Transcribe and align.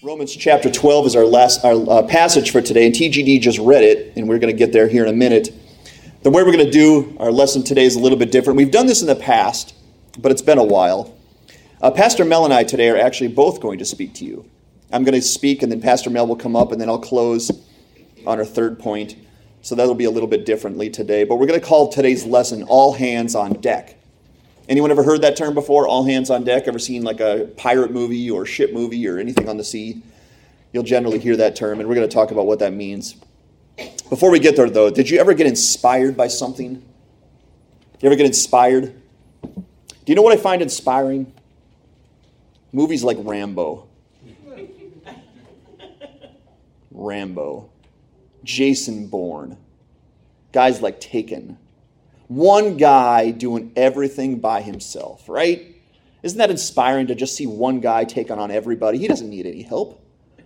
Romans 0.00 0.36
chapter 0.36 0.70
12 0.70 1.06
is 1.06 1.16
our 1.16 1.24
last 1.24 1.64
our 1.64 1.74
uh, 1.90 2.02
passage 2.04 2.52
for 2.52 2.60
today, 2.60 2.86
and 2.86 2.94
TGD 2.94 3.40
just 3.40 3.58
read 3.58 3.82
it, 3.82 4.12
and 4.14 4.28
we're 4.28 4.38
going 4.38 4.52
to 4.52 4.56
get 4.56 4.72
there 4.72 4.86
here 4.86 5.02
in 5.02 5.12
a 5.12 5.16
minute. 5.16 5.48
The 6.22 6.30
way 6.30 6.44
we're 6.44 6.52
going 6.52 6.64
to 6.64 6.70
do 6.70 7.16
our 7.18 7.32
lesson 7.32 7.64
today 7.64 7.84
is 7.84 7.96
a 7.96 7.98
little 7.98 8.16
bit 8.16 8.30
different. 8.30 8.58
We've 8.58 8.70
done 8.70 8.86
this 8.86 9.00
in 9.00 9.08
the 9.08 9.16
past, 9.16 9.74
but 10.16 10.30
it's 10.30 10.40
been 10.40 10.58
a 10.58 10.64
while. 10.64 11.16
Uh, 11.82 11.90
Pastor 11.90 12.24
Mel 12.24 12.44
and 12.44 12.54
I 12.54 12.62
today 12.62 12.88
are 12.90 12.96
actually 12.96 13.26
both 13.26 13.60
going 13.60 13.80
to 13.80 13.84
speak 13.84 14.14
to 14.14 14.24
you. 14.24 14.48
I'm 14.92 15.02
going 15.02 15.16
to 15.16 15.22
speak, 15.22 15.64
and 15.64 15.72
then 15.72 15.80
Pastor 15.80 16.10
Mel 16.10 16.28
will 16.28 16.36
come 16.36 16.54
up, 16.54 16.70
and 16.70 16.80
then 16.80 16.88
I'll 16.88 17.00
close 17.00 17.50
on 18.24 18.38
our 18.38 18.44
third 18.44 18.78
point. 18.78 19.16
So 19.62 19.74
that'll 19.74 19.96
be 19.96 20.04
a 20.04 20.12
little 20.12 20.28
bit 20.28 20.46
differently 20.46 20.90
today. 20.90 21.24
But 21.24 21.40
we're 21.40 21.48
going 21.48 21.60
to 21.60 21.66
call 21.66 21.88
today's 21.88 22.24
lesson 22.24 22.62
All 22.62 22.92
Hands 22.92 23.34
on 23.34 23.54
Deck. 23.54 23.97
Anyone 24.68 24.90
ever 24.90 25.02
heard 25.02 25.22
that 25.22 25.34
term 25.34 25.54
before? 25.54 25.88
All 25.88 26.04
hands 26.04 26.28
on 26.28 26.44
deck? 26.44 26.68
Ever 26.68 26.78
seen 26.78 27.02
like 27.02 27.20
a 27.20 27.48
pirate 27.56 27.90
movie 27.90 28.30
or 28.30 28.44
ship 28.44 28.72
movie 28.72 29.08
or 29.08 29.18
anything 29.18 29.48
on 29.48 29.56
the 29.56 29.64
sea? 29.64 30.02
You'll 30.72 30.82
generally 30.82 31.18
hear 31.18 31.36
that 31.36 31.56
term, 31.56 31.80
and 31.80 31.88
we're 31.88 31.94
going 31.94 32.08
to 32.08 32.14
talk 32.14 32.30
about 32.30 32.46
what 32.46 32.58
that 32.58 32.74
means. 32.74 33.16
Before 34.10 34.30
we 34.30 34.38
get 34.38 34.56
there, 34.56 34.68
though, 34.68 34.90
did 34.90 35.08
you 35.08 35.18
ever 35.18 35.32
get 35.32 35.46
inspired 35.46 36.16
by 36.16 36.28
something? 36.28 36.82
You 38.00 38.06
ever 38.06 38.16
get 38.16 38.26
inspired? 38.26 38.94
Do 39.42 39.64
you 40.06 40.14
know 40.14 40.22
what 40.22 40.36
I 40.36 40.40
find 40.40 40.60
inspiring? 40.60 41.32
Movies 42.72 43.02
like 43.02 43.16
Rambo. 43.20 43.88
Rambo. 46.90 47.70
Jason 48.44 49.06
Bourne. 49.06 49.56
Guys 50.52 50.82
like 50.82 51.00
Taken 51.00 51.56
one 52.28 52.76
guy 52.76 53.30
doing 53.30 53.72
everything 53.74 54.38
by 54.38 54.60
himself, 54.60 55.28
right? 55.28 55.74
Isn't 56.22 56.38
that 56.38 56.50
inspiring 56.50 57.06
to 57.08 57.14
just 57.14 57.36
see 57.36 57.46
one 57.46 57.80
guy 57.80 58.04
taking 58.04 58.38
on 58.38 58.50
everybody? 58.50 58.98
He 58.98 59.08
doesn't 59.08 59.28
need 59.28 59.46
any 59.46 59.62
help. 59.62 60.04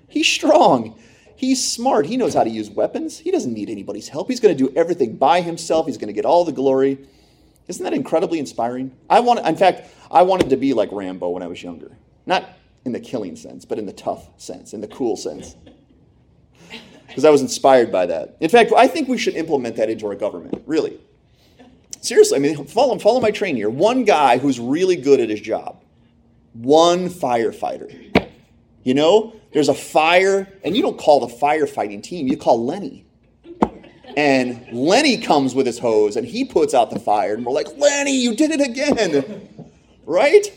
He's 0.09 0.29
strong. 0.29 0.99
He's 1.35 1.67
smart. 1.67 2.07
He 2.07 2.17
knows 2.17 2.35
how 2.35 2.45
to 2.45 2.51
use 2.51 2.71
weapons. 2.71 3.19
He 3.19 3.31
doesn't 3.31 3.53
need 3.53 3.69
anybody's 3.69 4.09
help. 4.09 4.29
He's 4.29 4.39
going 4.39 4.57
to 4.57 4.65
do 4.67 4.73
everything 4.77 5.17
by 5.17 5.41
himself. 5.41 5.87
He's 5.87 5.97
going 5.99 6.09
to 6.09 6.13
get 6.13 6.25
all 6.25 6.45
the 6.45 6.53
glory. 6.53 6.99
Isn't 7.67 7.83
that 7.83 7.95
incredibly 7.95 8.39
inspiring? 8.39 8.95
I 9.09 9.21
want 9.21 9.45
in 9.47 9.57
fact, 9.57 9.89
I 10.11 10.23
wanted 10.23 10.51
to 10.51 10.57
be 10.57 10.75
like 10.75 10.91
Rambo 10.93 11.31
when 11.31 11.43
I 11.43 11.47
was 11.47 11.63
younger. 11.63 11.97
Not 12.27 12.49
in 12.85 12.93
the 12.93 13.01
killing 13.01 13.35
sense, 13.35 13.65
but 13.65 13.79
in 13.79 13.87
the 13.87 13.93
tough 13.93 14.29
sense, 14.41 14.73
in 14.73 14.81
the 14.81 14.89
cool 14.89 15.17
sense. 15.17 15.57
Because 17.09 17.27
I 17.27 17.31
was 17.31 17.43
inspired 17.43 17.93
by 17.93 18.07
that. 18.07 18.39
In 18.41 18.49
fact, 18.49 18.73
I 18.75 18.87
think 18.87 19.07
we 19.07 19.19
should 19.19 19.35
implement 19.35 19.77
that 19.77 19.91
into 19.91 20.07
our 20.07 20.15
government, 20.15 20.63
really. 20.65 20.99
Seriously, 22.03 22.37
I 22.37 22.41
mean, 22.41 22.67
follow, 22.67 22.99
follow 22.99 23.21
my 23.21 23.31
train 23.31 23.55
here. 23.55 23.71
One 23.71 24.05
guy 24.05 24.37
who's 24.39 24.59
really 24.59 24.97
good 24.97 25.21
at 25.21 25.31
his 25.31 25.41
job, 25.41 25.81
one 26.53 27.09
firefighter. 27.09 28.29
You 28.83 28.95
know, 28.95 29.37
there's 29.53 29.69
a 29.69 29.75
fire, 29.75 30.53
and 30.65 30.77
you 30.77 30.83
don't 30.83 30.99
call 30.99 31.21
the 31.25 31.33
firefighting 31.33 32.03
team, 32.03 32.27
you 32.27 32.37
call 32.37 32.67
Lenny. 32.67 33.07
And 34.17 34.67
Lenny 34.73 35.17
comes 35.17 35.55
with 35.55 35.65
his 35.65 35.79
hose 35.79 36.17
and 36.17 36.27
he 36.27 36.45
puts 36.45 36.75
out 36.75 36.91
the 36.91 36.99
fire, 36.99 37.35
and 37.35 37.47
we're 37.47 37.53
like, 37.53 37.69
Lenny, 37.79 38.21
you 38.21 38.35
did 38.35 38.51
it 38.51 38.61
again. 38.61 39.49
Right? 40.05 40.53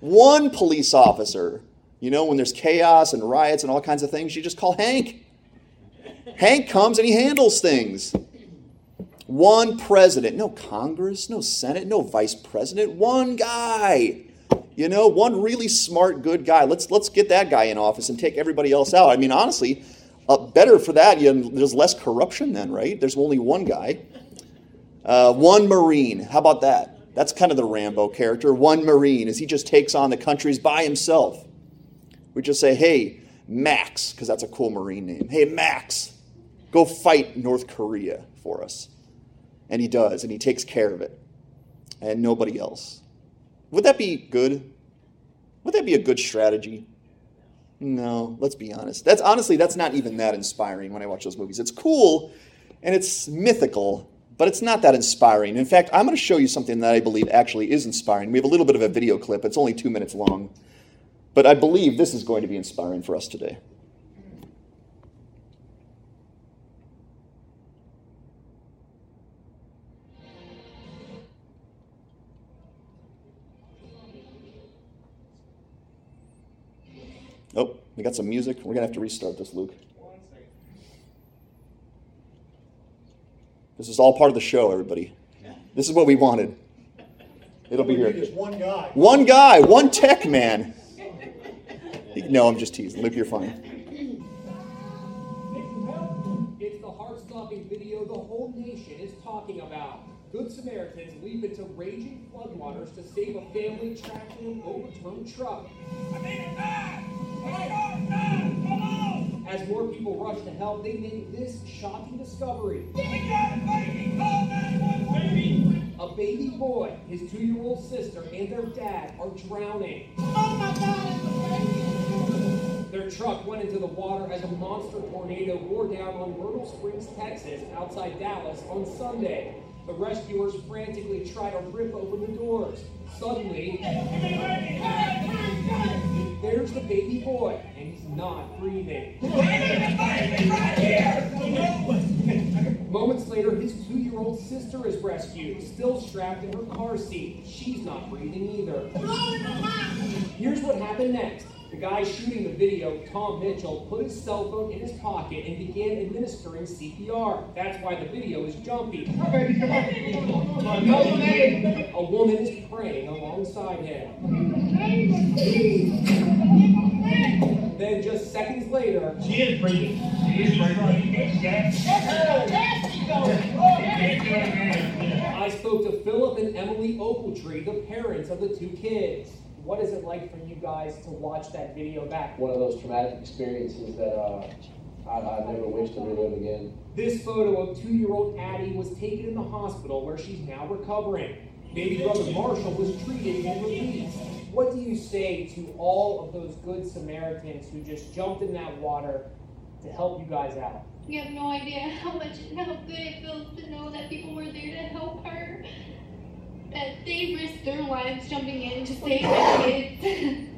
One 0.00 0.48
police 0.48 0.94
officer, 0.94 1.60
you 2.00 2.10
know, 2.10 2.24
when 2.24 2.38
there's 2.38 2.52
chaos 2.52 3.12
and 3.12 3.22
riots 3.22 3.62
and 3.62 3.70
all 3.70 3.82
kinds 3.82 4.02
of 4.02 4.10
things, 4.10 4.34
you 4.34 4.42
just 4.42 4.56
call 4.56 4.72
Hank. 4.78 5.26
Hank 6.38 6.70
comes 6.70 6.98
and 6.98 7.06
he 7.06 7.12
handles 7.12 7.60
things. 7.60 8.14
One 9.26 9.76
president, 9.76 10.36
no 10.36 10.48
Congress, 10.48 11.28
no 11.28 11.40
Senate, 11.40 11.86
no 11.86 12.00
vice 12.00 12.34
president, 12.34 12.92
one 12.92 13.36
guy. 13.36 14.22
You 14.76 14.88
know, 14.88 15.08
one 15.08 15.42
really 15.42 15.68
smart, 15.68 16.22
good 16.22 16.44
guy. 16.44 16.64
Let's 16.64 16.90
let's 16.90 17.08
get 17.08 17.28
that 17.30 17.50
guy 17.50 17.64
in 17.64 17.78
office 17.78 18.08
and 18.08 18.18
take 18.18 18.36
everybody 18.36 18.72
else 18.72 18.94
out. 18.94 19.10
I 19.10 19.16
mean, 19.16 19.32
honestly, 19.32 19.84
uh, 20.28 20.36
better 20.36 20.78
for 20.78 20.92
that. 20.92 21.20
You 21.20 21.32
know, 21.32 21.48
there's 21.48 21.74
less 21.74 21.94
corruption 21.94 22.52
then, 22.52 22.70
right? 22.70 23.00
There's 23.00 23.16
only 23.16 23.38
one 23.38 23.64
guy. 23.64 24.00
Uh, 25.04 25.32
one 25.32 25.66
Marine. 25.66 26.20
How 26.20 26.38
about 26.38 26.60
that? 26.60 27.14
That's 27.14 27.32
kind 27.32 27.50
of 27.50 27.56
the 27.56 27.64
Rambo 27.64 28.08
character. 28.08 28.52
One 28.52 28.84
Marine, 28.84 29.28
as 29.28 29.38
he 29.38 29.46
just 29.46 29.66
takes 29.66 29.94
on 29.94 30.10
the 30.10 30.16
countries 30.16 30.58
by 30.58 30.84
himself. 30.84 31.44
We 32.34 32.42
just 32.42 32.60
say, 32.60 32.74
hey, 32.74 33.20
Max, 33.48 34.12
because 34.12 34.28
that's 34.28 34.42
a 34.42 34.48
cool 34.48 34.70
Marine 34.70 35.06
name. 35.06 35.28
Hey, 35.30 35.46
Max, 35.46 36.12
go 36.70 36.84
fight 36.84 37.36
North 37.36 37.66
Korea 37.66 38.24
for 38.42 38.62
us. 38.62 38.88
And 39.68 39.82
he 39.82 39.88
does, 39.88 40.22
and 40.22 40.30
he 40.30 40.38
takes 40.38 40.64
care 40.64 40.92
of 40.92 41.00
it, 41.00 41.18
and 42.00 42.22
nobody 42.22 42.58
else. 42.58 43.00
Would 43.70 43.84
that 43.84 43.98
be 43.98 44.16
good? 44.16 44.72
Would 45.64 45.74
that 45.74 45.84
be 45.84 45.94
a 45.94 45.98
good 45.98 46.18
strategy? 46.18 46.86
No, 47.80 48.36
let's 48.40 48.54
be 48.54 48.72
honest. 48.72 49.04
That's 49.04 49.20
honestly, 49.20 49.56
that's 49.56 49.76
not 49.76 49.94
even 49.94 50.16
that 50.18 50.34
inspiring 50.34 50.92
when 50.92 51.02
I 51.02 51.06
watch 51.06 51.24
those 51.24 51.36
movies. 51.36 51.58
It's 51.58 51.70
cool 51.70 52.32
and 52.82 52.94
it's 52.94 53.28
mythical, 53.28 54.10
but 54.38 54.48
it's 54.48 54.62
not 54.62 54.82
that 54.82 54.94
inspiring. 54.94 55.56
In 55.56 55.66
fact, 55.66 55.90
I'm 55.92 56.06
going 56.06 56.16
to 56.16 56.22
show 56.22 56.36
you 56.36 56.48
something 56.48 56.80
that 56.80 56.94
I 56.94 57.00
believe 57.00 57.28
actually 57.28 57.70
is 57.70 57.84
inspiring. 57.84 58.32
We 58.32 58.38
have 58.38 58.44
a 58.44 58.48
little 58.48 58.66
bit 58.66 58.76
of 58.76 58.82
a 58.82 58.88
video 58.88 59.18
clip, 59.18 59.44
it's 59.44 59.58
only 59.58 59.74
two 59.74 59.90
minutes 59.90 60.14
long, 60.14 60.50
but 61.34 61.46
I 61.46 61.54
believe 61.54 61.98
this 61.98 62.14
is 62.14 62.24
going 62.24 62.42
to 62.42 62.48
be 62.48 62.56
inspiring 62.56 63.02
for 63.02 63.14
us 63.16 63.28
today. 63.28 63.58
We 77.96 78.02
got 78.02 78.14
some 78.14 78.28
music. 78.28 78.58
We're 78.58 78.74
going 78.74 78.76
to 78.76 78.82
have 78.82 78.92
to 78.92 79.00
restart 79.00 79.38
this, 79.38 79.54
Luke. 79.54 79.74
This 83.78 83.88
is 83.88 83.98
all 83.98 84.16
part 84.16 84.28
of 84.28 84.34
the 84.34 84.40
show, 84.40 84.72
everybody. 84.72 85.14
This 85.74 85.88
is 85.88 85.94
what 85.94 86.06
we 86.06 86.16
wanted. 86.16 86.56
It'll 87.70 87.84
be 87.84 87.96
here. 87.96 88.12
one 88.34 88.58
guy. 88.58 88.90
One 88.94 89.24
guy, 89.24 89.60
one 89.60 89.90
tech 89.90 90.24
man. 90.26 90.74
No, 92.30 92.48
I'm 92.48 92.58
just 92.58 92.74
teasing. 92.74 93.02
Luke, 93.02 93.14
you're 93.14 93.26
fine. 93.26 93.75
Good 100.36 100.52
Samaritans 100.52 101.14
leap 101.24 101.44
into 101.44 101.62
raging 101.76 102.26
floodwaters 102.30 102.94
to 102.96 103.02
save 103.02 103.36
a 103.36 103.40
family 103.54 103.96
trapped 103.96 104.38
in 104.38 104.46
an 104.48 104.62
overturned 104.66 105.34
truck. 105.34 105.66
As 109.48 109.66
more 109.66 109.88
people 109.88 110.22
rush 110.22 110.42
to 110.42 110.50
help, 110.50 110.84
they 110.84 110.92
make 110.92 111.32
this 111.34 111.64
shocking 111.66 112.18
discovery. 112.18 112.84
A 115.98 116.08
baby 116.14 116.50
boy, 116.50 116.94
his 117.08 117.30
two-year-old 117.30 117.82
sister, 117.88 118.22
and 118.34 118.52
their 118.52 118.66
dad 118.66 119.14
are 119.18 119.30
drowning. 119.48 120.10
Oh 120.18 120.56
my 120.58 120.74
god, 120.74 121.06
it's 121.14 122.90
the! 122.92 122.98
Their 122.98 123.08
truck 123.10 123.46
went 123.46 123.62
into 123.62 123.78
the 123.78 123.86
water 123.86 124.30
as 124.30 124.42
a 124.42 124.48
monster 124.48 125.00
tornado 125.00 125.56
bore 125.56 125.88
down 125.88 126.14
on 126.14 126.38
Myrtle 126.38 126.66
Springs, 126.66 127.06
Texas, 127.16 127.62
outside 127.74 128.18
Dallas 128.18 128.62
on 128.68 128.84
Sunday. 128.84 129.62
The 129.86 129.92
rescuers 129.92 130.52
frantically 130.66 131.30
try 131.32 131.50
to 131.50 131.58
rip 131.70 131.94
open 131.94 132.20
the 132.22 132.36
doors. 132.36 132.80
Suddenly, 133.20 133.78
there's 136.42 136.72
the 136.72 136.80
baby 136.80 137.20
boy, 137.24 137.60
and 137.76 137.94
he's 137.94 138.02
not 138.08 138.58
breathing. 138.58 139.16
Moments 142.90 143.28
later, 143.28 143.54
his 143.54 143.86
two 143.86 143.98
year 143.98 144.18
old 144.18 144.40
sister 144.40 144.84
is 144.86 144.96
rescued, 145.02 145.62
still 145.62 146.00
strapped 146.00 146.42
in 146.42 146.52
her 146.52 146.64
car 146.74 146.96
seat. 146.98 147.44
She's 147.46 147.84
not 147.84 148.10
breathing 148.10 148.50
either. 148.50 148.88
Here's 150.36 150.62
what 150.62 150.76
happened 150.76 151.12
next. 151.12 151.46
The 151.70 151.76
guy 151.78 152.04
shooting 152.04 152.44
the 152.44 152.52
video, 152.52 153.04
Tom 153.12 153.40
Mitchell, 153.40 153.86
put 153.90 154.04
his 154.04 154.22
cell 154.22 154.50
phone 154.50 154.70
in 154.70 154.78
his 154.78 154.92
pocket 155.00 155.44
and 155.46 155.58
began 155.58 155.98
administering 155.98 156.62
CPR. 156.62 157.52
That's 157.56 157.82
why 157.82 157.96
the 157.96 158.06
video 158.06 158.44
is 158.44 158.54
jumpy. 158.56 159.06
A 161.92 162.02
woman 162.02 162.36
is 162.36 162.70
praying 162.70 163.08
alongside 163.08 163.80
him. 163.80 164.14
Then 167.78 168.02
just 168.02 168.32
seconds 168.32 168.70
later, 168.70 169.16
She 169.22 169.42
is 169.42 169.60
breathing. 169.60 169.98
She 170.24 170.44
is 170.44 170.56
I 175.34 175.50
spoke 175.50 175.84
to 175.84 175.92
Philip 176.04 176.38
and 176.38 176.56
Emily 176.56 176.96
Ogletree, 176.96 177.64
the 177.64 177.82
parents 177.92 178.30
of 178.30 178.40
the 178.40 178.48
two 178.56 178.68
kids. 178.68 179.30
What 179.66 179.80
is 179.80 179.92
it 179.92 180.04
like 180.04 180.30
for 180.30 180.38
you 180.46 180.54
guys 180.54 180.96
to 181.02 181.10
watch 181.10 181.52
that 181.52 181.74
video 181.74 182.06
back? 182.06 182.38
one 182.38 182.52
of 182.52 182.60
those 182.60 182.80
traumatic 182.80 183.18
experiences 183.18 183.96
that 183.96 184.14
uh, 184.14 184.46
I, 185.10 185.18
I 185.18 185.52
never 185.52 185.66
wish 185.66 185.90
to 185.94 186.00
relive 186.02 186.34
again. 186.34 186.78
This 186.94 187.24
photo 187.24 187.60
of 187.62 187.82
two-year-old 187.82 188.38
Addie 188.38 188.74
was 188.74 188.96
taken 188.96 189.26
in 189.26 189.34
the 189.34 189.42
hospital 189.42 190.06
where 190.06 190.16
she's 190.18 190.38
now 190.38 190.68
recovering. 190.68 191.36
Baby 191.74 192.04
brother 192.04 192.30
Marshall 192.30 192.74
was 192.74 192.94
treated 193.02 193.44
and 193.44 193.64
released. 193.64 194.16
What 194.52 194.70
do 194.70 194.80
you 194.80 194.94
say 194.94 195.46
to 195.56 195.74
all 195.78 196.24
of 196.24 196.32
those 196.32 196.54
good 196.64 196.88
Samaritans 196.88 197.68
who 197.68 197.82
just 197.82 198.14
jumped 198.14 198.42
in 198.42 198.52
that 198.52 198.78
water 198.78 199.24
to 199.82 199.90
help 199.90 200.20
you 200.20 200.26
guys 200.26 200.56
out? 200.58 200.84
You 201.08 201.22
have 201.22 201.32
no 201.32 201.50
idea 201.50 201.80
how 201.88 202.12
much 202.12 202.38
how 202.56 202.72
good 202.86 203.00
it 203.00 203.20
feels 203.20 203.58
to 203.58 203.68
know 203.68 203.90
that 203.90 204.10
people 204.10 204.32
were 204.32 204.44
there 204.44 204.52
to 204.52 204.86
help 204.94 205.26
her. 205.26 205.64
That 206.76 207.06
they 207.06 207.34
risked 207.34 207.64
their 207.64 207.82
lives 207.84 208.28
jumping 208.28 208.60
in 208.60 208.84
to 208.84 208.94
save 208.96 209.22
my 209.22 209.62
kids. 209.64 210.50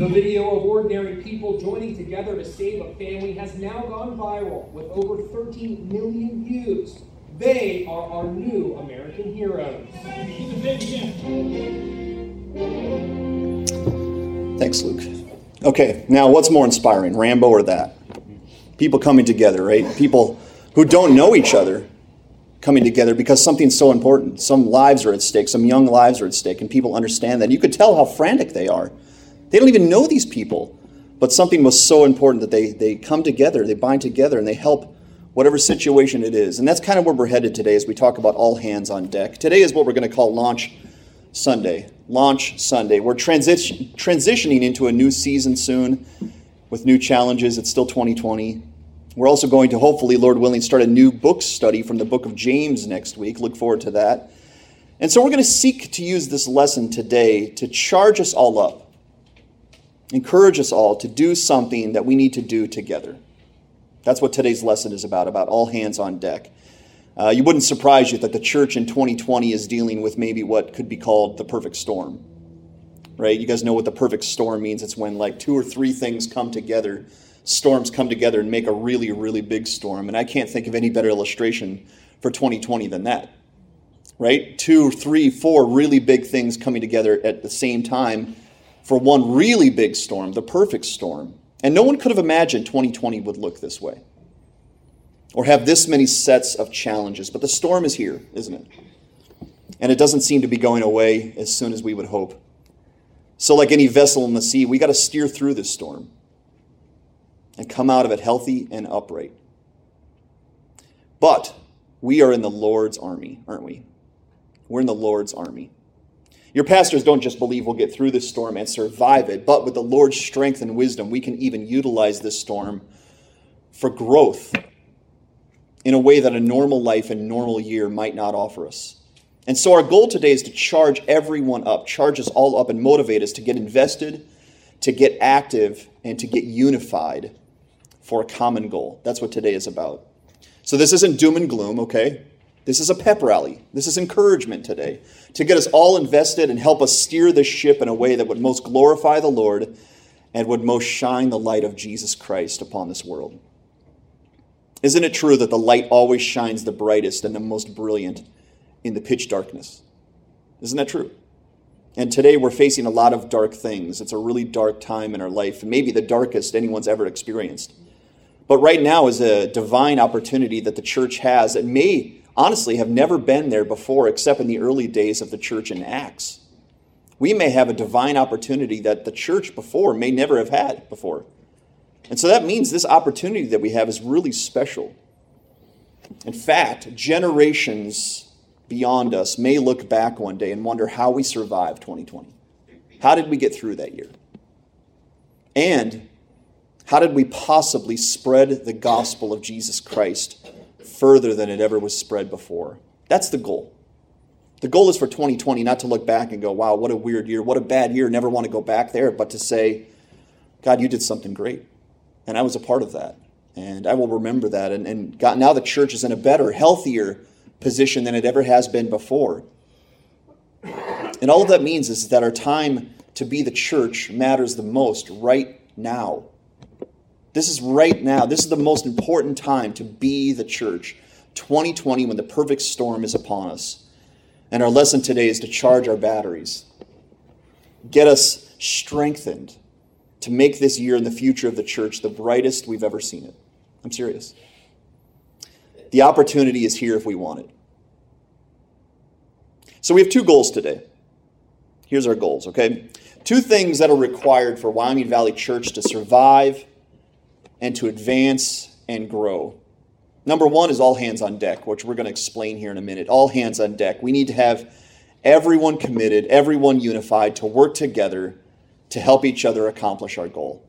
The 0.00 0.08
video 0.08 0.56
of 0.56 0.64
ordinary 0.64 1.22
people 1.22 1.60
joining 1.60 1.96
together 1.96 2.34
to 2.34 2.44
save 2.44 2.80
a 2.82 2.92
family 2.96 3.34
has 3.34 3.54
now 3.54 3.82
gone 3.82 4.18
viral 4.18 4.68
with 4.72 4.86
over 4.86 5.22
13 5.22 5.88
million 5.92 6.44
views. 6.44 6.98
They 7.38 7.86
are 7.86 8.02
our 8.10 8.24
new 8.24 8.74
American 8.78 9.32
heroes. 9.32 9.86
Thanks, 14.58 14.82
Luke. 14.82 15.04
Okay, 15.62 16.04
now 16.08 16.26
what's 16.28 16.50
more 16.50 16.64
inspiring, 16.64 17.16
Rambo 17.16 17.48
or 17.48 17.62
that? 17.62 17.96
People 18.76 18.98
coming 18.98 19.24
together, 19.24 19.62
right? 19.64 19.86
People 19.96 20.40
who 20.74 20.84
don't 20.84 21.14
know 21.14 21.34
each 21.34 21.54
other 21.54 21.86
coming 22.60 22.84
together 22.84 23.14
because 23.14 23.42
something's 23.42 23.76
so 23.76 23.90
important. 23.90 24.40
Some 24.40 24.66
lives 24.66 25.04
are 25.04 25.12
at 25.12 25.20
stake, 25.20 25.48
some 25.48 25.64
young 25.64 25.86
lives 25.86 26.20
are 26.20 26.26
at 26.26 26.34
stake, 26.34 26.60
and 26.60 26.70
people 26.70 26.94
understand 26.94 27.42
that. 27.42 27.50
You 27.50 27.58
could 27.58 27.72
tell 27.72 27.96
how 27.96 28.04
frantic 28.04 28.52
they 28.52 28.68
are. 28.68 28.92
They 29.50 29.58
don't 29.58 29.68
even 29.68 29.88
know 29.88 30.06
these 30.06 30.24
people, 30.24 30.78
but 31.18 31.32
something 31.32 31.62
was 31.62 31.82
so 31.82 32.04
important 32.04 32.40
that 32.40 32.50
they, 32.50 32.72
they 32.72 32.94
come 32.94 33.22
together, 33.22 33.66
they 33.66 33.74
bind 33.74 34.00
together, 34.00 34.38
and 34.38 34.46
they 34.46 34.54
help 34.54 34.96
whatever 35.34 35.58
situation 35.58 36.22
it 36.22 36.34
is. 36.34 36.58
And 36.58 36.66
that's 36.66 36.80
kind 36.80 36.98
of 36.98 37.04
where 37.04 37.14
we're 37.14 37.26
headed 37.26 37.54
today 37.54 37.74
as 37.74 37.86
we 37.86 37.94
talk 37.94 38.18
about 38.18 38.34
all 38.34 38.56
hands 38.56 38.90
on 38.90 39.06
deck. 39.06 39.38
Today 39.38 39.62
is 39.62 39.74
what 39.74 39.84
we're 39.84 39.92
going 39.92 40.08
to 40.08 40.14
call 40.14 40.32
Launch 40.32 40.72
Sunday. 41.32 41.90
Launch 42.08 42.60
Sunday. 42.60 43.00
We're 43.00 43.14
transition, 43.14 43.90
transitioning 43.96 44.62
into 44.62 44.86
a 44.86 44.92
new 44.92 45.10
season 45.10 45.56
soon 45.56 46.06
with 46.70 46.84
new 46.84 46.98
challenges. 46.98 47.58
It's 47.58 47.70
still 47.70 47.86
2020. 47.86 48.62
We're 49.14 49.28
also 49.28 49.46
going 49.46 49.68
to, 49.70 49.78
hopefully, 49.78 50.16
Lord 50.16 50.38
willing, 50.38 50.62
start 50.62 50.80
a 50.80 50.86
new 50.86 51.12
book 51.12 51.42
study 51.42 51.82
from 51.82 51.98
the 51.98 52.04
book 52.06 52.24
of 52.24 52.34
James 52.34 52.86
next 52.86 53.18
week. 53.18 53.40
Look 53.40 53.56
forward 53.56 53.82
to 53.82 53.90
that. 53.90 54.30
And 55.00 55.12
so 55.12 55.22
we're 55.22 55.28
going 55.28 55.38
to 55.38 55.44
seek 55.44 55.92
to 55.92 56.02
use 56.02 56.28
this 56.28 56.48
lesson 56.48 56.90
today 56.90 57.48
to 57.50 57.68
charge 57.68 58.20
us 58.20 58.32
all 58.32 58.58
up, 58.58 58.90
encourage 60.12 60.58
us 60.58 60.72
all 60.72 60.96
to 60.96 61.08
do 61.08 61.34
something 61.34 61.92
that 61.92 62.06
we 62.06 62.14
need 62.14 62.32
to 62.34 62.42
do 62.42 62.66
together. 62.66 63.18
That's 64.02 64.22
what 64.22 64.32
today's 64.32 64.62
lesson 64.62 64.92
is 64.92 65.04
about, 65.04 65.28
about 65.28 65.48
all 65.48 65.66
hands 65.66 65.98
on 65.98 66.18
deck. 66.18 66.50
Uh, 67.14 67.28
you 67.28 67.44
wouldn't 67.44 67.64
surprise 67.64 68.10
you 68.12 68.18
that 68.18 68.32
the 68.32 68.40
church 68.40 68.78
in 68.78 68.86
2020 68.86 69.52
is 69.52 69.68
dealing 69.68 70.00
with 70.00 70.16
maybe 70.16 70.42
what 70.42 70.72
could 70.72 70.88
be 70.88 70.96
called 70.96 71.36
the 71.36 71.44
perfect 71.44 71.76
storm. 71.76 72.24
Right? 73.18 73.38
You 73.38 73.46
guys 73.46 73.62
know 73.62 73.74
what 73.74 73.84
the 73.84 73.92
perfect 73.92 74.24
storm 74.24 74.62
means. 74.62 74.82
It's 74.82 74.96
when 74.96 75.18
like 75.18 75.38
two 75.38 75.54
or 75.54 75.62
three 75.62 75.92
things 75.92 76.26
come 76.26 76.50
together 76.50 77.04
storms 77.44 77.90
come 77.90 78.08
together 78.08 78.40
and 78.40 78.50
make 78.50 78.66
a 78.66 78.72
really, 78.72 79.10
really 79.12 79.40
big 79.40 79.66
storm. 79.66 80.08
And 80.08 80.16
I 80.16 80.24
can't 80.24 80.48
think 80.48 80.66
of 80.66 80.74
any 80.74 80.90
better 80.90 81.08
illustration 81.08 81.86
for 82.20 82.30
2020 82.30 82.86
than 82.88 83.04
that. 83.04 83.30
Right? 84.18 84.56
Two, 84.58 84.90
three, 84.90 85.30
four 85.30 85.66
really 85.66 85.98
big 85.98 86.26
things 86.26 86.56
coming 86.56 86.80
together 86.80 87.20
at 87.24 87.42
the 87.42 87.50
same 87.50 87.82
time 87.82 88.36
for 88.84 88.98
one 88.98 89.32
really 89.32 89.70
big 89.70 89.96
storm, 89.96 90.32
the 90.32 90.42
perfect 90.42 90.84
storm. 90.84 91.34
And 91.64 91.74
no 91.74 91.82
one 91.82 91.98
could 91.98 92.10
have 92.10 92.18
imagined 92.18 92.66
2020 92.66 93.20
would 93.20 93.36
look 93.36 93.60
this 93.60 93.80
way 93.80 94.00
or 95.34 95.44
have 95.44 95.66
this 95.66 95.88
many 95.88 96.06
sets 96.06 96.54
of 96.54 96.72
challenges. 96.72 97.30
But 97.30 97.40
the 97.40 97.48
storm 97.48 97.84
is 97.84 97.94
here, 97.94 98.22
isn't 98.34 98.54
it? 98.54 98.66
And 99.80 99.90
it 99.90 99.98
doesn't 99.98 100.20
seem 100.20 100.42
to 100.42 100.48
be 100.48 100.56
going 100.56 100.82
away 100.82 101.34
as 101.36 101.54
soon 101.54 101.72
as 101.72 101.82
we 101.82 101.94
would 101.94 102.06
hope. 102.06 102.40
So, 103.38 103.56
like 103.56 103.72
any 103.72 103.88
vessel 103.88 104.24
in 104.24 104.34
the 104.34 104.42
sea, 104.42 104.66
we 104.66 104.78
got 104.78 104.86
to 104.86 104.94
steer 104.94 105.26
through 105.26 105.54
this 105.54 105.70
storm 105.70 106.10
and 107.58 107.68
come 107.68 107.90
out 107.90 108.06
of 108.06 108.12
it 108.12 108.20
healthy 108.20 108.66
and 108.70 108.86
upright. 108.86 109.32
But 111.20 111.54
we 112.00 112.20
are 112.22 112.32
in 112.32 112.42
the 112.42 112.50
Lord's 112.50 112.98
army, 112.98 113.40
aren't 113.46 113.62
we? 113.62 113.84
We're 114.68 114.80
in 114.80 114.86
the 114.86 114.94
Lord's 114.94 115.32
army. 115.34 115.70
Your 116.54 116.64
pastors 116.64 117.04
don't 117.04 117.20
just 117.20 117.38
believe 117.38 117.64
we'll 117.64 117.76
get 117.76 117.94
through 117.94 118.10
this 118.10 118.28
storm 118.28 118.56
and 118.56 118.68
survive 118.68 119.30
it, 119.30 119.46
but 119.46 119.64
with 119.64 119.74
the 119.74 119.82
Lord's 119.82 120.18
strength 120.18 120.60
and 120.60 120.76
wisdom, 120.76 121.10
we 121.10 121.20
can 121.20 121.38
even 121.38 121.66
utilize 121.66 122.20
this 122.20 122.38
storm 122.38 122.82
for 123.70 123.88
growth 123.88 124.54
in 125.84 125.94
a 125.94 125.98
way 125.98 126.20
that 126.20 126.34
a 126.34 126.40
normal 126.40 126.82
life 126.82 127.10
and 127.10 127.26
normal 127.26 127.58
year 127.58 127.88
might 127.88 128.14
not 128.14 128.34
offer 128.34 128.66
us. 128.66 128.96
And 129.46 129.56
so, 129.56 129.72
our 129.72 129.82
goal 129.82 130.08
today 130.08 130.30
is 130.30 130.42
to 130.44 130.50
charge 130.50 131.02
everyone 131.08 131.66
up, 131.66 131.86
charge 131.86 132.20
us 132.20 132.28
all 132.28 132.56
up, 132.56 132.68
and 132.68 132.80
motivate 132.80 133.22
us 133.22 133.32
to 133.32 133.40
get 133.40 133.56
invested, 133.56 134.26
to 134.82 134.92
get 134.92 135.18
active, 135.20 135.88
and 136.04 136.18
to 136.20 136.26
get 136.26 136.44
unified 136.44 137.34
for 138.02 138.20
a 138.20 138.24
common 138.24 138.68
goal. 138.68 139.00
That's 139.04 139.20
what 139.20 139.32
today 139.32 139.54
is 139.54 139.66
about. 139.66 140.04
So 140.62 140.76
this 140.76 140.92
isn't 140.92 141.18
doom 141.18 141.36
and 141.36 141.48
gloom, 141.48 141.80
okay? 141.80 142.22
This 142.64 142.78
is 142.78 142.90
a 142.90 142.94
pep 142.94 143.22
rally. 143.22 143.64
This 143.72 143.86
is 143.86 143.98
encouragement 143.98 144.64
today 144.64 145.00
to 145.34 145.44
get 145.44 145.56
us 145.56 145.66
all 145.68 145.96
invested 145.96 146.50
and 146.50 146.58
help 146.58 146.80
us 146.80 146.96
steer 146.96 147.32
this 147.32 147.46
ship 147.46 147.80
in 147.80 147.88
a 147.88 147.94
way 147.94 148.14
that 148.14 148.28
would 148.28 148.40
most 148.40 148.62
glorify 148.62 149.18
the 149.18 149.28
Lord 149.28 149.76
and 150.34 150.46
would 150.46 150.62
most 150.62 150.84
shine 150.84 151.30
the 151.30 151.38
light 151.38 151.64
of 151.64 151.76
Jesus 151.76 152.14
Christ 152.14 152.62
upon 152.62 152.88
this 152.88 153.04
world. 153.04 153.40
Isn't 154.82 155.04
it 155.04 155.14
true 155.14 155.36
that 155.36 155.50
the 155.50 155.58
light 155.58 155.86
always 155.90 156.22
shines 156.22 156.64
the 156.64 156.72
brightest 156.72 157.24
and 157.24 157.34
the 157.34 157.40
most 157.40 157.74
brilliant 157.74 158.22
in 158.82 158.94
the 158.94 159.00
pitch 159.00 159.28
darkness? 159.28 159.82
Isn't 160.60 160.78
that 160.78 160.88
true? 160.88 161.10
And 161.96 162.10
today 162.10 162.36
we're 162.36 162.50
facing 162.50 162.86
a 162.86 162.90
lot 162.90 163.12
of 163.12 163.28
dark 163.28 163.52
things. 163.52 164.00
It's 164.00 164.12
a 164.12 164.16
really 164.16 164.44
dark 164.44 164.80
time 164.80 165.14
in 165.14 165.20
our 165.20 165.28
life, 165.28 165.62
maybe 165.62 165.92
the 165.92 166.00
darkest 166.00 166.54
anyone's 166.56 166.88
ever 166.88 167.06
experienced. 167.06 167.74
But 168.48 168.58
right 168.58 168.82
now 168.82 169.06
is 169.06 169.20
a 169.20 169.46
divine 169.46 169.98
opportunity 169.98 170.60
that 170.60 170.76
the 170.76 170.82
church 170.82 171.18
has 171.18 171.54
that 171.54 171.64
may 171.64 172.22
honestly 172.36 172.76
have 172.76 172.88
never 172.88 173.18
been 173.18 173.50
there 173.50 173.64
before, 173.64 174.08
except 174.08 174.40
in 174.40 174.46
the 174.46 174.58
early 174.58 174.86
days 174.86 175.20
of 175.20 175.30
the 175.30 175.38
church 175.38 175.70
in 175.70 175.82
Acts. 175.82 176.40
We 177.18 177.34
may 177.34 177.50
have 177.50 177.68
a 177.68 177.74
divine 177.74 178.16
opportunity 178.16 178.80
that 178.80 179.04
the 179.04 179.12
church 179.12 179.54
before 179.54 179.94
may 179.94 180.10
never 180.10 180.38
have 180.38 180.48
had 180.48 180.88
before. 180.88 181.24
And 182.10 182.18
so 182.18 182.28
that 182.28 182.44
means 182.44 182.70
this 182.70 182.84
opportunity 182.84 183.46
that 183.46 183.60
we 183.60 183.70
have 183.70 183.88
is 183.88 184.00
really 184.00 184.32
special. 184.32 184.94
In 186.26 186.32
fact, 186.32 186.94
generations 186.94 188.32
beyond 188.68 189.14
us 189.14 189.38
may 189.38 189.58
look 189.58 189.88
back 189.88 190.18
one 190.18 190.36
day 190.36 190.50
and 190.50 190.64
wonder 190.64 190.88
how 190.88 191.10
we 191.10 191.22
survived 191.22 191.80
2020. 191.82 192.34
How 193.00 193.14
did 193.14 193.28
we 193.28 193.36
get 193.36 193.54
through 193.54 193.76
that 193.76 193.94
year? 193.94 194.08
And 195.54 196.08
how 196.86 197.00
did 197.00 197.14
we 197.14 197.24
possibly 197.24 197.96
spread 197.96 198.64
the 198.64 198.72
gospel 198.72 199.32
of 199.32 199.42
Jesus 199.42 199.80
Christ 199.80 200.46
further 200.84 201.34
than 201.34 201.48
it 201.48 201.60
ever 201.60 201.78
was 201.78 201.96
spread 201.96 202.30
before? 202.30 202.78
That's 203.08 203.30
the 203.30 203.38
goal. 203.38 203.72
The 204.60 204.68
goal 204.68 204.88
is 204.88 204.96
for 204.96 205.06
2020 205.06 205.64
not 205.64 205.80
to 205.80 205.86
look 205.86 206.06
back 206.06 206.32
and 206.32 206.40
go, 206.40 206.52
wow, 206.52 206.74
what 206.76 206.90
a 206.90 206.96
weird 206.96 207.28
year, 207.28 207.42
what 207.42 207.56
a 207.56 207.60
bad 207.60 207.94
year, 207.94 208.08
never 208.08 208.28
want 208.28 208.46
to 208.46 208.52
go 208.52 208.60
back 208.60 208.92
there, 208.92 209.10
but 209.10 209.30
to 209.30 209.38
say, 209.38 209.86
God, 210.62 210.80
you 210.80 210.88
did 210.88 211.02
something 211.02 211.34
great. 211.34 211.64
And 212.26 212.38
I 212.38 212.42
was 212.42 212.54
a 212.54 212.60
part 212.60 212.82
of 212.82 212.92
that. 212.92 213.16
And 213.56 213.86
I 213.86 213.94
will 213.94 214.08
remember 214.08 214.48
that. 214.48 214.70
And, 214.72 214.86
and 214.86 215.18
God, 215.18 215.36
now 215.38 215.52
the 215.52 215.60
church 215.60 215.94
is 215.94 216.04
in 216.04 216.12
a 216.12 216.16
better, 216.16 216.52
healthier 216.52 217.20
position 217.60 218.04
than 218.04 218.14
it 218.14 218.24
ever 218.24 218.42
has 218.42 218.68
been 218.68 218.88
before. 218.88 219.44
And 220.62 221.30
all 221.30 221.42
of 221.42 221.48
that 221.48 221.62
means 221.62 221.90
is 221.90 222.08
that 222.08 222.22
our 222.22 222.30
time 222.30 222.94
to 223.14 223.24
be 223.24 223.42
the 223.42 223.50
church 223.50 224.10
matters 224.10 224.56
the 224.56 224.62
most 224.62 225.10
right 225.10 225.60
now. 225.76 226.24
This 227.32 227.48
is 227.48 227.60
right 227.60 228.02
now. 228.02 228.26
This 228.26 228.40
is 228.40 228.48
the 228.48 228.56
most 228.56 228.84
important 228.84 229.38
time 229.38 229.72
to 229.74 229.84
be 229.84 230.32
the 230.32 230.44
church. 230.44 230.96
2020, 231.34 232.06
when 232.06 232.16
the 232.16 232.22
perfect 232.22 232.62
storm 232.62 233.04
is 233.04 233.14
upon 233.14 233.50
us. 233.50 233.84
And 234.50 234.62
our 234.62 234.68
lesson 234.68 235.00
today 235.00 235.28
is 235.28 235.40
to 235.40 235.48
charge 235.48 235.88
our 235.88 235.96
batteries, 235.96 236.66
get 237.90 238.06
us 238.06 238.54
strengthened 238.58 239.56
to 240.20 240.30
make 240.30 240.60
this 240.60 240.78
year 240.78 240.94
and 240.94 241.06
the 241.06 241.10
future 241.10 241.48
of 241.48 241.56
the 241.56 241.62
church 241.62 242.02
the 242.02 242.10
brightest 242.10 242.68
we've 242.68 242.84
ever 242.84 243.00
seen 243.00 243.24
it. 243.24 243.34
I'm 243.82 243.90
serious. 243.90 244.34
The 245.90 246.02
opportunity 246.02 246.64
is 246.64 246.76
here 246.76 246.96
if 246.96 247.06
we 247.06 247.14
want 247.14 247.40
it. 247.40 247.50
So 249.80 249.94
we 249.94 250.02
have 250.02 250.10
two 250.10 250.22
goals 250.22 250.50
today. 250.50 250.82
Here's 251.86 252.06
our 252.06 252.14
goals, 252.14 252.46
okay? 252.46 252.88
Two 253.24 253.40
things 253.40 253.78
that 253.78 253.90
are 253.90 253.96
required 253.96 254.58
for 254.58 254.70
Wyoming 254.70 255.08
Valley 255.08 255.32
Church 255.32 255.72
to 255.72 255.82
survive 255.82 256.64
and 257.62 257.76
to 257.76 257.86
advance 257.86 258.76
and 258.88 259.08
grow. 259.08 259.54
Number 260.26 260.46
one 260.46 260.68
is 260.68 260.80
all 260.80 260.96
hands 260.96 261.22
on 261.22 261.38
deck, 261.38 261.66
which 261.66 261.84
we're 261.84 261.94
going 261.94 262.04
to 262.04 262.10
explain 262.10 262.58
here 262.58 262.72
in 262.72 262.76
a 262.76 262.82
minute. 262.82 263.08
All 263.08 263.28
hands 263.28 263.60
on 263.60 263.76
deck. 263.76 264.02
We 264.02 264.12
need 264.12 264.26
to 264.26 264.32
have 264.34 264.74
everyone 265.24 265.78
committed, 265.78 266.26
everyone 266.26 266.80
unified 266.80 267.36
to 267.36 267.46
work 267.46 267.74
together 267.74 268.34
to 268.90 269.00
help 269.00 269.24
each 269.24 269.44
other 269.44 269.68
accomplish 269.68 270.18
our 270.18 270.28
goal. 270.28 270.68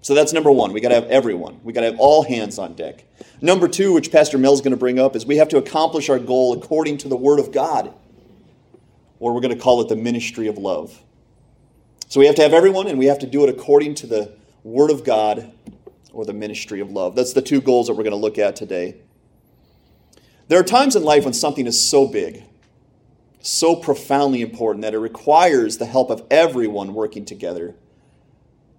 So 0.00 0.14
that's 0.14 0.32
number 0.32 0.50
one. 0.50 0.72
We 0.72 0.80
got 0.80 0.88
to 0.88 0.96
have 0.96 1.04
everyone. 1.04 1.60
We 1.62 1.72
got 1.72 1.82
to 1.82 1.90
have 1.90 2.00
all 2.00 2.24
hands 2.24 2.58
on 2.58 2.74
deck. 2.74 3.04
Number 3.40 3.68
two, 3.68 3.92
which 3.92 4.10
Pastor 4.10 4.38
Mel's 4.38 4.62
going 4.62 4.72
to 4.72 4.78
bring 4.78 4.98
up, 4.98 5.14
is 5.14 5.24
we 5.26 5.36
have 5.36 5.48
to 5.50 5.58
accomplish 5.58 6.08
our 6.08 6.18
goal 6.18 6.54
according 6.54 6.98
to 6.98 7.08
the 7.08 7.16
Word 7.16 7.38
of 7.38 7.52
God, 7.52 7.92
or 9.20 9.32
we're 9.32 9.40
going 9.40 9.54
to 9.54 9.60
call 9.62 9.80
it 9.82 9.88
the 9.88 9.96
ministry 9.96 10.48
of 10.48 10.58
love. 10.58 11.00
So 12.08 12.18
we 12.18 12.26
have 12.26 12.34
to 12.36 12.42
have 12.42 12.52
everyone, 12.52 12.88
and 12.88 12.98
we 12.98 13.06
have 13.06 13.20
to 13.20 13.26
do 13.26 13.44
it 13.44 13.50
according 13.50 13.94
to 13.96 14.06
the 14.06 14.32
Word 14.64 14.90
of 14.90 15.04
God 15.04 15.52
or 16.12 16.24
the 16.24 16.32
ministry 16.32 16.80
of 16.80 16.90
love. 16.90 17.14
That's 17.14 17.32
the 17.32 17.42
two 17.42 17.60
goals 17.60 17.86
that 17.86 17.94
we're 17.94 18.04
going 18.04 18.12
to 18.12 18.16
look 18.16 18.38
at 18.38 18.56
today. 18.56 18.96
There 20.48 20.58
are 20.58 20.64
times 20.64 20.96
in 20.96 21.02
life 21.02 21.24
when 21.24 21.32
something 21.32 21.66
is 21.66 21.80
so 21.80 22.06
big, 22.06 22.44
so 23.40 23.74
profoundly 23.74 24.42
important, 24.42 24.82
that 24.82 24.94
it 24.94 24.98
requires 24.98 25.78
the 25.78 25.86
help 25.86 26.10
of 26.10 26.24
everyone 26.30 26.94
working 26.94 27.24
together 27.24 27.74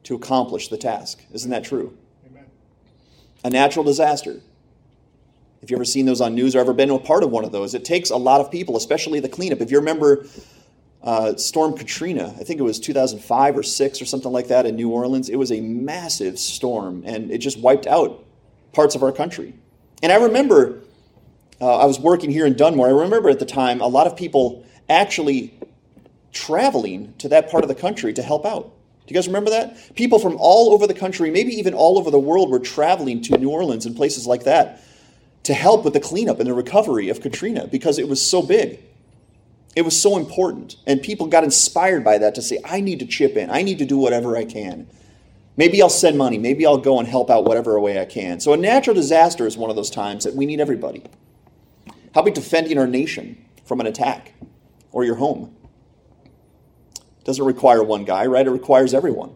to 0.03 0.15
accomplish 0.15 0.67
the 0.67 0.77
task. 0.77 1.23
Isn't 1.31 1.51
that 1.51 1.63
true? 1.63 1.97
Amen. 2.29 2.45
A 3.43 3.49
natural 3.49 3.85
disaster. 3.85 4.41
If 5.61 5.71
you've 5.71 5.77
ever 5.77 5.85
seen 5.85 6.05
those 6.05 6.19
on 6.19 6.35
news 6.35 6.55
or 6.55 6.59
ever 6.59 6.73
been 6.73 6.89
a 6.89 6.99
part 6.99 7.23
of 7.23 7.31
one 7.31 7.45
of 7.45 7.53
those, 7.53 7.73
it 7.73 7.85
takes 7.85 8.09
a 8.09 8.17
lot 8.17 8.41
of 8.41 8.51
people, 8.51 8.75
especially 8.75 9.21
the 9.21 9.29
cleanup. 9.29 9.61
If 9.61 9.71
you 9.71 9.79
remember 9.79 10.27
uh, 11.03 11.35
Storm 11.35 11.77
Katrina, 11.77 12.33
I 12.39 12.43
think 12.43 12.59
it 12.59 12.63
was 12.63 12.79
2005 12.79 13.57
or 13.57 13.63
6 13.63 14.01
or 14.01 14.05
something 14.05 14.31
like 14.31 14.47
that 14.47 14.65
in 14.65 14.75
New 14.75 14.89
Orleans, 14.89 15.29
it 15.29 15.35
was 15.35 15.51
a 15.51 15.59
massive 15.59 16.39
storm 16.39 17.03
and 17.05 17.29
it 17.29 17.39
just 17.39 17.59
wiped 17.59 17.87
out 17.87 18.25
parts 18.71 18.95
of 18.95 19.03
our 19.03 19.11
country. 19.11 19.53
And 20.01 20.11
I 20.11 20.15
remember, 20.15 20.79
uh, 21.59 21.77
I 21.77 21.85
was 21.85 21.99
working 21.99 22.31
here 22.31 22.45
in 22.45 22.55
Dunmore, 22.55 22.87
I 22.87 22.91
remember 22.91 23.29
at 23.29 23.39
the 23.39 23.45
time 23.45 23.81
a 23.81 23.87
lot 23.87 24.07
of 24.07 24.15
people 24.15 24.65
actually 24.89 25.53
traveling 26.31 27.13
to 27.17 27.29
that 27.29 27.51
part 27.51 27.63
of 27.63 27.67
the 27.67 27.75
country 27.75 28.13
to 28.13 28.23
help 28.23 28.45
out. 28.45 28.71
Do 29.05 29.13
you 29.13 29.15
guys 29.15 29.27
remember 29.27 29.49
that? 29.49 29.95
People 29.95 30.19
from 30.19 30.37
all 30.39 30.73
over 30.73 30.87
the 30.87 30.93
country, 30.93 31.29
maybe 31.29 31.51
even 31.53 31.73
all 31.73 31.97
over 31.97 32.09
the 32.09 32.19
world, 32.19 32.49
were 32.49 32.59
traveling 32.59 33.21
to 33.23 33.37
New 33.37 33.49
Orleans 33.49 33.85
and 33.85 33.95
places 33.95 34.25
like 34.25 34.45
that 34.45 34.81
to 35.43 35.53
help 35.53 35.83
with 35.83 35.93
the 35.93 35.99
cleanup 35.99 36.39
and 36.39 36.47
the 36.47 36.53
recovery 36.53 37.09
of 37.09 37.19
Katrina 37.19 37.67
because 37.67 37.99
it 37.99 38.07
was 38.07 38.25
so 38.25 38.41
big. 38.41 38.79
It 39.75 39.83
was 39.83 39.99
so 39.99 40.17
important. 40.17 40.75
And 40.85 41.01
people 41.01 41.27
got 41.27 41.43
inspired 41.43 42.03
by 42.03 42.17
that 42.19 42.35
to 42.35 42.41
say, 42.41 42.59
I 42.63 42.79
need 42.79 42.99
to 42.99 43.05
chip 43.05 43.35
in. 43.35 43.49
I 43.49 43.63
need 43.63 43.79
to 43.79 43.85
do 43.85 43.97
whatever 43.97 44.37
I 44.37 44.45
can. 44.45 44.87
Maybe 45.55 45.81
I'll 45.81 45.89
send 45.89 46.17
money. 46.17 46.37
Maybe 46.37 46.65
I'll 46.65 46.77
go 46.77 46.99
and 46.99 47.07
help 47.07 47.29
out 47.29 47.45
whatever 47.45 47.79
way 47.79 47.99
I 47.99 48.05
can. 48.05 48.39
So 48.39 48.53
a 48.53 48.57
natural 48.57 48.95
disaster 48.95 49.45
is 49.45 49.57
one 49.57 49.69
of 49.69 49.75
those 49.75 49.89
times 49.89 50.23
that 50.23 50.35
we 50.35 50.45
need 50.45 50.59
everybody. 50.59 51.03
How 52.13 52.21
about 52.21 52.35
defending 52.35 52.77
our 52.77 52.87
nation 52.87 53.43
from 53.65 53.79
an 53.79 53.87
attack 53.87 54.33
or 54.91 55.03
your 55.03 55.15
home? 55.15 55.55
It 56.95 57.25
doesn't 57.25 57.45
require 57.45 57.83
one 57.83 58.03
guy, 58.03 58.25
right? 58.25 58.45
It 58.45 58.51
requires 58.51 58.93
everyone. 58.93 59.35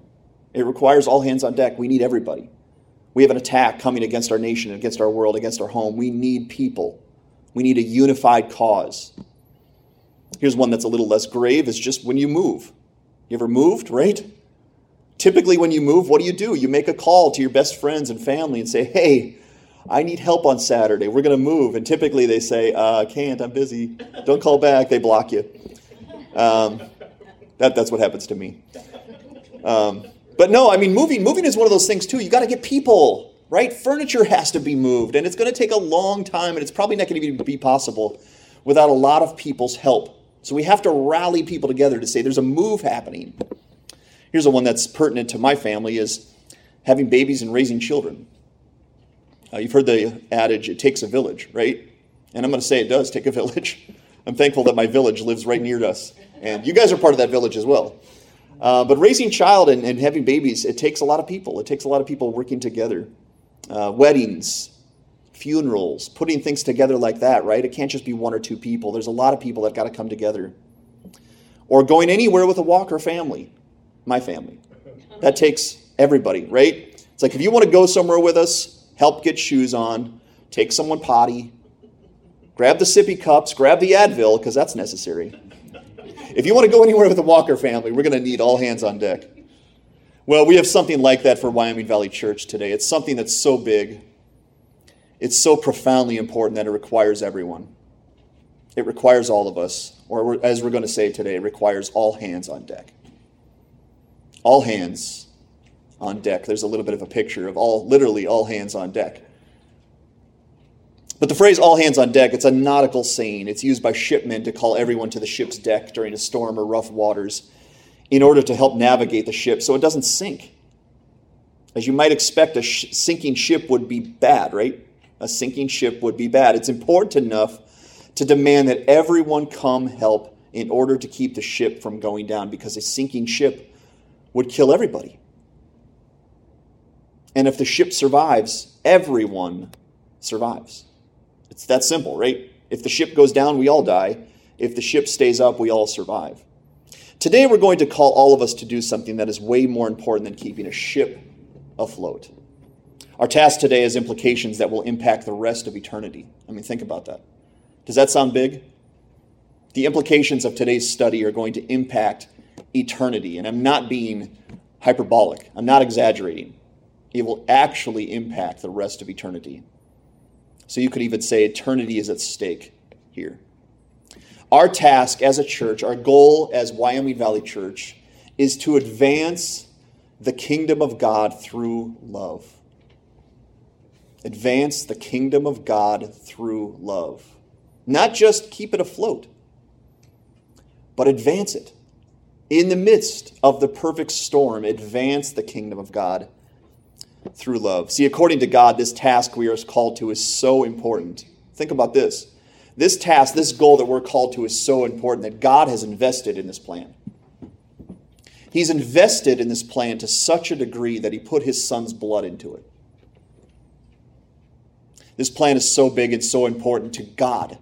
It 0.53 0.65
requires 0.65 1.07
all 1.07 1.21
hands 1.21 1.43
on 1.43 1.53
deck. 1.55 1.77
We 1.77 1.87
need 1.87 2.01
everybody. 2.01 2.49
We 3.13 3.23
have 3.23 3.31
an 3.31 3.37
attack 3.37 3.79
coming 3.79 4.03
against 4.03 4.31
our 4.31 4.37
nation, 4.37 4.73
against 4.73 5.01
our 5.01 5.09
world, 5.09 5.35
against 5.35 5.61
our 5.61 5.67
home. 5.67 5.97
We 5.97 6.11
need 6.11 6.49
people. 6.49 7.03
We 7.53 7.63
need 7.63 7.77
a 7.77 7.81
unified 7.81 8.51
cause. 8.51 9.13
Here's 10.39 10.55
one 10.55 10.69
that's 10.69 10.83
a 10.83 10.87
little 10.87 11.07
less 11.07 11.25
grave. 11.25 11.67
It's 11.67 11.79
just 11.79 12.05
when 12.05 12.17
you 12.17 12.27
move. 12.27 12.71
You 13.29 13.37
ever 13.37 13.47
moved, 13.47 13.89
right? 13.89 14.25
Typically, 15.17 15.57
when 15.57 15.71
you 15.71 15.81
move, 15.81 16.09
what 16.09 16.19
do 16.19 16.25
you 16.25 16.33
do? 16.33 16.53
You 16.53 16.67
make 16.67 16.87
a 16.87 16.93
call 16.93 17.31
to 17.31 17.41
your 17.41 17.49
best 17.49 17.79
friends 17.81 18.09
and 18.09 18.21
family 18.21 18.59
and 18.59 18.69
say, 18.69 18.83
hey, 18.83 19.37
I 19.89 20.03
need 20.03 20.19
help 20.19 20.45
on 20.45 20.59
Saturday. 20.59 21.07
We're 21.07 21.21
going 21.21 21.37
to 21.37 21.43
move. 21.43 21.75
And 21.75 21.85
typically 21.85 22.25
they 22.25 22.39
say, 22.39 22.73
uh, 22.73 23.05
can't, 23.05 23.41
I'm 23.41 23.51
busy. 23.51 23.97
Don't 24.25 24.41
call 24.41 24.57
back. 24.59 24.89
They 24.89 24.99
block 24.99 25.31
you. 25.31 25.49
Um, 26.35 26.81
that, 27.57 27.75
that's 27.75 27.91
what 27.91 27.99
happens 27.99 28.27
to 28.27 28.35
me. 28.35 28.61
Um, 29.63 30.05
but 30.37 30.51
no, 30.51 30.69
I 30.69 30.77
mean, 30.77 30.93
moving, 30.93 31.23
moving 31.23 31.45
is 31.45 31.57
one 31.57 31.65
of 31.65 31.71
those 31.71 31.87
things 31.87 32.05
too. 32.05 32.19
You 32.19 32.29
got 32.29 32.41
to 32.41 32.47
get 32.47 32.61
people, 32.61 33.33
right? 33.49 33.73
Furniture 33.73 34.23
has 34.23 34.51
to 34.51 34.59
be 34.59 34.75
moved, 34.75 35.15
and 35.15 35.25
it's 35.25 35.35
going 35.35 35.51
to 35.51 35.57
take 35.57 35.71
a 35.71 35.77
long 35.77 36.23
time, 36.23 36.51
and 36.51 36.59
it's 36.59 36.71
probably 36.71 36.95
not 36.95 37.07
going 37.07 37.37
to 37.37 37.43
be 37.43 37.57
possible 37.57 38.21
without 38.63 38.89
a 38.89 38.93
lot 38.93 39.23
of 39.23 39.35
people's 39.35 39.77
help. 39.77 40.16
So 40.41 40.55
we 40.55 40.63
have 40.63 40.81
to 40.83 40.91
rally 40.91 41.43
people 41.43 41.67
together 41.67 41.99
to 41.99 42.07
say 42.07 42.21
there's 42.21 42.37
a 42.37 42.41
move 42.41 42.81
happening. 42.81 43.33
Here's 44.31 44.45
the 44.45 44.51
one 44.51 44.63
that's 44.63 44.87
pertinent 44.87 45.29
to 45.31 45.37
my 45.37 45.55
family 45.55 45.97
is 45.97 46.31
having 46.83 47.09
babies 47.09 47.41
and 47.41 47.51
raising 47.51 47.79
children. 47.79 48.27
Uh, 49.51 49.57
you've 49.57 49.71
heard 49.71 49.85
the 49.85 50.21
adage, 50.31 50.69
it 50.69 50.79
takes 50.79 51.03
a 51.03 51.07
village, 51.07 51.49
right? 51.53 51.89
And 52.33 52.45
I'm 52.45 52.51
going 52.51 52.61
to 52.61 52.67
say 52.67 52.79
it 52.81 52.89
does 52.89 53.11
take 53.11 53.25
a 53.25 53.31
village. 53.41 53.89
I'm 54.25 54.35
thankful 54.35 54.63
that 54.65 54.75
my 54.75 54.87
village 54.87 55.21
lives 55.21 55.45
right 55.45 55.61
near 55.61 55.83
us. 55.83 56.13
And 56.41 56.65
you 56.67 56.73
guys 56.73 56.91
are 56.91 56.97
part 56.97 57.13
of 57.13 57.17
that 57.19 57.29
village 57.29 57.57
as 57.57 57.65
well. 57.65 57.95
Uh, 58.59 58.83
but 58.83 58.97
raising 58.97 59.29
child 59.29 59.69
and, 59.69 59.83
and, 59.83 59.99
having 59.99 60.25
babies, 60.25 60.65
it 60.65 60.77
takes 60.77 61.01
a 61.01 61.05
lot 61.05 61.19
of 61.19 61.27
people. 61.27 61.59
It 61.59 61.67
takes 61.67 61.83
a 61.83 61.87
lot 61.87 62.01
of 62.01 62.07
people 62.07 62.33
working 62.33 62.59
together. 62.59 63.07
Uh, 63.69 63.91
weddings, 63.93 64.71
funerals, 65.37 66.09
putting 66.09 66.41
things 66.41 66.63
together 66.63 66.97
like 66.97 67.19
that, 67.19 67.45
right? 67.45 67.63
It 67.63 67.71
can't 67.71 67.91
just 67.91 68.05
be 68.05 68.13
one 68.13 68.33
or 68.33 68.39
two 68.39 68.57
people. 68.57 68.91
There's 68.91 69.07
a 69.07 69.11
lot 69.11 69.33
of 69.33 69.39
people 69.39 69.63
that 69.63 69.75
got 69.75 69.83
to 69.83 69.91
come 69.91 70.09
together. 70.09 70.51
Or 71.67 71.83
going 71.83 72.09
anywhere 72.09 72.47
with 72.47 72.57
a 72.57 72.63
Walker 72.63 72.97
family, 72.97 73.51
my 74.05 74.19
family. 74.19 74.59
That 75.21 75.35
takes 75.35 75.77
everybody, 75.99 76.45
right? 76.45 77.05
It's 77.13 77.21
like 77.21 77.35
if 77.35 77.41
you 77.41 77.51
want 77.51 77.65
to 77.65 77.71
go 77.71 77.85
somewhere 77.85 78.19
with 78.19 78.35
us, 78.35 78.85
help 78.95 79.23
get 79.23 79.37
shoes 79.37 79.73
on, 79.73 80.19
take 80.49 80.71
someone 80.71 80.99
potty, 80.99 81.51
grab 82.55 82.79
the 82.79 82.85
sippy 82.85 83.19
cups, 83.19 83.53
grab 83.53 83.79
the 83.79 83.91
Advil, 83.91 84.39
because 84.39 84.55
that's 84.55 84.75
necessary. 84.75 85.39
If 86.35 86.45
you 86.45 86.55
want 86.55 86.65
to 86.65 86.71
go 86.71 86.83
anywhere 86.83 87.07
with 87.07 87.17
the 87.17 87.23
Walker 87.23 87.57
family, 87.57 87.91
we're 87.91 88.03
going 88.03 88.13
to 88.13 88.19
need 88.19 88.41
all 88.41 88.57
hands 88.57 88.83
on 88.83 88.97
deck. 88.97 89.23
Well, 90.25 90.45
we 90.45 90.55
have 90.55 90.67
something 90.67 91.01
like 91.01 91.23
that 91.23 91.39
for 91.39 91.49
Wyoming 91.49 91.87
Valley 91.87 92.09
Church 92.09 92.47
today. 92.47 92.71
It's 92.71 92.85
something 92.85 93.15
that's 93.15 93.35
so 93.35 93.57
big, 93.57 94.01
it's 95.19 95.37
so 95.37 95.57
profoundly 95.57 96.17
important 96.17 96.55
that 96.55 96.67
it 96.67 96.71
requires 96.71 97.23
everyone. 97.23 97.67
It 98.75 98.85
requires 98.85 99.29
all 99.29 99.47
of 99.47 99.57
us, 99.57 99.99
or 100.07 100.43
as 100.45 100.61
we're 100.61 100.69
going 100.69 100.83
to 100.83 100.87
say 100.87 101.11
today, 101.11 101.35
it 101.35 101.41
requires 101.41 101.89
all 101.89 102.13
hands 102.13 102.47
on 102.47 102.65
deck. 102.65 102.93
All 104.43 104.61
hands 104.61 105.27
on 105.99 106.21
deck. 106.21 106.45
There's 106.45 106.63
a 106.63 106.67
little 106.67 106.85
bit 106.85 106.93
of 106.93 107.01
a 107.01 107.07
picture 107.07 107.47
of 107.47 107.57
all, 107.57 107.87
literally 107.87 108.27
all 108.27 108.45
hands 108.45 108.75
on 108.75 108.91
deck. 108.91 109.21
But 111.19 111.29
the 111.29 111.35
phrase 111.35 111.57
all 111.57 111.77
hands 111.77 111.97
on 111.97 112.11
deck, 112.11 112.33
it's 112.33 112.45
a 112.45 112.51
nautical 112.51 113.03
saying. 113.03 113.47
It's 113.47 113.63
used 113.63 113.81
by 113.81 113.93
shipmen 113.93 114.43
to 114.43 114.51
call 114.51 114.75
everyone 114.75 115.09
to 115.11 115.19
the 115.19 115.25
ship's 115.25 115.57
deck 115.57 115.93
during 115.93 116.13
a 116.13 116.17
storm 116.17 116.59
or 116.59 116.65
rough 116.65 116.91
waters 116.91 117.49
in 118.11 118.21
order 118.21 118.43
to 118.43 118.55
help 118.55 118.75
navigate 118.75 119.25
the 119.25 119.31
ship 119.31 119.63
so 119.63 119.73
it 119.73 119.81
doesn't 119.81 120.03
sink. 120.03 120.53
As 121.75 121.87
you 121.87 121.93
might 121.93 122.11
expect, 122.11 122.57
a 122.57 122.61
sh- 122.61 122.91
sinking 122.91 123.35
ship 123.35 123.69
would 123.69 123.87
be 123.87 123.99
bad, 123.99 124.53
right? 124.53 124.86
A 125.19 125.27
sinking 125.27 125.67
ship 125.67 126.01
would 126.01 126.17
be 126.17 126.27
bad. 126.27 126.55
It's 126.55 126.69
important 126.69 127.15
enough 127.15 127.59
to 128.15 128.25
demand 128.25 128.69
that 128.69 128.89
everyone 128.89 129.47
come 129.47 129.87
help 129.87 130.37
in 130.53 130.69
order 130.69 130.97
to 130.97 131.07
keep 131.07 131.35
the 131.35 131.41
ship 131.41 131.81
from 131.81 131.99
going 131.99 132.25
down 132.25 132.49
because 132.49 132.77
a 132.77 132.81
sinking 132.81 133.25
ship 133.25 133.75
would 134.33 134.49
kill 134.49 134.73
everybody. 134.73 135.19
And 137.35 137.47
if 137.47 137.57
the 137.57 137.65
ship 137.65 137.93
survives, 137.93 138.77
everyone 138.83 139.71
survives. 140.19 140.85
It's 141.49 141.65
that 141.67 141.83
simple, 141.83 142.17
right? 142.17 142.51
If 142.69 142.83
the 142.83 142.89
ship 142.89 143.15
goes 143.15 143.31
down, 143.31 143.57
we 143.57 143.67
all 143.67 143.83
die. 143.83 144.27
If 144.57 144.75
the 144.75 144.81
ship 144.81 145.07
stays 145.07 145.39
up, 145.39 145.59
we 145.59 145.69
all 145.69 145.87
survive. 145.87 146.43
Today, 147.19 147.47
we're 147.47 147.57
going 147.57 147.79
to 147.79 147.85
call 147.85 148.11
all 148.13 148.33
of 148.33 148.41
us 148.41 148.53
to 148.55 148.65
do 148.65 148.81
something 148.81 149.17
that 149.17 149.29
is 149.29 149.39
way 149.39 149.65
more 149.65 149.87
important 149.87 150.25
than 150.25 150.35
keeping 150.35 150.65
a 150.65 150.71
ship 150.71 151.19
afloat. 151.79 152.31
Our 153.19 153.27
task 153.27 153.59
today 153.59 153.81
has 153.81 153.95
implications 153.95 154.59
that 154.59 154.69
will 154.69 154.83
impact 154.83 155.25
the 155.25 155.31
rest 155.31 155.65
of 155.65 155.75
eternity. 155.75 156.27
I 156.47 156.51
mean, 156.51 156.63
think 156.63 156.81
about 156.81 157.05
that. 157.05 157.21
Does 157.85 157.95
that 157.95 158.09
sound 158.09 158.33
big? 158.33 158.63
The 159.73 159.85
implications 159.85 160.45
of 160.45 160.55
today's 160.55 160.89
study 160.89 161.23
are 161.25 161.31
going 161.31 161.53
to 161.53 161.65
impact 161.71 162.27
eternity, 162.75 163.37
and 163.37 163.47
I'm 163.47 163.63
not 163.63 163.89
being 163.89 164.37
hyperbolic, 164.81 165.49
I'm 165.55 165.65
not 165.65 165.81
exaggerating. 165.81 166.53
It 167.13 167.25
will 167.25 167.43
actually 167.47 168.13
impact 168.13 168.61
the 168.61 168.69
rest 168.69 169.01
of 169.01 169.09
eternity. 169.09 169.63
So 170.67 170.81
you 170.81 170.89
could 170.89 171.01
even 171.01 171.21
say 171.21 171.45
eternity 171.45 171.97
is 171.97 172.09
at 172.09 172.19
stake 172.19 172.73
here. 173.09 173.39
Our 174.51 174.67
task 174.67 175.21
as 175.21 175.39
a 175.39 175.43
church, 175.43 175.83
our 175.83 175.95
goal 175.95 176.51
as 176.53 176.71
Wyoming 176.71 177.17
Valley 177.17 177.41
Church, 177.41 177.95
is 178.37 178.57
to 178.57 178.75
advance 178.75 179.67
the 180.19 180.33
kingdom 180.33 180.81
of 180.81 180.99
God 180.99 181.41
through 181.41 181.95
love. 182.01 182.56
Advance 184.23 184.83
the 184.83 184.95
kingdom 184.95 185.45
of 185.45 185.65
God 185.65 186.13
through 186.13 186.77
love. 186.79 187.23
Not 187.85 188.13
just 188.13 188.51
keep 188.51 188.73
it 188.73 188.81
afloat, 188.81 189.27
but 190.95 191.07
advance 191.07 191.55
it. 191.55 191.73
In 192.49 192.69
the 192.69 192.75
midst 192.75 193.37
of 193.43 193.59
the 193.59 193.67
perfect 193.67 194.11
storm, 194.11 194.65
advance 194.65 195.31
the 195.31 195.43
kingdom 195.43 195.79
of 195.79 195.91
God 195.91 196.29
through 197.33 197.59
love. 197.59 197.91
See, 197.91 198.05
according 198.05 198.39
to 198.39 198.47
God, 198.47 198.77
this 198.77 198.93
task 198.93 199.35
we 199.35 199.47
are 199.47 199.57
called 199.57 199.97
to 199.97 200.09
is 200.11 200.23
so 200.23 200.63
important. 200.63 201.25
Think 201.53 201.71
about 201.71 201.93
this. 201.93 202.27
This 202.75 202.95
task, 202.95 203.33
this 203.33 203.51
goal 203.51 203.77
that 203.77 203.85
we're 203.85 204.01
called 204.01 204.33
to 204.33 204.45
is 204.45 204.59
so 204.59 204.85
important 204.85 205.23
that 205.23 205.39
God 205.39 205.67
has 205.67 205.83
invested 205.83 206.37
in 206.37 206.47
this 206.47 206.59
plan. 206.59 206.93
He's 208.51 208.69
invested 208.69 209.39
in 209.39 209.49
this 209.49 209.63
plan 209.63 209.97
to 209.97 210.07
such 210.07 210.51
a 210.51 210.55
degree 210.55 210.99
that 210.99 211.11
he 211.11 211.19
put 211.19 211.43
his 211.43 211.67
son's 211.67 211.93
blood 211.93 212.23
into 212.23 212.55
it. 212.55 212.69
This 215.17 215.29
plan 215.29 215.57
is 215.57 215.69
so 215.69 215.89
big 215.89 216.13
and 216.13 216.23
so 216.23 216.45
important 216.45 216.93
to 216.93 217.03
God 217.03 217.57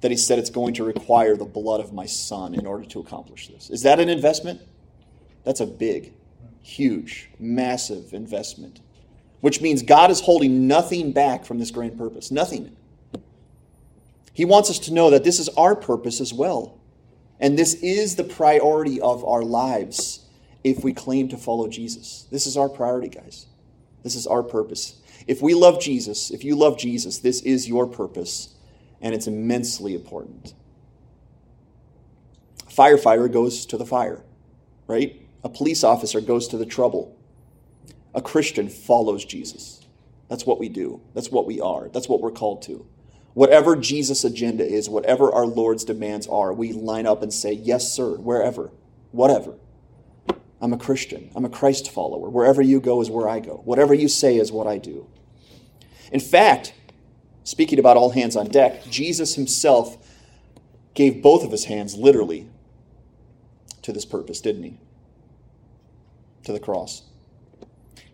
that 0.00 0.10
he 0.10 0.16
said 0.16 0.38
it's 0.38 0.50
going 0.50 0.74
to 0.74 0.84
require 0.84 1.36
the 1.36 1.44
blood 1.44 1.80
of 1.80 1.92
my 1.92 2.06
son 2.06 2.54
in 2.54 2.66
order 2.66 2.84
to 2.84 3.00
accomplish 3.00 3.48
this. 3.48 3.68
Is 3.70 3.82
that 3.82 4.00
an 4.00 4.08
investment? 4.08 4.60
That's 5.44 5.60
a 5.60 5.66
big, 5.66 6.12
huge, 6.62 7.30
massive 7.38 8.12
investment, 8.14 8.80
which 9.40 9.60
means 9.60 9.82
God 9.82 10.10
is 10.10 10.20
holding 10.20 10.66
nothing 10.68 11.12
back 11.12 11.44
from 11.44 11.58
this 11.58 11.70
grand 11.70 11.98
purpose. 11.98 12.30
Nothing. 12.30 12.76
He 14.32 14.44
wants 14.44 14.70
us 14.70 14.78
to 14.80 14.92
know 14.92 15.10
that 15.10 15.24
this 15.24 15.38
is 15.38 15.48
our 15.50 15.74
purpose 15.74 16.20
as 16.20 16.32
well. 16.34 16.78
And 17.40 17.58
this 17.58 17.74
is 17.74 18.16
the 18.16 18.24
priority 18.24 19.00
of 19.00 19.24
our 19.24 19.42
lives 19.42 20.26
if 20.62 20.84
we 20.84 20.92
claim 20.92 21.28
to 21.28 21.36
follow 21.36 21.68
Jesus. 21.68 22.26
This 22.30 22.46
is 22.46 22.56
our 22.56 22.68
priority, 22.68 23.08
guys. 23.08 23.46
This 24.02 24.14
is 24.14 24.26
our 24.26 24.42
purpose. 24.42 25.00
If 25.26 25.40
we 25.40 25.54
love 25.54 25.80
Jesus, 25.80 26.30
if 26.30 26.44
you 26.44 26.54
love 26.54 26.78
Jesus, 26.78 27.18
this 27.18 27.40
is 27.42 27.68
your 27.68 27.86
purpose 27.86 28.54
and 29.00 29.14
it's 29.14 29.26
immensely 29.26 29.94
important. 29.94 30.54
A 32.66 32.70
firefighter 32.70 33.30
goes 33.30 33.66
to 33.66 33.76
the 33.76 33.86
fire, 33.86 34.22
right? 34.86 35.20
A 35.42 35.48
police 35.48 35.84
officer 35.84 36.20
goes 36.20 36.48
to 36.48 36.56
the 36.56 36.66
trouble. 36.66 37.16
A 38.14 38.22
Christian 38.22 38.68
follows 38.68 39.24
Jesus. 39.24 39.84
That's 40.28 40.46
what 40.46 40.58
we 40.58 40.68
do. 40.68 41.00
That's 41.14 41.30
what 41.30 41.46
we 41.46 41.60
are. 41.60 41.88
That's 41.88 42.08
what 42.08 42.20
we're 42.20 42.30
called 42.30 42.62
to. 42.62 42.86
Whatever 43.34 43.76
Jesus' 43.76 44.24
agenda 44.24 44.64
is, 44.64 44.88
whatever 44.88 45.32
our 45.32 45.46
Lord's 45.46 45.84
demands 45.84 46.26
are, 46.28 46.52
we 46.52 46.72
line 46.72 47.06
up 47.06 47.22
and 47.22 47.32
say, 47.32 47.52
Yes, 47.52 47.92
sir, 47.92 48.16
wherever, 48.16 48.70
whatever. 49.10 49.54
I'm 50.64 50.72
a 50.72 50.78
Christian. 50.78 51.30
I'm 51.36 51.44
a 51.44 51.50
Christ 51.50 51.90
follower. 51.90 52.28
Wherever 52.28 52.62
you 52.62 52.80
go 52.80 53.00
is 53.00 53.10
where 53.10 53.28
I 53.28 53.38
go. 53.38 53.60
Whatever 53.64 53.94
you 53.94 54.08
say 54.08 54.36
is 54.36 54.50
what 54.50 54.66
I 54.66 54.78
do. 54.78 55.06
In 56.10 56.20
fact, 56.20 56.72
Speaking 57.44 57.78
about 57.78 57.98
all 57.98 58.10
hands 58.10 58.36
on 58.36 58.48
deck, 58.48 58.84
Jesus 58.86 59.34
himself 59.34 59.98
gave 60.94 61.22
both 61.22 61.44
of 61.44 61.50
his 61.50 61.66
hands 61.66 61.94
literally 61.94 62.48
to 63.82 63.92
this 63.92 64.06
purpose, 64.06 64.40
didn't 64.40 64.62
he? 64.62 64.78
To 66.44 66.52
the 66.52 66.58
cross. 66.58 67.02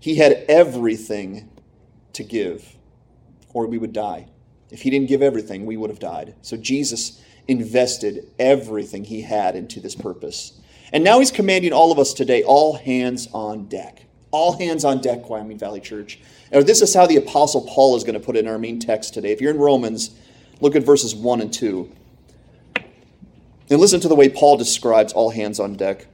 He 0.00 0.16
had 0.16 0.44
everything 0.48 1.48
to 2.12 2.24
give, 2.24 2.76
or 3.54 3.66
we 3.66 3.78
would 3.78 3.92
die. 3.92 4.26
If 4.70 4.82
he 4.82 4.90
didn't 4.90 5.08
give 5.08 5.22
everything, 5.22 5.64
we 5.64 5.76
would 5.76 5.90
have 5.90 6.00
died. 6.00 6.34
So 6.42 6.56
Jesus 6.56 7.22
invested 7.46 8.26
everything 8.38 9.04
he 9.04 9.22
had 9.22 9.54
into 9.54 9.78
this 9.80 9.94
purpose. 9.94 10.59
And 10.92 11.04
now 11.04 11.18
he's 11.20 11.30
commanding 11.30 11.72
all 11.72 11.92
of 11.92 11.98
us 11.98 12.12
today, 12.12 12.42
all 12.42 12.76
hands 12.76 13.28
on 13.32 13.66
deck. 13.66 14.06
All 14.32 14.58
hands 14.58 14.84
on 14.84 15.00
deck, 15.00 15.28
Wyoming 15.28 15.58
Valley 15.58 15.80
Church. 15.80 16.20
And 16.52 16.66
this 16.66 16.82
is 16.82 16.94
how 16.94 17.06
the 17.06 17.16
Apostle 17.16 17.62
Paul 17.62 17.96
is 17.96 18.04
going 18.04 18.14
to 18.14 18.20
put 18.20 18.36
it 18.36 18.40
in 18.40 18.48
our 18.48 18.58
main 18.58 18.78
text 18.78 19.14
today. 19.14 19.32
If 19.32 19.40
you're 19.40 19.50
in 19.50 19.58
Romans, 19.58 20.10
look 20.60 20.76
at 20.76 20.84
verses 20.84 21.14
1 21.14 21.40
and 21.40 21.52
2. 21.52 21.90
And 23.70 23.80
listen 23.80 24.00
to 24.00 24.08
the 24.08 24.16
way 24.16 24.28
Paul 24.28 24.56
describes 24.56 25.12
all 25.12 25.30
hands 25.30 25.60
on 25.60 25.74
deck. 25.74 26.06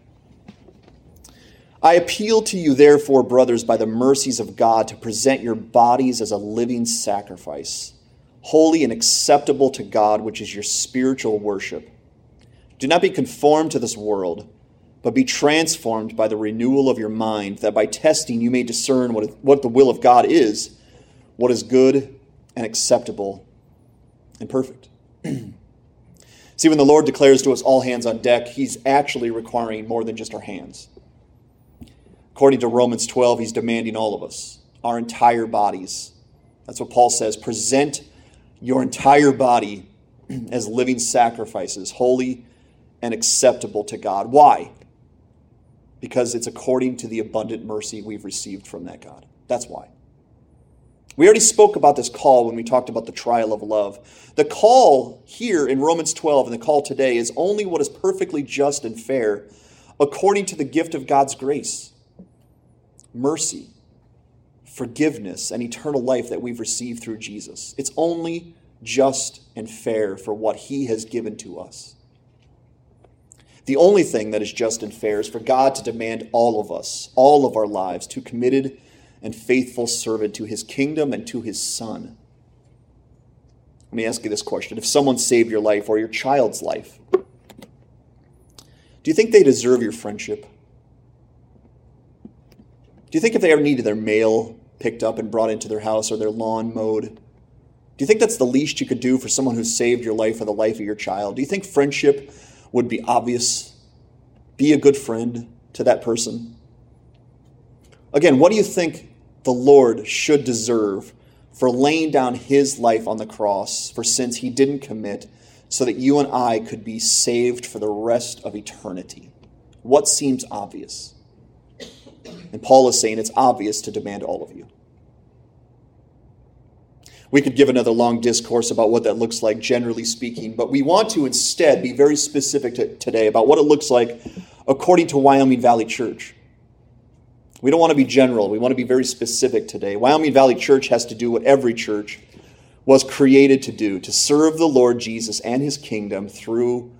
I 1.82 1.94
appeal 1.94 2.42
to 2.42 2.58
you, 2.58 2.74
therefore, 2.74 3.22
brothers, 3.22 3.64
by 3.64 3.76
the 3.76 3.86
mercies 3.86 4.40
of 4.40 4.56
God, 4.56 4.88
to 4.88 4.96
present 4.96 5.42
your 5.42 5.54
bodies 5.54 6.20
as 6.20 6.30
a 6.30 6.36
living 6.36 6.84
sacrifice, 6.84 7.94
holy 8.42 8.82
and 8.82 8.92
acceptable 8.92 9.70
to 9.70 9.82
God, 9.82 10.20
which 10.20 10.40
is 10.40 10.52
your 10.52 10.62
spiritual 10.62 11.38
worship. 11.38 11.90
Do 12.78 12.88
not 12.88 13.02
be 13.02 13.10
conformed 13.10 13.70
to 13.72 13.78
this 13.78 13.96
world 13.96 14.48
but 15.06 15.14
be 15.14 15.22
transformed 15.22 16.16
by 16.16 16.26
the 16.26 16.36
renewal 16.36 16.90
of 16.90 16.98
your 16.98 17.08
mind, 17.08 17.58
that 17.58 17.72
by 17.72 17.86
testing 17.86 18.40
you 18.40 18.50
may 18.50 18.64
discern 18.64 19.12
what, 19.12 19.38
what 19.38 19.62
the 19.62 19.68
will 19.68 19.88
of 19.88 20.00
God 20.00 20.26
is, 20.26 20.76
what 21.36 21.52
is 21.52 21.62
good 21.62 22.18
and 22.56 22.66
acceptable 22.66 23.46
and 24.40 24.50
perfect. 24.50 24.88
See, 25.22 26.68
when 26.68 26.76
the 26.76 26.84
Lord 26.84 27.06
declares 27.06 27.40
to 27.42 27.52
us 27.52 27.62
all 27.62 27.82
hands 27.82 28.04
on 28.04 28.18
deck, 28.18 28.48
He's 28.48 28.78
actually 28.84 29.30
requiring 29.30 29.86
more 29.86 30.02
than 30.02 30.16
just 30.16 30.34
our 30.34 30.40
hands. 30.40 30.88
According 32.34 32.58
to 32.58 32.66
Romans 32.66 33.06
12, 33.06 33.38
He's 33.38 33.52
demanding 33.52 33.94
all 33.94 34.12
of 34.12 34.24
us, 34.24 34.58
our 34.82 34.98
entire 34.98 35.46
bodies. 35.46 36.14
That's 36.66 36.80
what 36.80 36.90
Paul 36.90 37.10
says. 37.10 37.36
Present 37.36 38.02
your 38.60 38.82
entire 38.82 39.30
body 39.30 39.88
as 40.50 40.66
living 40.66 40.98
sacrifices, 40.98 41.92
holy 41.92 42.44
and 43.00 43.14
acceptable 43.14 43.84
to 43.84 43.96
God. 43.96 44.32
Why? 44.32 44.72
Because 46.06 46.36
it's 46.36 46.46
according 46.46 46.96
to 46.96 47.08
the 47.08 47.18
abundant 47.18 47.64
mercy 47.64 48.00
we've 48.00 48.24
received 48.24 48.64
from 48.64 48.84
that 48.84 49.00
God. 49.00 49.26
That's 49.48 49.66
why. 49.66 49.88
We 51.16 51.26
already 51.26 51.40
spoke 51.40 51.74
about 51.74 51.96
this 51.96 52.08
call 52.08 52.46
when 52.46 52.54
we 52.54 52.62
talked 52.62 52.88
about 52.88 53.06
the 53.06 53.12
trial 53.12 53.52
of 53.52 53.60
love. 53.60 53.98
The 54.36 54.44
call 54.44 55.20
here 55.26 55.66
in 55.66 55.80
Romans 55.80 56.14
12 56.14 56.46
and 56.46 56.54
the 56.54 56.64
call 56.64 56.80
today 56.80 57.16
is 57.16 57.32
only 57.34 57.66
what 57.66 57.80
is 57.80 57.88
perfectly 57.88 58.44
just 58.44 58.84
and 58.84 59.00
fair 59.00 59.46
according 59.98 60.46
to 60.46 60.54
the 60.54 60.62
gift 60.62 60.94
of 60.94 61.08
God's 61.08 61.34
grace 61.34 61.92
mercy, 63.12 63.66
forgiveness, 64.64 65.50
and 65.50 65.60
eternal 65.60 66.04
life 66.04 66.28
that 66.28 66.40
we've 66.40 66.60
received 66.60 67.02
through 67.02 67.18
Jesus. 67.18 67.74
It's 67.76 67.90
only 67.96 68.54
just 68.80 69.40
and 69.56 69.68
fair 69.68 70.16
for 70.16 70.32
what 70.32 70.54
He 70.54 70.86
has 70.86 71.04
given 71.04 71.36
to 71.38 71.58
us. 71.58 71.95
The 73.66 73.76
only 73.76 74.04
thing 74.04 74.30
that 74.30 74.42
is 74.42 74.52
just 74.52 74.82
and 74.82 74.94
fair 74.94 75.20
is 75.20 75.28
for 75.28 75.40
God 75.40 75.74
to 75.74 75.82
demand 75.82 76.28
all 76.32 76.60
of 76.60 76.70
us, 76.70 77.10
all 77.16 77.44
of 77.44 77.56
our 77.56 77.66
lives, 77.66 78.06
to 78.08 78.20
committed 78.20 78.80
and 79.20 79.34
faithful 79.34 79.88
servant 79.88 80.34
to 80.36 80.44
his 80.44 80.62
kingdom 80.62 81.12
and 81.12 81.26
to 81.26 81.42
his 81.42 81.60
son. 81.60 82.16
Let 83.90 83.96
me 83.96 84.06
ask 84.06 84.22
you 84.22 84.30
this 84.30 84.42
question. 84.42 84.78
If 84.78 84.86
someone 84.86 85.18
saved 85.18 85.50
your 85.50 85.60
life 85.60 85.88
or 85.88 85.98
your 85.98 86.08
child's 86.08 86.62
life, 86.62 86.98
do 87.12 87.24
you 89.10 89.14
think 89.14 89.32
they 89.32 89.42
deserve 89.42 89.82
your 89.82 89.92
friendship? 89.92 90.46
Do 93.10 93.16
you 93.16 93.20
think 93.20 93.34
if 93.34 93.42
they 93.42 93.52
ever 93.52 93.62
needed 93.62 93.84
their 93.84 93.96
mail 93.96 94.56
picked 94.78 95.02
up 95.02 95.18
and 95.18 95.30
brought 95.30 95.50
into 95.50 95.68
their 95.68 95.80
house 95.80 96.12
or 96.12 96.16
their 96.16 96.30
lawn 96.30 96.72
mowed, 96.72 97.18
do 97.96 98.02
you 98.02 98.06
think 98.06 98.20
that's 98.20 98.36
the 98.36 98.44
least 98.44 98.80
you 98.80 98.86
could 98.86 99.00
do 99.00 99.18
for 99.18 99.28
someone 99.28 99.54
who 99.54 99.64
saved 99.64 100.04
your 100.04 100.14
life 100.14 100.40
or 100.40 100.44
the 100.44 100.52
life 100.52 100.74
of 100.74 100.82
your 100.82 100.94
child? 100.94 101.36
Do 101.36 101.42
you 101.42 101.48
think 101.48 101.64
friendship 101.64 102.30
would 102.76 102.88
be 102.88 103.02
obvious. 103.04 103.74
Be 104.58 104.74
a 104.74 104.76
good 104.76 104.98
friend 104.98 105.50
to 105.72 105.82
that 105.84 106.02
person. 106.02 106.56
Again, 108.12 108.38
what 108.38 108.50
do 108.50 108.56
you 108.56 108.62
think 108.62 109.08
the 109.44 109.52
Lord 109.52 110.06
should 110.06 110.44
deserve 110.44 111.14
for 111.54 111.70
laying 111.70 112.10
down 112.10 112.34
his 112.34 112.78
life 112.78 113.08
on 113.08 113.16
the 113.16 113.24
cross 113.24 113.90
for 113.90 114.04
sins 114.04 114.36
he 114.36 114.50
didn't 114.50 114.80
commit 114.80 115.26
so 115.70 115.86
that 115.86 115.94
you 115.94 116.18
and 116.18 116.30
I 116.30 116.60
could 116.60 116.84
be 116.84 116.98
saved 116.98 117.64
for 117.64 117.78
the 117.78 117.88
rest 117.88 118.44
of 118.44 118.54
eternity? 118.54 119.30
What 119.82 120.06
seems 120.06 120.44
obvious? 120.50 121.14
And 122.52 122.62
Paul 122.62 122.88
is 122.88 123.00
saying 123.00 123.18
it's 123.18 123.30
obvious 123.34 123.80
to 123.82 123.90
demand 123.90 124.22
all 124.22 124.42
of 124.42 124.54
you. 124.54 124.68
We 127.30 127.40
could 127.42 127.56
give 127.56 127.68
another 127.68 127.90
long 127.90 128.20
discourse 128.20 128.70
about 128.70 128.90
what 128.90 129.02
that 129.02 129.14
looks 129.14 129.42
like, 129.42 129.58
generally 129.58 130.04
speaking, 130.04 130.54
but 130.54 130.70
we 130.70 130.82
want 130.82 131.10
to 131.10 131.26
instead 131.26 131.82
be 131.82 131.92
very 131.92 132.16
specific 132.16 132.74
to, 132.76 132.96
today 132.96 133.26
about 133.26 133.48
what 133.48 133.58
it 133.58 133.62
looks 133.62 133.90
like 133.90 134.20
according 134.68 135.08
to 135.08 135.18
Wyoming 135.18 135.60
Valley 135.60 135.84
Church. 135.84 136.34
We 137.62 137.70
don't 137.70 137.80
want 137.80 137.90
to 137.90 137.96
be 137.96 138.04
general, 138.04 138.48
we 138.48 138.58
want 138.58 138.72
to 138.72 138.76
be 138.76 138.84
very 138.84 139.04
specific 139.04 139.66
today. 139.66 139.96
Wyoming 139.96 140.32
Valley 140.32 140.54
Church 140.54 140.88
has 140.88 141.06
to 141.06 141.14
do 141.14 141.30
what 141.30 141.42
every 141.42 141.74
church 141.74 142.20
was 142.84 143.02
created 143.02 143.62
to 143.64 143.72
do 143.72 143.98
to 143.98 144.12
serve 144.12 144.58
the 144.58 144.68
Lord 144.68 145.00
Jesus 145.00 145.40
and 145.40 145.60
his 145.60 145.76
kingdom 145.76 146.28
through 146.28 146.92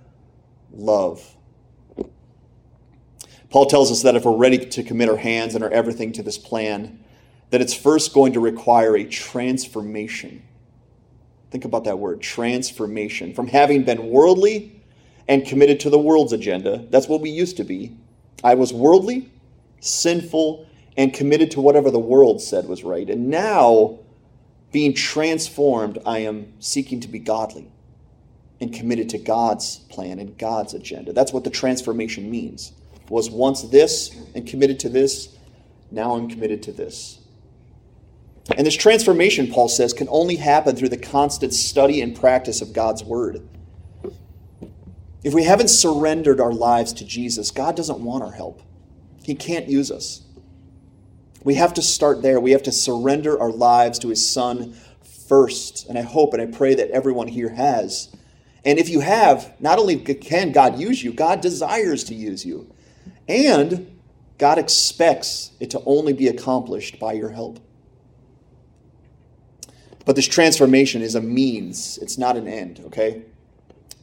love. 0.73 1.35
Paul 3.49 3.65
tells 3.67 3.91
us 3.91 4.01
that 4.01 4.15
if 4.15 4.25
we're 4.25 4.35
ready 4.35 4.57
to 4.57 4.83
commit 4.83 5.07
our 5.07 5.15
hands 5.15 5.55
and 5.55 5.63
our 5.63 5.69
everything 5.69 6.11
to 6.13 6.23
this 6.23 6.37
plan, 6.37 6.99
that 7.49 7.61
it's 7.61 7.73
first 7.73 8.13
going 8.13 8.33
to 8.33 8.39
require 8.39 8.95
a 8.95 9.05
transformation. 9.05 10.43
Think 11.49 11.65
about 11.65 11.85
that 11.85 11.99
word 11.99 12.21
transformation. 12.21 13.33
From 13.33 13.47
having 13.47 13.83
been 13.83 14.09
worldly 14.09 14.81
and 15.27 15.45
committed 15.45 15.79
to 15.81 15.89
the 15.89 15.99
world's 15.99 16.33
agenda, 16.33 16.85
that's 16.89 17.07
what 17.07 17.21
we 17.21 17.29
used 17.29 17.57
to 17.57 17.63
be. 17.63 17.95
I 18.43 18.55
was 18.55 18.73
worldly, 18.73 19.31
sinful, 19.79 20.67
and 20.97 21.13
committed 21.13 21.51
to 21.51 21.61
whatever 21.61 21.91
the 21.91 21.99
world 21.99 22.41
said 22.41 22.67
was 22.67 22.83
right. 22.83 23.09
And 23.09 23.29
now, 23.29 23.99
being 24.71 24.93
transformed, 24.93 25.99
I 26.05 26.19
am 26.19 26.51
seeking 26.59 26.99
to 27.01 27.07
be 27.07 27.19
godly 27.19 27.71
and 28.59 28.73
committed 28.73 29.09
to 29.09 29.17
God's 29.17 29.77
plan 29.89 30.19
and 30.19 30.37
God's 30.37 30.73
agenda. 30.73 31.13
That's 31.13 31.31
what 31.31 31.43
the 31.43 31.49
transformation 31.49 32.29
means. 32.29 32.73
Was 33.09 33.29
once 33.29 33.61
this 33.61 34.15
and 34.35 34.45
committed 34.45 34.79
to 34.81 34.89
this, 34.89 35.37
now 35.91 36.15
I'm 36.15 36.29
committed 36.29 36.61
to 36.63 36.71
this. 36.71 37.19
And 38.55 38.65
this 38.65 38.75
transformation, 38.75 39.51
Paul 39.51 39.67
says, 39.67 39.91
can 39.93 40.07
only 40.09 40.37
happen 40.37 40.75
through 40.75 40.89
the 40.89 40.97
constant 40.97 41.53
study 41.53 42.01
and 42.01 42.15
practice 42.15 42.61
of 42.61 42.73
God's 42.73 43.03
Word. 43.03 43.47
If 45.23 45.33
we 45.33 45.43
haven't 45.43 45.69
surrendered 45.69 46.39
our 46.39 46.53
lives 46.53 46.93
to 46.93 47.05
Jesus, 47.05 47.51
God 47.51 47.75
doesn't 47.75 47.99
want 47.99 48.23
our 48.23 48.31
help. 48.31 48.61
He 49.23 49.35
can't 49.35 49.67
use 49.67 49.91
us. 49.91 50.21
We 51.43 51.55
have 51.55 51.73
to 51.73 51.81
start 51.81 52.21
there. 52.21 52.39
We 52.39 52.51
have 52.51 52.63
to 52.63 52.71
surrender 52.71 53.39
our 53.39 53.51
lives 53.51 53.99
to 53.99 54.09
His 54.09 54.29
Son 54.29 54.73
first. 55.27 55.87
And 55.89 55.97
I 55.97 56.01
hope 56.01 56.33
and 56.33 56.41
I 56.41 56.45
pray 56.45 56.75
that 56.75 56.91
everyone 56.91 57.27
here 57.27 57.49
has. 57.49 58.09
And 58.63 58.79
if 58.79 58.87
you 58.87 59.01
have, 59.01 59.53
not 59.59 59.79
only 59.79 59.97
can 59.97 60.51
God 60.51 60.79
use 60.79 61.03
you, 61.03 61.11
God 61.11 61.41
desires 61.41 62.05
to 62.05 62.15
use 62.15 62.45
you. 62.45 62.73
And 63.27 63.99
God 64.37 64.57
expects 64.57 65.51
it 65.59 65.69
to 65.71 65.81
only 65.85 66.13
be 66.13 66.27
accomplished 66.27 66.99
by 66.99 67.13
your 67.13 67.29
help. 67.29 67.59
But 70.07 70.15
this 70.15 70.25
transformation 70.25 71.01
is 71.01 71.15
a 71.15 71.21
means, 71.21 71.97
it's 72.01 72.17
not 72.17 72.37
an 72.37 72.47
end, 72.47 72.79
okay? 72.85 73.23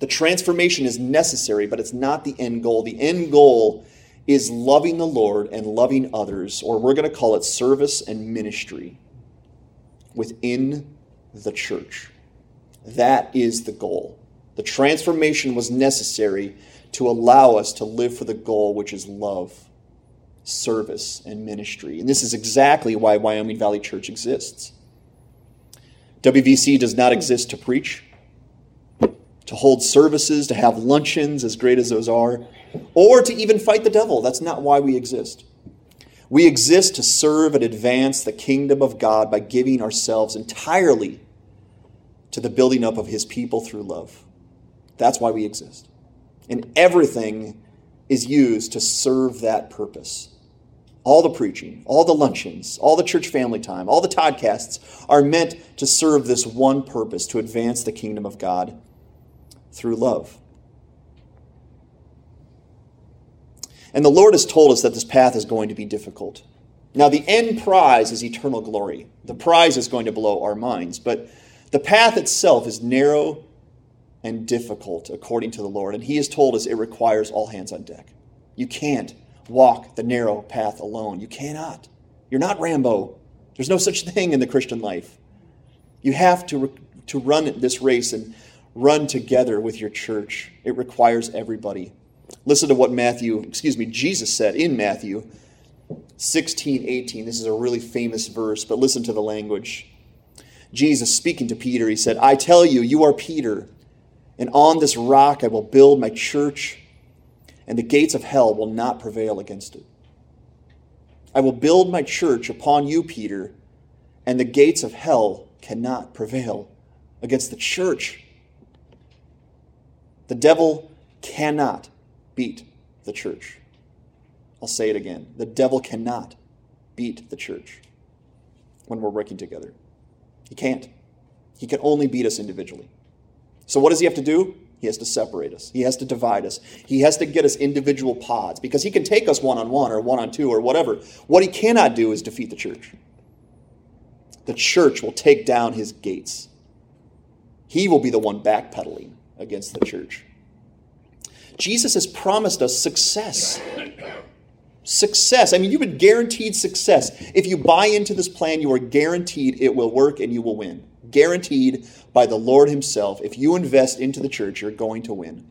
The 0.01 0.07
transformation 0.07 0.85
is 0.85 0.99
necessary, 0.99 1.67
but 1.67 1.81
it's 1.81 1.95
not 1.95 2.25
the 2.25 2.35
end 2.39 2.63
goal. 2.63 2.83
The 2.83 3.01
end 3.01 3.33
goal 3.33 3.87
is 4.27 4.51
loving 4.51 4.99
the 4.99 5.07
Lord 5.07 5.49
and 5.51 5.67
loving 5.67 6.11
others, 6.13 6.63
or 6.63 6.79
we're 6.79 6.93
going 6.93 7.09
to 7.09 7.17
call 7.17 7.37
it 7.37 7.43
service 7.43 8.03
and 8.03 8.35
ministry 8.35 8.99
within 10.15 10.95
the 11.33 11.53
church. 11.53 12.11
That 12.85 13.35
is 13.35 13.65
the 13.65 13.73
goal. 13.73 14.19
The 14.57 14.63
transformation 14.63 15.55
was 15.55 15.71
necessary 15.71 16.55
to 16.93 17.09
allow 17.09 17.57
us 17.57 17.73
to 17.75 17.87
live 17.87 18.15
for 18.15 18.27
the 18.27 18.35
goal, 18.35 18.75
which 18.75 18.93
is 18.93 19.07
love, 19.07 19.55
service, 20.43 21.23
and 21.25 21.47
ministry. 21.47 21.99
And 21.99 22.07
this 22.07 22.23
is 22.23 22.35
exactly 22.35 22.95
why 22.95 23.17
Wyoming 23.17 23.59
Valley 23.59 23.81
Church 23.81 24.11
exists. 24.11 24.73
WVC 26.25 26.79
does 26.79 26.95
not 26.95 27.13
exist 27.13 27.51
to 27.51 27.57
preach, 27.59 28.03
to 29.45 29.55
hold 29.55 29.83
services, 29.83 30.47
to 30.47 30.55
have 30.55 30.79
luncheons, 30.79 31.45
as 31.45 31.55
great 31.55 31.79
as 31.79 31.91
those 31.91 32.09
are, 32.09 32.47
or 32.95 33.21
to 33.21 33.35
even 33.35 33.59
fight 33.59 33.85
the 33.85 33.91
devil. 33.91 34.23
That's 34.23 34.41
not 34.41 34.63
why 34.63 34.81
we 34.81 34.97
exist. 34.97 35.45
We 36.31 36.47
exist 36.47 36.95
to 36.95 37.03
serve 37.03 37.55
and 37.55 37.63
advance 37.63 38.25
the 38.25 38.33
kingdom 38.33 38.81
of 38.81 38.99
God 38.99 39.31
by 39.31 39.41
giving 39.41 39.83
ourselves 39.83 40.35
entirely 40.35 41.21
to 42.31 42.41
the 42.41 42.49
building 42.49 42.85
up 42.85 42.97
of 42.97 43.07
his 43.07 43.27
people 43.27 43.61
through 43.61 43.83
love. 43.83 44.25
That's 44.97 45.21
why 45.21 45.31
we 45.31 45.45
exist. 45.45 45.91
And 46.49 46.73
everything 46.75 47.63
is 48.09 48.27
used 48.27 48.73
to 48.73 48.81
serve 48.81 49.43
that 49.43 49.69
purpose 49.69 50.34
all 51.05 51.23
the 51.23 51.31
preaching, 51.31 51.83
all 51.87 52.05
the 52.05 52.15
luncheons, 52.15 52.79
all 52.79 52.97
the 52.97 53.05
church 53.05 53.29
family 53.29 53.61
time, 53.61 53.89
all 53.89 54.01
the 54.01 54.09
podcasts 54.09 55.05
are 55.09 55.23
meant 55.23 55.55
to 55.77 55.87
serve 55.87 56.27
this 56.27 56.47
one 56.47 56.83
purpose 56.83 57.27
to 57.29 57.39
advance 57.39 57.85
the 57.85 57.93
kingdom 57.93 58.25
of 58.25 58.39
God 58.39 58.81
through 59.71 59.97
love. 59.97 60.39
And 63.93 64.05
the 64.05 64.11
Lord 64.11 64.35
has 64.35 64.47
told 64.47 64.73
us 64.73 64.83
that 64.83 64.95
this 64.95 65.05
path 65.05 65.37
is 65.37 65.45
going 65.45 65.69
to 65.69 65.75
be 65.75 65.85
difficult. 65.85 66.43
Now, 66.95 67.09
the 67.09 67.25
end 67.29 67.63
prize 67.63 68.11
is 68.11 68.25
eternal 68.25 68.61
glory. 68.61 69.09
The 69.25 69.35
prize 69.35 69.77
is 69.77 69.89
going 69.89 70.07
to 70.07 70.13
blow 70.13 70.43
our 70.43 70.55
minds, 70.55 70.99
but 70.99 71.29
the 71.71 71.79
path 71.79 72.17
itself 72.17 72.67
is 72.67 72.83
narrow 72.83 73.45
and 74.23 74.47
difficult 74.49 75.11
according 75.11 75.51
to 75.53 75.63
the 75.63 75.69
Lord. 75.69 75.95
And 75.95 76.03
He 76.03 76.17
has 76.17 76.29
told 76.29 76.55
us 76.55 76.67
it 76.67 76.75
requires 76.75 77.31
all 77.31 77.49
hands 77.49 77.73
on 77.73 77.83
deck. 77.83 78.09
You 78.57 78.67
can't 78.67 79.15
walk 79.49 79.97
the 79.97 80.03
narrow 80.03 80.43
path 80.43 80.81
alone. 80.81 81.21
You 81.21 81.27
cannot. 81.27 81.89
You're 82.31 82.41
not 82.41 82.61
Rambo. 82.61 83.19
There's 83.57 83.69
no 83.69 83.79
such 83.79 84.05
thing 84.05 84.33
in 84.33 84.41
the 84.41 84.47
Christian 84.47 84.81
life. 84.81 85.19
You 86.03 86.13
have 86.13 86.47
to, 86.47 86.75
to 87.07 87.19
run 87.19 87.61
this 87.61 87.81
race 87.81 88.13
and 88.13 88.35
run 88.75 89.07
together 89.07 89.61
with 89.61 89.81
your 89.81 89.91
church. 89.91 90.53
It 90.65 90.77
requires 90.77 91.31
everybody. 91.31 91.93
Listen 92.45 92.69
to 92.69 92.75
what 92.75 92.91
Matthew, 92.91 93.41
excuse 93.41 93.79
me, 93.79 93.87
Jesus 93.87 94.33
said 94.33 94.57
in 94.57 94.77
Matthew 94.77 95.27
16, 96.17 96.89
18. 96.89 97.25
This 97.25 97.41
is 97.41 97.47
a 97.47 97.53
really 97.53 97.81
famous 97.81 98.29
verse, 98.29 98.65
but 98.65 98.79
listen 98.79 99.03
to 99.05 99.13
the 99.13 99.23
language. 99.23 99.89
Jesus 100.73 101.15
speaking 101.15 101.47
to 101.49 101.57
Peter, 101.57 101.89
he 101.89 101.97
said, 101.97 102.17
I 102.17 102.35
tell 102.35 102.67
you, 102.67 102.81
you 102.81 103.05
are 103.05 103.13
Peter, 103.13 103.69
and 104.39 104.51
on 104.53 104.81
this 104.81 104.97
rock 104.97 105.45
I 105.45 105.47
will 105.47 105.63
build 105.63 106.01
my 106.01 106.11
church 106.11 106.79
and 107.67 107.79
the 107.79 107.83
gates 107.83 108.15
of 108.15 108.25
hell 108.25 108.55
will 108.55 108.67
not 108.67 109.01
prevail 109.01 109.41
against 109.41 109.75
it. 109.75 109.85
I 111.35 111.41
will 111.41 111.53
build 111.53 111.91
my 111.91 112.03
church 112.03 112.49
upon 112.49 112.87
you, 112.87 113.03
Peter, 113.03 113.53
and 114.27 114.39
the 114.39 114.45
gates 114.45 114.83
of 114.83 114.93
hell 114.93 115.49
cannot 115.61 116.15
prevail 116.15 116.69
against 117.23 117.51
the 117.51 117.57
church. 117.57 118.25
The 120.29 120.35
devil 120.35 120.91
cannot 121.23 121.89
beat 122.35 122.65
the 123.05 123.13
church. 123.13 123.59
I'll 124.63 124.69
say 124.69 124.91
it 124.91 124.97
again. 124.97 125.27
The 125.37 125.47
devil 125.47 125.81
cannot 125.81 126.37
beat 126.97 127.29
the 127.31 127.37
church 127.37 127.81
when 128.87 129.01
we're 129.01 129.11
working 129.11 129.37
together. 129.37 129.73
He 130.49 130.55
can't. 130.55 130.89
He 131.59 131.67
can 131.67 131.81
only 131.83 132.07
beat 132.07 132.27
us 132.27 132.39
individually. 132.39 132.89
So, 133.67 133.81
what 133.81 133.91
does 133.91 134.01
he 134.01 134.05
have 134.05 134.15
to 134.15 134.23
do? 134.23 134.55
He 134.85 134.87
has 134.87 134.99
to 134.99 135.07
separate 135.07 135.55
us. 135.55 135.71
He 135.71 135.81
has 135.81 135.97
to 135.97 136.05
divide 136.05 136.45
us. 136.45 136.61
He 136.85 137.01
has 137.01 137.17
to 137.17 137.25
get 137.25 137.47
us 137.47 137.57
individual 137.57 138.17
pods 138.17 138.61
because 138.61 138.83
he 138.83 138.91
can 138.91 139.03
take 139.03 139.31
us 139.31 139.43
one 139.43 139.57
on 139.57 139.71
one 139.71 139.91
or 139.91 139.99
one 139.99 140.19
on 140.19 140.31
two 140.31 140.51
or 140.51 140.61
whatever. 140.61 140.97
What 141.27 141.43
he 141.43 141.49
cannot 141.49 141.95
do 141.95 142.13
is 142.13 142.21
defeat 142.21 142.51
the 142.51 142.57
church. 142.57 142.93
The 144.45 144.53
church 144.53 145.03
will 145.03 145.13
take 145.13 145.47
down 145.47 145.73
his 145.73 145.93
gates. 145.93 146.51
He 147.67 147.89
will 147.89 147.99
be 147.99 148.11
the 148.11 148.19
one 148.19 148.43
backpedaling 148.43 149.13
against 149.39 149.73
the 149.73 149.87
church. 149.87 150.23
Jesus 151.57 151.95
has 151.95 152.07
promised 152.07 152.61
us 152.61 152.79
success. 152.79 153.59
Success. 154.83 155.55
I 155.55 155.57
mean, 155.57 155.71
you've 155.71 155.81
been 155.81 155.97
guaranteed 155.97 156.55
success. 156.55 157.11
If 157.35 157.47
you 157.47 157.57
buy 157.57 157.87
into 157.87 158.13
this 158.13 158.29
plan, 158.29 158.61
you 158.61 158.71
are 158.71 158.79
guaranteed 158.79 159.63
it 159.63 159.75
will 159.75 159.91
work 159.91 160.21
and 160.21 160.31
you 160.31 160.43
will 160.43 160.59
win 160.59 160.87
guaranteed 161.15 161.87
by 162.13 162.27
the 162.27 162.37
Lord 162.37 162.69
Himself. 162.69 163.21
If 163.23 163.39
you 163.39 163.55
invest 163.55 164.01
into 164.01 164.21
the 164.21 164.29
church, 164.29 164.61
you're 164.61 164.73
going 164.73 165.03
to 165.05 165.15
win. 165.15 165.47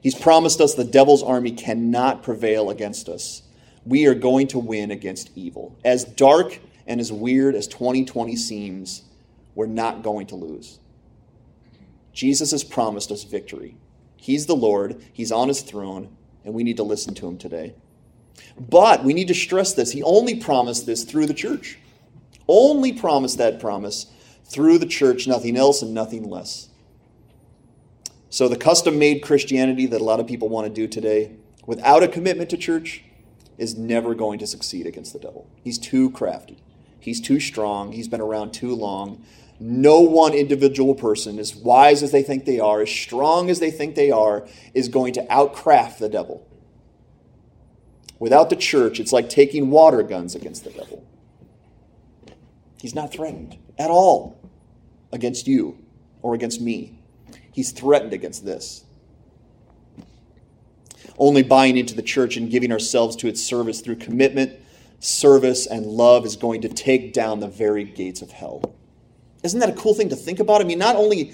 He's 0.00 0.14
promised 0.14 0.60
us 0.60 0.74
the 0.74 0.84
devil's 0.84 1.22
army 1.22 1.52
cannot 1.52 2.22
prevail 2.22 2.68
against 2.70 3.08
us. 3.08 3.42
We 3.86 4.06
are 4.06 4.14
going 4.14 4.48
to 4.48 4.58
win 4.58 4.90
against 4.90 5.30
evil. 5.34 5.76
As 5.84 6.04
dark 6.04 6.60
and 6.86 7.00
as 7.00 7.10
weird 7.10 7.54
as 7.54 7.66
2020 7.66 8.36
seems, 8.36 9.02
we're 9.54 9.66
not 9.66 10.02
going 10.02 10.26
to 10.28 10.36
lose. 10.36 10.78
Jesus 12.12 12.50
has 12.50 12.62
promised 12.62 13.10
us 13.10 13.24
victory. 13.24 13.76
He's 14.16 14.46
the 14.46 14.54
Lord, 14.54 15.02
He's 15.12 15.32
on 15.32 15.48
His 15.48 15.62
throne, 15.62 16.14
and 16.44 16.52
we 16.52 16.62
need 16.62 16.76
to 16.76 16.82
listen 16.82 17.14
to 17.14 17.26
Him 17.26 17.38
today. 17.38 17.74
But 18.58 19.02
we 19.02 19.14
need 19.14 19.28
to 19.28 19.34
stress 19.34 19.72
this 19.72 19.92
He 19.92 20.02
only 20.02 20.34
promised 20.34 20.84
this 20.84 21.04
through 21.04 21.26
the 21.26 21.34
church. 21.34 21.78
Only 22.48 22.92
promised 22.92 23.38
that 23.38 23.58
promise 23.58 24.06
through 24.52 24.78
the 24.78 24.86
church, 24.86 25.26
nothing 25.26 25.56
else 25.56 25.82
and 25.82 25.94
nothing 25.94 26.28
less. 26.28 26.68
So, 28.28 28.48
the 28.48 28.56
custom 28.56 28.98
made 28.98 29.22
Christianity 29.22 29.86
that 29.86 30.00
a 30.00 30.04
lot 30.04 30.20
of 30.20 30.26
people 30.26 30.48
want 30.48 30.66
to 30.66 30.72
do 30.72 30.86
today, 30.86 31.32
without 31.66 32.02
a 32.02 32.08
commitment 32.08 32.50
to 32.50 32.56
church, 32.56 33.02
is 33.58 33.76
never 33.76 34.14
going 34.14 34.38
to 34.38 34.46
succeed 34.46 34.86
against 34.86 35.12
the 35.12 35.18
devil. 35.18 35.48
He's 35.62 35.78
too 35.78 36.10
crafty, 36.10 36.62
he's 37.00 37.20
too 37.20 37.40
strong, 37.40 37.92
he's 37.92 38.08
been 38.08 38.20
around 38.20 38.52
too 38.52 38.74
long. 38.74 39.24
No 39.60 40.00
one 40.00 40.34
individual 40.34 40.94
person, 40.94 41.38
as 41.38 41.54
wise 41.54 42.02
as 42.02 42.10
they 42.10 42.22
think 42.22 42.46
they 42.46 42.58
are, 42.58 42.82
as 42.82 42.90
strong 42.90 43.48
as 43.48 43.60
they 43.60 43.70
think 43.70 43.94
they 43.94 44.10
are, 44.10 44.46
is 44.74 44.88
going 44.88 45.12
to 45.12 45.24
outcraft 45.26 45.98
the 45.98 46.08
devil. 46.08 46.46
Without 48.18 48.50
the 48.50 48.56
church, 48.56 48.98
it's 48.98 49.12
like 49.12 49.28
taking 49.28 49.70
water 49.70 50.02
guns 50.02 50.34
against 50.34 50.64
the 50.64 50.70
devil. 50.70 51.06
He's 52.80 52.94
not 52.94 53.12
threatened 53.12 53.56
at 53.78 53.90
all 53.90 54.41
against 55.12 55.46
you 55.46 55.78
or 56.22 56.34
against 56.34 56.60
me. 56.60 56.98
He's 57.52 57.70
threatened 57.70 58.12
against 58.12 58.44
this. 58.44 58.84
Only 61.18 61.42
buying 61.42 61.76
into 61.76 61.94
the 61.94 62.02
church 62.02 62.36
and 62.36 62.50
giving 62.50 62.72
ourselves 62.72 63.16
to 63.16 63.28
its 63.28 63.42
service 63.42 63.80
through 63.80 63.96
commitment, 63.96 64.58
service, 65.00 65.66
and 65.66 65.86
love 65.86 66.24
is 66.24 66.36
going 66.36 66.62
to 66.62 66.68
take 66.68 67.12
down 67.12 67.40
the 67.40 67.48
very 67.48 67.84
gates 67.84 68.22
of 68.22 68.32
hell. 68.32 68.74
Isn't 69.42 69.60
that 69.60 69.68
a 69.68 69.74
cool 69.74 69.94
thing 69.94 70.08
to 70.10 70.16
think 70.16 70.40
about? 70.40 70.60
I 70.60 70.64
mean, 70.64 70.78
not 70.78 70.96
only 70.96 71.32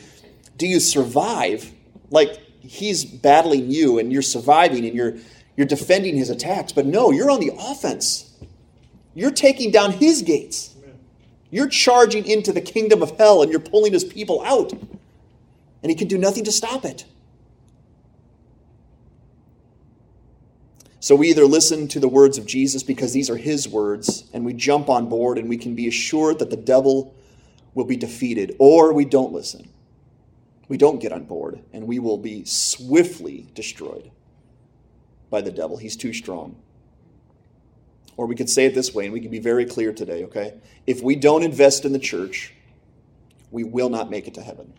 do 0.56 0.66
you 0.66 0.80
survive, 0.80 1.72
like 2.10 2.40
he's 2.60 3.04
battling 3.04 3.70
you 3.70 3.98
and 3.98 4.12
you're 4.12 4.22
surviving 4.22 4.84
and 4.84 4.94
you're 4.94 5.16
you're 5.56 5.66
defending 5.66 6.16
his 6.16 6.30
attacks, 6.30 6.70
but 6.70 6.86
no, 6.86 7.10
you're 7.10 7.30
on 7.30 7.40
the 7.40 7.50
offense. 7.58 8.32
You're 9.14 9.32
taking 9.32 9.72
down 9.72 9.90
his 9.90 10.22
gates. 10.22 10.76
You're 11.50 11.68
charging 11.68 12.26
into 12.26 12.52
the 12.52 12.60
kingdom 12.60 13.02
of 13.02 13.16
hell 13.18 13.42
and 13.42 13.50
you're 13.50 13.60
pulling 13.60 13.92
his 13.92 14.04
people 14.04 14.42
out. 14.42 14.72
And 14.72 15.90
he 15.90 15.94
can 15.94 16.08
do 16.08 16.18
nothing 16.18 16.44
to 16.44 16.52
stop 16.52 16.84
it. 16.84 17.04
So 21.00 21.14
we 21.14 21.28
either 21.28 21.46
listen 21.46 21.88
to 21.88 22.00
the 22.00 22.08
words 22.08 22.38
of 22.38 22.46
Jesus 22.46 22.82
because 22.82 23.12
these 23.12 23.30
are 23.30 23.36
his 23.36 23.68
words 23.68 24.24
and 24.32 24.44
we 24.44 24.52
jump 24.52 24.88
on 24.90 25.08
board 25.08 25.38
and 25.38 25.48
we 25.48 25.56
can 25.56 25.74
be 25.74 25.88
assured 25.88 26.38
that 26.40 26.50
the 26.50 26.56
devil 26.56 27.14
will 27.74 27.84
be 27.84 27.96
defeated, 27.96 28.56
or 28.58 28.92
we 28.92 29.04
don't 29.04 29.32
listen. 29.32 29.68
we 30.68 30.76
don't 30.76 31.00
get 31.00 31.12
on 31.12 31.24
board, 31.24 31.60
and 31.72 31.86
we 31.86 31.98
will 31.98 32.18
be 32.18 32.44
swiftly 32.44 33.46
destroyed 33.54 34.10
by 35.30 35.40
the 35.40 35.50
devil. 35.50 35.78
He's 35.78 35.96
too 35.96 36.12
strong. 36.12 36.56
Or 38.18 38.26
we 38.26 38.34
could 38.34 38.50
say 38.50 38.66
it 38.66 38.74
this 38.74 38.92
way, 38.92 39.04
and 39.04 39.12
we 39.12 39.20
can 39.20 39.30
be 39.30 39.38
very 39.38 39.64
clear 39.64 39.92
today, 39.92 40.24
okay? 40.24 40.54
If 40.88 41.00
we 41.00 41.14
don't 41.14 41.44
invest 41.44 41.84
in 41.84 41.92
the 41.92 42.00
church, 42.00 42.52
we 43.52 43.62
will 43.62 43.88
not 43.88 44.10
make 44.10 44.26
it 44.26 44.34
to 44.34 44.42
heaven. 44.42 44.74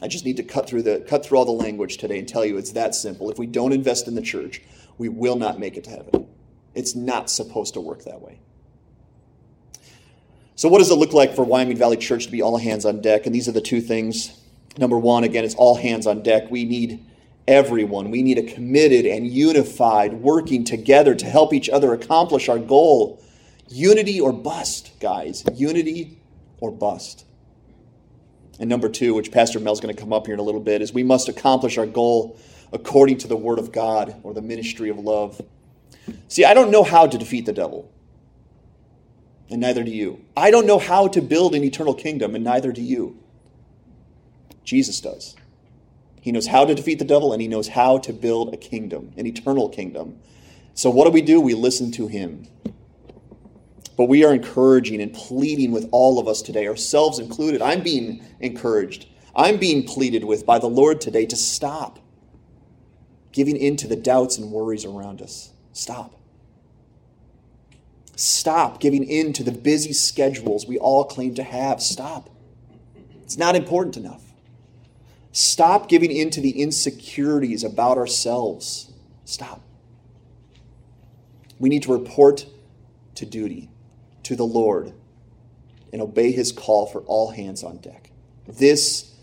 I 0.00 0.08
just 0.08 0.24
need 0.24 0.38
to 0.38 0.42
cut 0.42 0.68
through 0.68 0.82
the 0.82 1.04
cut 1.06 1.24
through 1.24 1.38
all 1.38 1.44
the 1.44 1.52
language 1.52 1.98
today 1.98 2.18
and 2.18 2.26
tell 2.26 2.46
you 2.46 2.56
it's 2.56 2.72
that 2.72 2.94
simple. 2.94 3.30
If 3.30 3.38
we 3.38 3.46
don't 3.46 3.72
invest 3.72 4.08
in 4.08 4.14
the 4.14 4.22
church, 4.22 4.62
we 4.96 5.10
will 5.10 5.36
not 5.36 5.60
make 5.60 5.76
it 5.76 5.84
to 5.84 5.90
heaven. 5.90 6.26
It's 6.74 6.96
not 6.96 7.28
supposed 7.28 7.74
to 7.74 7.80
work 7.80 8.04
that 8.04 8.22
way. 8.22 8.40
So, 10.56 10.70
what 10.70 10.78
does 10.78 10.90
it 10.90 10.94
look 10.94 11.12
like 11.12 11.36
for 11.36 11.44
Wyoming 11.44 11.76
Valley 11.76 11.98
Church 11.98 12.24
to 12.24 12.32
be 12.32 12.40
all 12.40 12.56
hands 12.56 12.86
on 12.86 13.02
deck? 13.02 13.26
And 13.26 13.34
these 13.34 13.48
are 13.48 13.52
the 13.52 13.60
two 13.60 13.82
things. 13.82 14.32
Number 14.78 14.98
one, 14.98 15.24
again, 15.24 15.44
it's 15.44 15.54
all 15.56 15.76
hands 15.76 16.06
on 16.06 16.22
deck. 16.22 16.50
We 16.50 16.64
need 16.64 17.04
everyone. 17.46 18.10
We 18.10 18.22
need 18.22 18.38
a 18.38 18.42
committed 18.42 19.06
and 19.06 19.26
unified 19.26 20.14
working 20.14 20.64
together 20.64 21.14
to 21.14 21.26
help 21.26 21.52
each 21.52 21.68
other 21.68 21.92
accomplish 21.92 22.48
our 22.48 22.58
goal. 22.58 23.22
Unity 23.68 24.20
or 24.20 24.32
bust, 24.32 24.92
guys. 25.00 25.44
Unity 25.54 26.18
or 26.60 26.70
bust. 26.70 27.24
And 28.60 28.68
number 28.68 28.88
two, 28.88 29.14
which 29.14 29.32
Pastor 29.32 29.58
Mel's 29.58 29.80
going 29.80 29.94
to 29.94 30.00
come 30.00 30.12
up 30.12 30.26
here 30.26 30.34
in 30.34 30.40
a 30.40 30.44
little 30.44 30.60
bit, 30.60 30.82
is 30.82 30.92
we 30.92 31.02
must 31.02 31.28
accomplish 31.28 31.78
our 31.78 31.86
goal 31.86 32.38
according 32.72 33.18
to 33.18 33.28
the 33.28 33.36
Word 33.36 33.58
of 33.58 33.72
God 33.72 34.14
or 34.22 34.32
the 34.34 34.42
ministry 34.42 34.88
of 34.88 34.98
love. 34.98 35.40
See, 36.28 36.44
I 36.44 36.54
don't 36.54 36.70
know 36.70 36.82
how 36.82 37.06
to 37.06 37.18
defeat 37.18 37.46
the 37.46 37.52
devil, 37.52 37.90
and 39.50 39.60
neither 39.60 39.82
do 39.82 39.90
you. 39.90 40.24
I 40.36 40.50
don't 40.50 40.66
know 40.66 40.78
how 40.78 41.08
to 41.08 41.20
build 41.20 41.54
an 41.54 41.64
eternal 41.64 41.94
kingdom, 41.94 42.34
and 42.34 42.44
neither 42.44 42.72
do 42.72 42.82
you. 42.82 43.18
Jesus 44.64 45.00
does. 45.00 45.36
He 46.22 46.30
knows 46.30 46.46
how 46.46 46.64
to 46.64 46.74
defeat 46.74 47.00
the 47.00 47.04
devil, 47.04 47.32
and 47.32 47.42
he 47.42 47.48
knows 47.48 47.68
how 47.68 47.98
to 47.98 48.12
build 48.12 48.54
a 48.54 48.56
kingdom, 48.56 49.12
an 49.16 49.26
eternal 49.26 49.68
kingdom. 49.68 50.20
So, 50.72 50.88
what 50.88 51.04
do 51.04 51.10
we 51.10 51.20
do? 51.20 51.40
We 51.40 51.54
listen 51.54 51.90
to 51.92 52.06
him. 52.06 52.46
But 53.96 54.04
we 54.04 54.24
are 54.24 54.32
encouraging 54.32 55.02
and 55.02 55.12
pleading 55.12 55.72
with 55.72 55.88
all 55.90 56.20
of 56.20 56.28
us 56.28 56.40
today, 56.40 56.66
ourselves 56.68 57.18
included. 57.18 57.60
I'm 57.60 57.82
being 57.82 58.24
encouraged. 58.40 59.06
I'm 59.34 59.58
being 59.58 59.82
pleaded 59.82 60.24
with 60.24 60.46
by 60.46 60.60
the 60.60 60.68
Lord 60.68 61.00
today 61.00 61.26
to 61.26 61.36
stop 61.36 61.98
giving 63.32 63.56
in 63.56 63.76
to 63.78 63.88
the 63.88 63.96
doubts 63.96 64.38
and 64.38 64.52
worries 64.52 64.84
around 64.84 65.20
us. 65.20 65.50
Stop. 65.72 66.14
Stop 68.14 68.78
giving 68.78 69.04
in 69.04 69.32
to 69.32 69.42
the 69.42 69.52
busy 69.52 69.92
schedules 69.92 70.66
we 70.66 70.78
all 70.78 71.04
claim 71.04 71.34
to 71.34 71.42
have. 71.42 71.82
Stop. 71.82 72.30
It's 73.24 73.38
not 73.38 73.56
important 73.56 73.96
enough. 73.96 74.22
Stop 75.32 75.88
giving 75.88 76.12
in 76.12 76.28
to 76.30 76.40
the 76.40 76.60
insecurities 76.60 77.64
about 77.64 77.96
ourselves. 77.96 78.92
Stop. 79.24 79.62
We 81.58 81.70
need 81.70 81.82
to 81.84 81.92
report 81.92 82.46
to 83.14 83.26
duty, 83.26 83.70
to 84.24 84.36
the 84.36 84.44
Lord, 84.44 84.92
and 85.92 86.02
obey 86.02 86.32
his 86.32 86.52
call 86.52 86.86
for 86.86 87.00
all 87.02 87.30
hands 87.30 87.64
on 87.64 87.78
deck. 87.78 88.10
This 88.46 89.14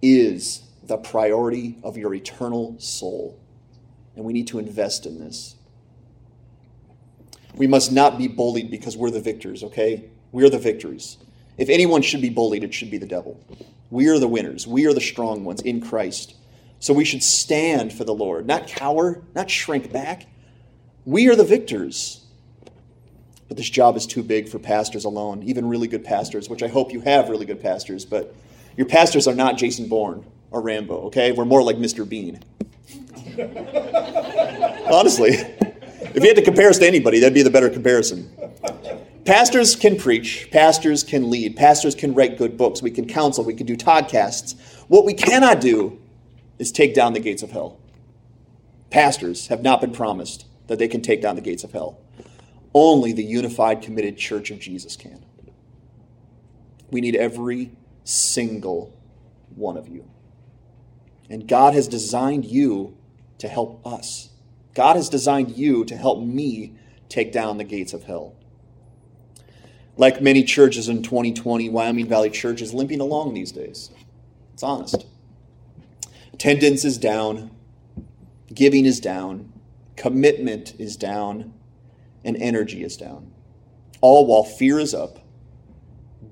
is 0.00 0.62
the 0.82 0.96
priority 0.96 1.78
of 1.84 1.96
your 1.96 2.12
eternal 2.12 2.76
soul, 2.78 3.38
and 4.16 4.24
we 4.24 4.32
need 4.32 4.48
to 4.48 4.58
invest 4.58 5.06
in 5.06 5.20
this. 5.20 5.54
We 7.54 7.66
must 7.66 7.92
not 7.92 8.18
be 8.18 8.26
bullied 8.26 8.70
because 8.70 8.96
we're 8.96 9.10
the 9.10 9.20
victors, 9.20 9.62
okay? 9.62 10.10
We're 10.32 10.50
the 10.50 10.58
victors. 10.58 11.18
If 11.58 11.68
anyone 11.68 12.02
should 12.02 12.22
be 12.22 12.30
bullied, 12.30 12.64
it 12.64 12.72
should 12.72 12.90
be 12.90 12.98
the 12.98 13.06
devil. 13.06 13.38
We 13.92 14.08
are 14.08 14.18
the 14.18 14.26
winners. 14.26 14.66
We 14.66 14.86
are 14.86 14.94
the 14.94 15.02
strong 15.02 15.44
ones 15.44 15.60
in 15.60 15.82
Christ. 15.82 16.34
So 16.80 16.94
we 16.94 17.04
should 17.04 17.22
stand 17.22 17.92
for 17.92 18.04
the 18.04 18.14
Lord, 18.14 18.46
not 18.46 18.66
cower, 18.66 19.22
not 19.34 19.50
shrink 19.50 19.92
back. 19.92 20.28
We 21.04 21.28
are 21.28 21.36
the 21.36 21.44
victors. 21.44 22.24
But 23.48 23.58
this 23.58 23.68
job 23.68 23.98
is 23.98 24.06
too 24.06 24.22
big 24.22 24.48
for 24.48 24.58
pastors 24.58 25.04
alone, 25.04 25.42
even 25.42 25.68
really 25.68 25.88
good 25.88 26.04
pastors, 26.04 26.48
which 26.48 26.62
I 26.62 26.68
hope 26.68 26.90
you 26.90 27.02
have 27.02 27.28
really 27.28 27.44
good 27.44 27.60
pastors, 27.60 28.06
but 28.06 28.34
your 28.78 28.86
pastors 28.86 29.28
are 29.28 29.34
not 29.34 29.58
Jason 29.58 29.90
Bourne 29.90 30.24
or 30.50 30.62
Rambo, 30.62 30.94
okay? 31.08 31.32
We're 31.32 31.44
more 31.44 31.62
like 31.62 31.76
Mr. 31.76 32.08
Bean. 32.08 32.42
Honestly, 34.90 35.32
if 35.32 36.22
you 36.22 36.28
had 36.28 36.36
to 36.36 36.42
compare 36.42 36.70
us 36.70 36.78
to 36.78 36.86
anybody, 36.86 37.20
that'd 37.20 37.34
be 37.34 37.42
the 37.42 37.50
better 37.50 37.68
comparison. 37.68 38.30
Pastors 39.24 39.76
can 39.76 39.96
preach, 39.96 40.48
pastors 40.50 41.04
can 41.04 41.30
lead, 41.30 41.54
pastors 41.54 41.94
can 41.94 42.12
write 42.12 42.36
good 42.36 42.56
books, 42.56 42.82
we 42.82 42.90
can 42.90 43.06
counsel, 43.06 43.44
we 43.44 43.54
can 43.54 43.66
do 43.66 43.76
podcasts. 43.76 44.58
What 44.88 45.04
we 45.04 45.14
cannot 45.14 45.60
do 45.60 46.00
is 46.58 46.72
take 46.72 46.92
down 46.92 47.12
the 47.12 47.20
gates 47.20 47.42
of 47.44 47.52
hell. 47.52 47.78
Pastors 48.90 49.46
have 49.46 49.62
not 49.62 49.80
been 49.80 49.92
promised 49.92 50.46
that 50.66 50.80
they 50.80 50.88
can 50.88 51.02
take 51.02 51.22
down 51.22 51.36
the 51.36 51.42
gates 51.42 51.62
of 51.62 51.70
hell. 51.70 52.00
Only 52.74 53.12
the 53.12 53.22
unified, 53.22 53.80
committed 53.80 54.18
church 54.18 54.50
of 54.50 54.58
Jesus 54.58 54.96
can. 54.96 55.24
We 56.90 57.00
need 57.00 57.14
every 57.14 57.70
single 58.02 58.92
one 59.54 59.76
of 59.76 59.88
you. 59.88 60.10
And 61.30 61.46
God 61.46 61.74
has 61.74 61.86
designed 61.86 62.44
you 62.44 62.96
to 63.38 63.46
help 63.46 63.86
us. 63.86 64.30
God 64.74 64.96
has 64.96 65.08
designed 65.08 65.56
you 65.56 65.84
to 65.84 65.96
help 65.96 66.20
me 66.20 66.74
take 67.08 67.32
down 67.32 67.58
the 67.58 67.64
gates 67.64 67.92
of 67.92 68.04
hell. 68.04 68.34
Like 69.96 70.22
many 70.22 70.42
churches 70.42 70.88
in 70.88 71.02
2020, 71.02 71.68
Wyoming 71.68 72.06
Valley 72.06 72.30
Church 72.30 72.62
is 72.62 72.72
limping 72.72 73.00
along 73.00 73.34
these 73.34 73.52
days. 73.52 73.90
It's 74.54 74.62
honest. 74.62 75.06
Attendance 76.32 76.84
is 76.84 76.96
down, 76.98 77.50
giving 78.52 78.86
is 78.86 79.00
down, 79.00 79.52
commitment 79.96 80.74
is 80.78 80.96
down, 80.96 81.52
and 82.24 82.36
energy 82.36 82.82
is 82.82 82.96
down. 82.96 83.32
All 84.00 84.26
while 84.26 84.44
fear 84.44 84.80
is 84.80 84.94
up, 84.94 85.18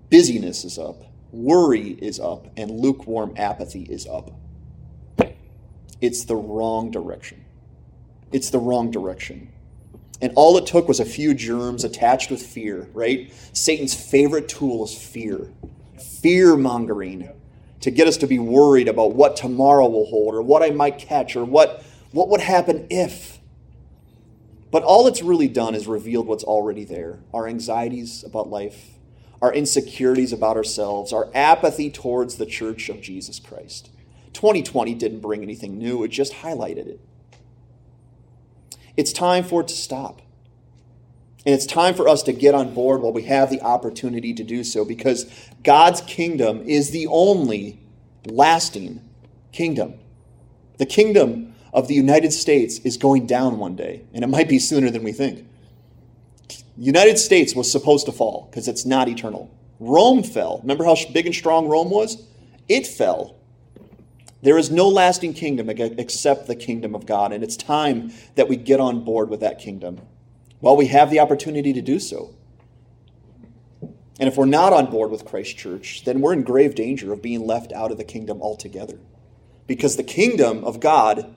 busyness 0.09 0.65
is 0.65 0.79
up, 0.79 1.05
worry 1.31 1.91
is 1.91 2.19
up, 2.19 2.47
and 2.57 2.71
lukewarm 2.71 3.35
apathy 3.37 3.83
is 3.83 4.07
up. 4.07 4.33
It's 6.01 6.25
the 6.25 6.37
wrong 6.37 6.91
direction. 6.91 7.45
It's 8.33 8.51
the 8.51 8.59
wrong 8.59 8.91
direction. 8.91 9.53
And 10.23 10.33
all 10.37 10.57
it 10.59 10.67
took 10.67 10.87
was 10.87 11.01
a 11.01 11.05
few 11.05 11.35
germs 11.35 11.85
attached 11.85 12.31
with 12.31 12.43
fear, 12.43 12.89
right? 12.93 13.33
Satan's 13.53 13.95
favorite 13.95 14.49
tool 14.49 14.85
is 14.85 14.95
fear. 14.95 15.51
Fear 16.21 16.57
mongering 16.57 17.31
to 17.81 17.91
get 17.91 18.07
us 18.07 18.19
to 18.19 18.27
be 18.27 18.39
worried 18.39 18.89
about 18.89 19.15
what 19.15 19.37
tomorrow 19.37 19.89
will 19.89 20.07
hold 20.07 20.35
or 20.35 20.43
what 20.43 20.63
I 20.63 20.71
might 20.71 20.99
catch 20.99 21.37
or 21.37 21.45
what, 21.45 21.83
what 22.13 22.29
would 22.29 22.43
happen 22.43 22.87
if. 22.91 23.39
But 24.71 24.83
all 24.83 25.07
it's 25.07 25.23
really 25.23 25.49
done 25.49 25.75
is 25.75 25.87
revealed 25.87 26.27
what's 26.27 26.45
already 26.45 26.85
there 26.85 27.21
our 27.33 27.49
anxieties 27.49 28.23
about 28.23 28.51
life, 28.51 28.99
our 29.41 29.53
insecurities 29.53 30.33
about 30.33 30.57
ourselves, 30.57 31.13
our 31.13 31.31
apathy 31.35 31.91
towards 31.91 32.37
the 32.37 32.47
church 32.47 32.89
of 32.89 33.01
Jesus 33.01 33.41
Christ. 33.41 33.91
2020 34.35 34.95
didn't 34.95 35.21
bring 35.21 35.43
anything 35.43 35.79
new, 35.79 36.05
it 36.05 36.09
just 36.09 36.35
highlighted 36.35 36.87
it. 36.87 37.01
It's 39.01 39.15
time 39.15 39.45
for 39.45 39.63
it 39.63 39.69
to 39.69 39.75
stop. 39.75 40.21
And 41.47 41.55
it's 41.55 41.65
time 41.65 41.95
for 41.95 42.07
us 42.07 42.23
to 42.25 42.35
get 42.35 42.55
on 42.55 42.75
board 42.75 43.01
while 43.01 43.15
we 43.15 43.23
have 43.23 43.49
the 43.49 43.63
opportunity 43.63 44.35
to 44.35 44.45
do 44.45 44.63
so 44.63 44.85
because 44.85 45.25
God's 45.65 46.03
kingdom 46.03 46.61
is 46.69 46.91
the 46.91 47.07
only 47.07 47.81
lasting 48.27 49.01
kingdom. 49.53 49.95
The 50.77 50.85
kingdom 50.85 51.55
of 51.73 51.89
the 51.89 51.95
United 51.95 52.35
States 52.35 52.79
is 52.81 52.99
going 52.99 53.27
down 53.27 53.59
one 53.59 53.75
day, 53.75 54.03
and 54.13 54.23
it 54.23 54.27
might 54.27 54.51
be 54.51 54.59
sooner 54.59 54.91
than 54.91 55.03
we 55.03 55.13
think. 55.13 55.47
The 56.49 56.85
United 56.85 57.19
States 57.19 57.55
was 57.55 57.73
supposed 57.73 58.05
to 58.05 58.13
fall 58.13 58.49
because 58.51 58.69
it's 58.69 58.85
not 58.85 59.09
eternal. 59.09 59.51
Rome 59.79 60.23
fell. 60.23 60.59
Remember 60.59 60.85
how 60.85 60.95
big 61.15 61.25
and 61.25 61.35
strong 61.35 61.69
Rome 61.69 61.89
was? 61.89 62.23
It 62.69 62.87
fell 62.87 63.40
there 64.43 64.57
is 64.57 64.71
no 64.71 64.89
lasting 64.89 65.35
kingdom 65.35 65.69
except 65.69 66.47
the 66.47 66.57
kingdom 66.57 66.95
of 66.95 67.07
God, 67.07 67.33
and 67.33 67.45
it's 67.45 67.57
time 67.57 68.13
that 68.37 68.49
we 68.49 68.57
get 68.57 68.81
on 68.81 69.05
board 69.05 69.29
with 69.29 69.41
that 69.41 69.59
kingdom 69.59 70.01
while 70.61 70.77
we 70.77 70.87
have 70.87 71.11
the 71.11 71.21
opportunity 71.21 71.73
to 71.73 71.83
do 71.83 71.99
so. 71.99 72.35
And 74.19 74.29
if 74.29 74.37
we're 74.37 74.45
not 74.45 74.73
on 74.75 74.91
board 74.91 75.11
with 75.11 75.25
Christ 75.25 75.57
Church, 75.57 76.05
then 76.05 76.21
we're 76.21 76.35
in 76.35 76.43
grave 76.43 76.75
danger 76.75 77.13
of 77.13 77.23
being 77.23 77.47
left 77.47 77.73
out 77.73 77.91
of 77.91 77.97
the 77.97 78.05
kingdom 78.05 78.43
altogether. 78.43 78.99
Because 79.67 79.97
the 79.97 80.03
kingdom 80.03 80.63
of 80.65 80.79
God 80.79 81.35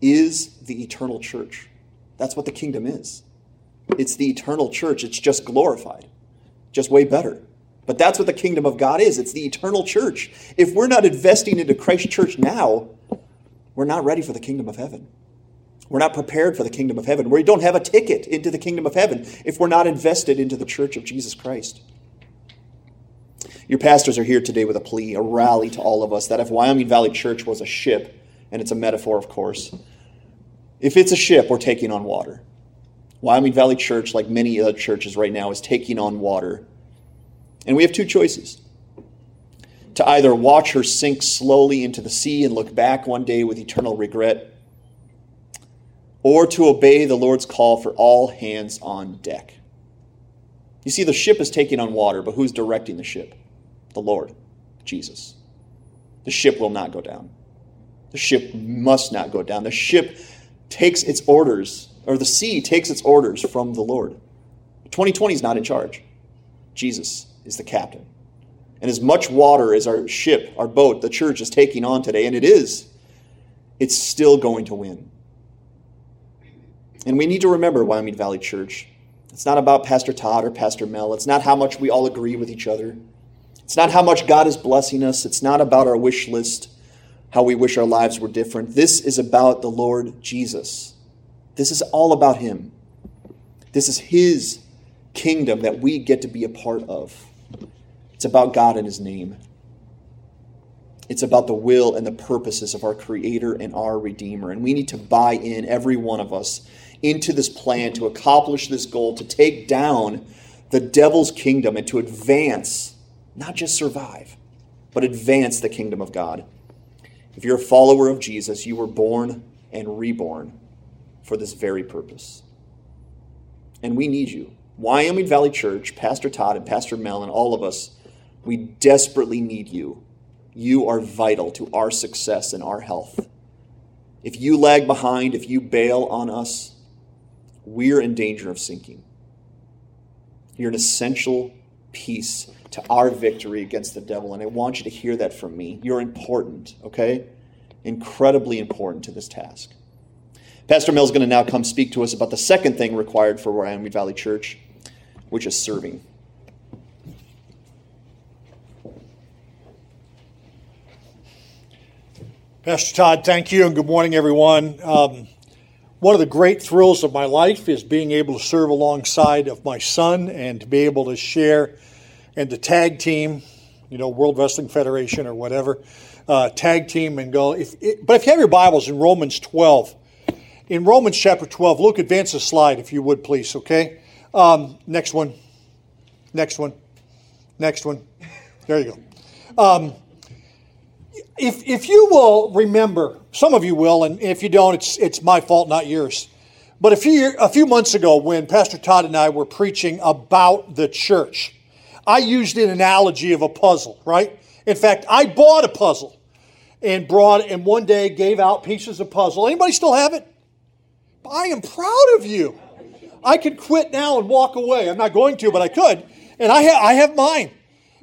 is 0.00 0.56
the 0.58 0.82
eternal 0.82 1.20
church. 1.20 1.68
That's 2.16 2.34
what 2.34 2.46
the 2.46 2.52
kingdom 2.52 2.86
is. 2.86 3.22
It's 3.96 4.16
the 4.16 4.28
eternal 4.28 4.70
church. 4.70 5.04
It's 5.04 5.18
just 5.18 5.44
glorified, 5.44 6.06
just 6.72 6.90
way 6.90 7.04
better. 7.04 7.42
But 7.90 7.98
that's 7.98 8.20
what 8.20 8.26
the 8.26 8.32
kingdom 8.32 8.66
of 8.66 8.76
God 8.76 9.00
is 9.00 9.18
it's 9.18 9.32
the 9.32 9.44
eternal 9.44 9.82
church. 9.82 10.30
If 10.56 10.74
we're 10.74 10.86
not 10.86 11.04
investing 11.04 11.58
into 11.58 11.74
Christ 11.74 12.08
Church 12.08 12.38
now, 12.38 12.90
we're 13.74 13.84
not 13.84 14.04
ready 14.04 14.22
for 14.22 14.32
the 14.32 14.38
kingdom 14.38 14.68
of 14.68 14.76
heaven. 14.76 15.08
We're 15.88 15.98
not 15.98 16.14
prepared 16.14 16.56
for 16.56 16.62
the 16.62 16.70
kingdom 16.70 16.98
of 16.98 17.06
heaven. 17.06 17.30
We 17.30 17.42
don't 17.42 17.62
have 17.62 17.74
a 17.74 17.80
ticket 17.80 18.28
into 18.28 18.48
the 18.48 18.58
kingdom 18.58 18.86
of 18.86 18.94
heaven 18.94 19.26
if 19.44 19.58
we're 19.58 19.66
not 19.66 19.88
invested 19.88 20.38
into 20.38 20.56
the 20.56 20.64
church 20.64 20.96
of 20.96 21.02
Jesus 21.02 21.34
Christ. 21.34 21.82
Your 23.66 23.80
pastors 23.80 24.18
are 24.18 24.22
here 24.22 24.40
today 24.40 24.64
with 24.64 24.76
a 24.76 24.80
plea, 24.80 25.14
a 25.14 25.20
rally 25.20 25.68
to 25.70 25.80
all 25.80 26.04
of 26.04 26.12
us 26.12 26.28
that 26.28 26.38
if 26.38 26.48
Wyoming 26.48 26.86
Valley 26.86 27.10
Church 27.10 27.44
was 27.44 27.60
a 27.60 27.66
ship, 27.66 28.24
and 28.52 28.62
it's 28.62 28.70
a 28.70 28.76
metaphor, 28.76 29.18
of 29.18 29.28
course, 29.28 29.74
if 30.78 30.96
it's 30.96 31.10
a 31.10 31.16
ship, 31.16 31.50
we're 31.50 31.58
taking 31.58 31.90
on 31.90 32.04
water. 32.04 32.40
Wyoming 33.20 33.52
Valley 33.52 33.74
Church, 33.74 34.14
like 34.14 34.28
many 34.28 34.60
other 34.60 34.74
churches 34.74 35.16
right 35.16 35.32
now, 35.32 35.50
is 35.50 35.60
taking 35.60 35.98
on 35.98 36.20
water. 36.20 36.64
And 37.66 37.76
we 37.76 37.82
have 37.82 37.92
two 37.92 38.04
choices 38.04 38.60
to 39.94 40.08
either 40.08 40.34
watch 40.34 40.72
her 40.72 40.82
sink 40.82 41.22
slowly 41.22 41.84
into 41.84 42.00
the 42.00 42.10
sea 42.10 42.44
and 42.44 42.54
look 42.54 42.74
back 42.74 43.06
one 43.06 43.24
day 43.24 43.44
with 43.44 43.58
eternal 43.58 43.96
regret, 43.96 44.54
or 46.22 46.46
to 46.46 46.68
obey 46.68 47.04
the 47.04 47.16
Lord's 47.16 47.46
call 47.46 47.76
for 47.76 47.90
all 47.92 48.28
hands 48.28 48.78
on 48.82 49.16
deck. 49.16 49.54
You 50.84 50.90
see, 50.90 51.04
the 51.04 51.12
ship 51.12 51.40
is 51.40 51.50
taking 51.50 51.80
on 51.80 51.92
water, 51.92 52.22
but 52.22 52.34
who's 52.34 52.52
directing 52.52 52.96
the 52.96 53.04
ship? 53.04 53.34
The 53.94 54.00
Lord, 54.00 54.32
Jesus. 54.84 55.34
The 56.24 56.30
ship 56.30 56.60
will 56.60 56.70
not 56.70 56.92
go 56.92 57.00
down. 57.00 57.30
The 58.12 58.18
ship 58.18 58.54
must 58.54 59.12
not 59.12 59.30
go 59.30 59.42
down. 59.42 59.64
The 59.64 59.70
ship 59.70 60.16
takes 60.68 61.02
its 61.02 61.22
orders, 61.26 61.88
or 62.06 62.16
the 62.16 62.24
sea 62.24 62.60
takes 62.60 62.90
its 62.90 63.02
orders 63.02 63.42
from 63.50 63.74
the 63.74 63.82
Lord. 63.82 64.12
2020 64.84 65.34
is 65.34 65.42
not 65.42 65.56
in 65.56 65.64
charge. 65.64 66.02
Jesus 66.74 67.26
is 67.50 67.56
the 67.56 67.64
captain. 67.64 68.06
And 68.80 68.90
as 68.90 69.00
much 69.00 69.28
water 69.28 69.74
as 69.74 69.86
our 69.86 70.08
ship, 70.08 70.54
our 70.56 70.68
boat, 70.68 71.02
the 71.02 71.10
church 71.10 71.42
is 71.42 71.50
taking 71.50 71.84
on 71.84 72.00
today, 72.00 72.24
and 72.24 72.34
it 72.34 72.44
is, 72.44 72.88
it's 73.78 73.98
still 73.98 74.38
going 74.38 74.64
to 74.66 74.74
win. 74.74 75.10
And 77.04 77.18
we 77.18 77.26
need 77.26 77.42
to 77.42 77.48
remember 77.48 77.84
Wyoming 77.84 78.14
Valley 78.14 78.38
Church. 78.38 78.86
It's 79.32 79.44
not 79.44 79.58
about 79.58 79.84
Pastor 79.84 80.12
Todd 80.12 80.44
or 80.44 80.50
Pastor 80.50 80.86
Mel. 80.86 81.12
It's 81.12 81.26
not 81.26 81.42
how 81.42 81.56
much 81.56 81.78
we 81.78 81.90
all 81.90 82.06
agree 82.06 82.36
with 82.36 82.48
each 82.48 82.66
other. 82.66 82.96
It's 83.62 83.76
not 83.76 83.90
how 83.90 84.02
much 84.02 84.26
God 84.26 84.46
is 84.46 84.56
blessing 84.56 85.02
us. 85.02 85.24
It's 85.24 85.42
not 85.42 85.60
about 85.60 85.86
our 85.86 85.96
wish 85.96 86.28
list, 86.28 86.70
how 87.30 87.42
we 87.42 87.54
wish 87.54 87.76
our 87.76 87.86
lives 87.86 88.18
were 88.18 88.28
different. 88.28 88.74
This 88.74 89.00
is 89.00 89.18
about 89.18 89.62
the 89.62 89.70
Lord 89.70 90.20
Jesus. 90.22 90.94
This 91.56 91.70
is 91.70 91.82
all 91.82 92.12
about 92.12 92.38
Him. 92.38 92.72
This 93.72 93.88
is 93.88 93.98
His 93.98 94.60
kingdom 95.14 95.60
that 95.60 95.80
we 95.80 95.98
get 95.98 96.22
to 96.22 96.28
be 96.28 96.44
a 96.44 96.48
part 96.48 96.82
of. 96.88 97.29
It's 98.20 98.26
about 98.26 98.52
God 98.52 98.76
and 98.76 98.84
His 98.84 99.00
name. 99.00 99.38
It's 101.08 101.22
about 101.22 101.46
the 101.46 101.54
will 101.54 101.96
and 101.96 102.06
the 102.06 102.12
purposes 102.12 102.74
of 102.74 102.84
our 102.84 102.94
Creator 102.94 103.54
and 103.54 103.74
our 103.74 103.98
Redeemer. 103.98 104.50
And 104.50 104.62
we 104.62 104.74
need 104.74 104.88
to 104.88 104.98
buy 104.98 105.32
in, 105.32 105.64
every 105.64 105.96
one 105.96 106.20
of 106.20 106.30
us, 106.30 106.68
into 107.00 107.32
this 107.32 107.48
plan 107.48 107.94
to 107.94 108.04
accomplish 108.04 108.68
this 108.68 108.84
goal, 108.84 109.14
to 109.14 109.24
take 109.24 109.68
down 109.68 110.26
the 110.68 110.80
devil's 110.80 111.30
kingdom 111.30 111.78
and 111.78 111.86
to 111.86 111.98
advance, 111.98 112.94
not 113.36 113.54
just 113.54 113.74
survive, 113.74 114.36
but 114.92 115.02
advance 115.02 115.60
the 115.60 115.70
kingdom 115.70 116.02
of 116.02 116.12
God. 116.12 116.44
If 117.36 117.42
you're 117.42 117.56
a 117.56 117.58
follower 117.58 118.10
of 118.10 118.20
Jesus, 118.20 118.66
you 118.66 118.76
were 118.76 118.86
born 118.86 119.42
and 119.72 119.98
reborn 119.98 120.60
for 121.22 121.38
this 121.38 121.54
very 121.54 121.84
purpose. 121.84 122.42
And 123.82 123.96
we 123.96 124.08
need 124.08 124.28
you. 124.28 124.54
Wyoming 124.76 125.26
Valley 125.26 125.48
Church, 125.48 125.96
Pastor 125.96 126.28
Todd 126.28 126.58
and 126.58 126.66
Pastor 126.66 126.98
Mel, 126.98 127.22
and 127.22 127.32
all 127.32 127.54
of 127.54 127.62
us 127.62 127.92
we 128.44 128.56
desperately 128.56 129.40
need 129.40 129.68
you. 129.68 130.02
You 130.54 130.88
are 130.88 131.00
vital 131.00 131.50
to 131.52 131.70
our 131.72 131.90
success 131.90 132.52
and 132.52 132.62
our 132.62 132.80
health. 132.80 133.28
If 134.22 134.40
you 134.40 134.56
lag 134.56 134.86
behind, 134.86 135.34
if 135.34 135.48
you 135.48 135.60
bail 135.60 136.04
on 136.10 136.28
us, 136.28 136.74
we're 137.64 138.00
in 138.00 138.14
danger 138.14 138.50
of 138.50 138.58
sinking. 138.58 139.02
You're 140.56 140.70
an 140.70 140.74
essential 140.74 141.54
piece 141.92 142.50
to 142.72 142.82
our 142.90 143.10
victory 143.10 143.62
against 143.62 143.94
the 143.94 144.00
devil, 144.00 144.34
and 144.34 144.42
I 144.42 144.46
want 144.46 144.78
you 144.78 144.84
to 144.84 144.90
hear 144.90 145.16
that 145.16 145.32
from 145.32 145.56
me. 145.56 145.80
You're 145.82 146.00
important, 146.00 146.74
okay? 146.84 147.26
Incredibly 147.84 148.58
important 148.58 149.04
to 149.04 149.10
this 149.10 149.28
task. 149.28 149.70
Pastor 150.68 150.92
Mel 150.92 151.04
is 151.04 151.10
going 151.10 151.22
to 151.22 151.26
now 151.26 151.42
come 151.42 151.64
speak 151.64 151.92
to 151.92 152.02
us 152.02 152.12
about 152.12 152.30
the 152.30 152.36
second 152.36 152.78
thing 152.78 152.94
required 152.94 153.40
for 153.40 153.50
Wyoming 153.50 153.90
Valley 153.90 154.14
Church, 154.14 154.58
which 155.30 155.46
is 155.46 155.58
serving. 155.58 156.04
Pastor 162.70 162.94
Todd, 162.94 163.24
thank 163.24 163.50
you, 163.50 163.66
and 163.66 163.74
good 163.74 163.86
morning, 163.86 164.14
everyone. 164.14 164.78
Um, 164.84 165.26
one 165.98 166.14
of 166.14 166.20
the 166.20 166.26
great 166.26 166.62
thrills 166.62 167.02
of 167.02 167.12
my 167.12 167.24
life 167.24 167.68
is 167.68 167.82
being 167.82 168.12
able 168.12 168.38
to 168.38 168.44
serve 168.44 168.70
alongside 168.70 169.48
of 169.48 169.64
my 169.64 169.78
son 169.78 170.28
and 170.28 170.60
to 170.60 170.68
be 170.68 170.78
able 170.84 171.06
to 171.06 171.16
share 171.16 171.74
and 172.36 172.48
the 172.48 172.56
tag 172.56 173.00
team, 173.00 173.42
you 173.88 173.98
know, 173.98 174.08
World 174.08 174.38
Wrestling 174.38 174.68
Federation 174.68 175.26
or 175.26 175.34
whatever, 175.34 175.82
uh, 176.28 176.50
tag 176.50 176.86
team 176.86 177.18
and 177.18 177.32
go. 177.32 177.54
If 177.54 177.74
it, 177.80 178.06
but 178.06 178.14
if 178.14 178.26
you 178.26 178.30
have 178.30 178.38
your 178.38 178.46
Bibles 178.46 178.88
in 178.88 178.98
Romans 178.98 179.40
12, 179.40 179.92
in 180.68 180.84
Romans 180.84 181.18
chapter 181.18 181.46
12, 181.46 181.80
Luke, 181.80 181.98
advance 181.98 182.30
the 182.30 182.38
slide 182.38 182.78
if 182.78 182.92
you 182.92 183.02
would, 183.02 183.24
please. 183.24 183.56
Okay, 183.56 184.00
um, 184.32 184.78
next 184.86 185.12
one, 185.12 185.34
next 186.32 186.56
one, 186.60 186.72
next 187.58 187.84
one. 187.84 188.06
There 188.68 188.78
you 188.78 188.96
go. 189.56 189.60
Um, 189.60 189.94
if, 191.40 191.66
if 191.66 191.88
you 191.88 192.08
will 192.10 192.52
remember, 192.52 193.18
some 193.32 193.54
of 193.54 193.64
you 193.64 193.74
will, 193.74 194.04
and 194.04 194.20
if 194.20 194.42
you 194.42 194.48
don't, 194.48 194.74
it's, 194.74 194.98
it's 194.98 195.22
my 195.22 195.40
fault, 195.40 195.68
not 195.68 195.86
yours. 195.86 196.28
But 196.80 196.92
a 196.92 196.96
few, 196.96 197.34
a 197.38 197.48
few 197.48 197.66
months 197.66 197.94
ago, 197.94 198.16
when 198.16 198.46
Pastor 198.46 198.78
Todd 198.78 199.04
and 199.04 199.16
I 199.16 199.28
were 199.30 199.46
preaching 199.46 200.00
about 200.02 200.76
the 200.76 200.88
church, 200.88 201.54
I 202.06 202.18
used 202.18 202.56
an 202.56 202.70
analogy 202.70 203.32
of 203.32 203.42
a 203.42 203.48
puzzle, 203.48 204.00
right? 204.04 204.38
In 204.66 204.76
fact, 204.76 205.04
I 205.08 205.26
bought 205.26 205.64
a 205.64 205.68
puzzle 205.68 206.18
and 206.82 207.06
brought 207.06 207.46
and 207.46 207.64
one 207.64 207.86
day 207.86 208.08
gave 208.08 208.40
out 208.40 208.62
pieces 208.62 209.00
of 209.00 209.10
puzzle. 209.10 209.46
Anybody 209.46 209.72
still 209.72 209.92
have 209.92 210.12
it? 210.14 210.26
I 211.30 211.46
am 211.46 211.60
proud 211.60 212.06
of 212.16 212.24
you. 212.24 212.58
I 213.22 213.36
could 213.36 213.58
quit 213.58 213.92
now 213.92 214.18
and 214.18 214.28
walk 214.28 214.56
away. 214.56 214.88
I'm 214.88 214.96
not 214.96 215.12
going 215.12 215.36
to, 215.38 215.52
but 215.52 215.60
I 215.60 215.68
could. 215.68 216.04
And 216.38 216.50
I, 216.50 216.62
ha- 216.62 216.80
I 216.82 216.94
have 216.94 217.14
mine. 217.14 217.50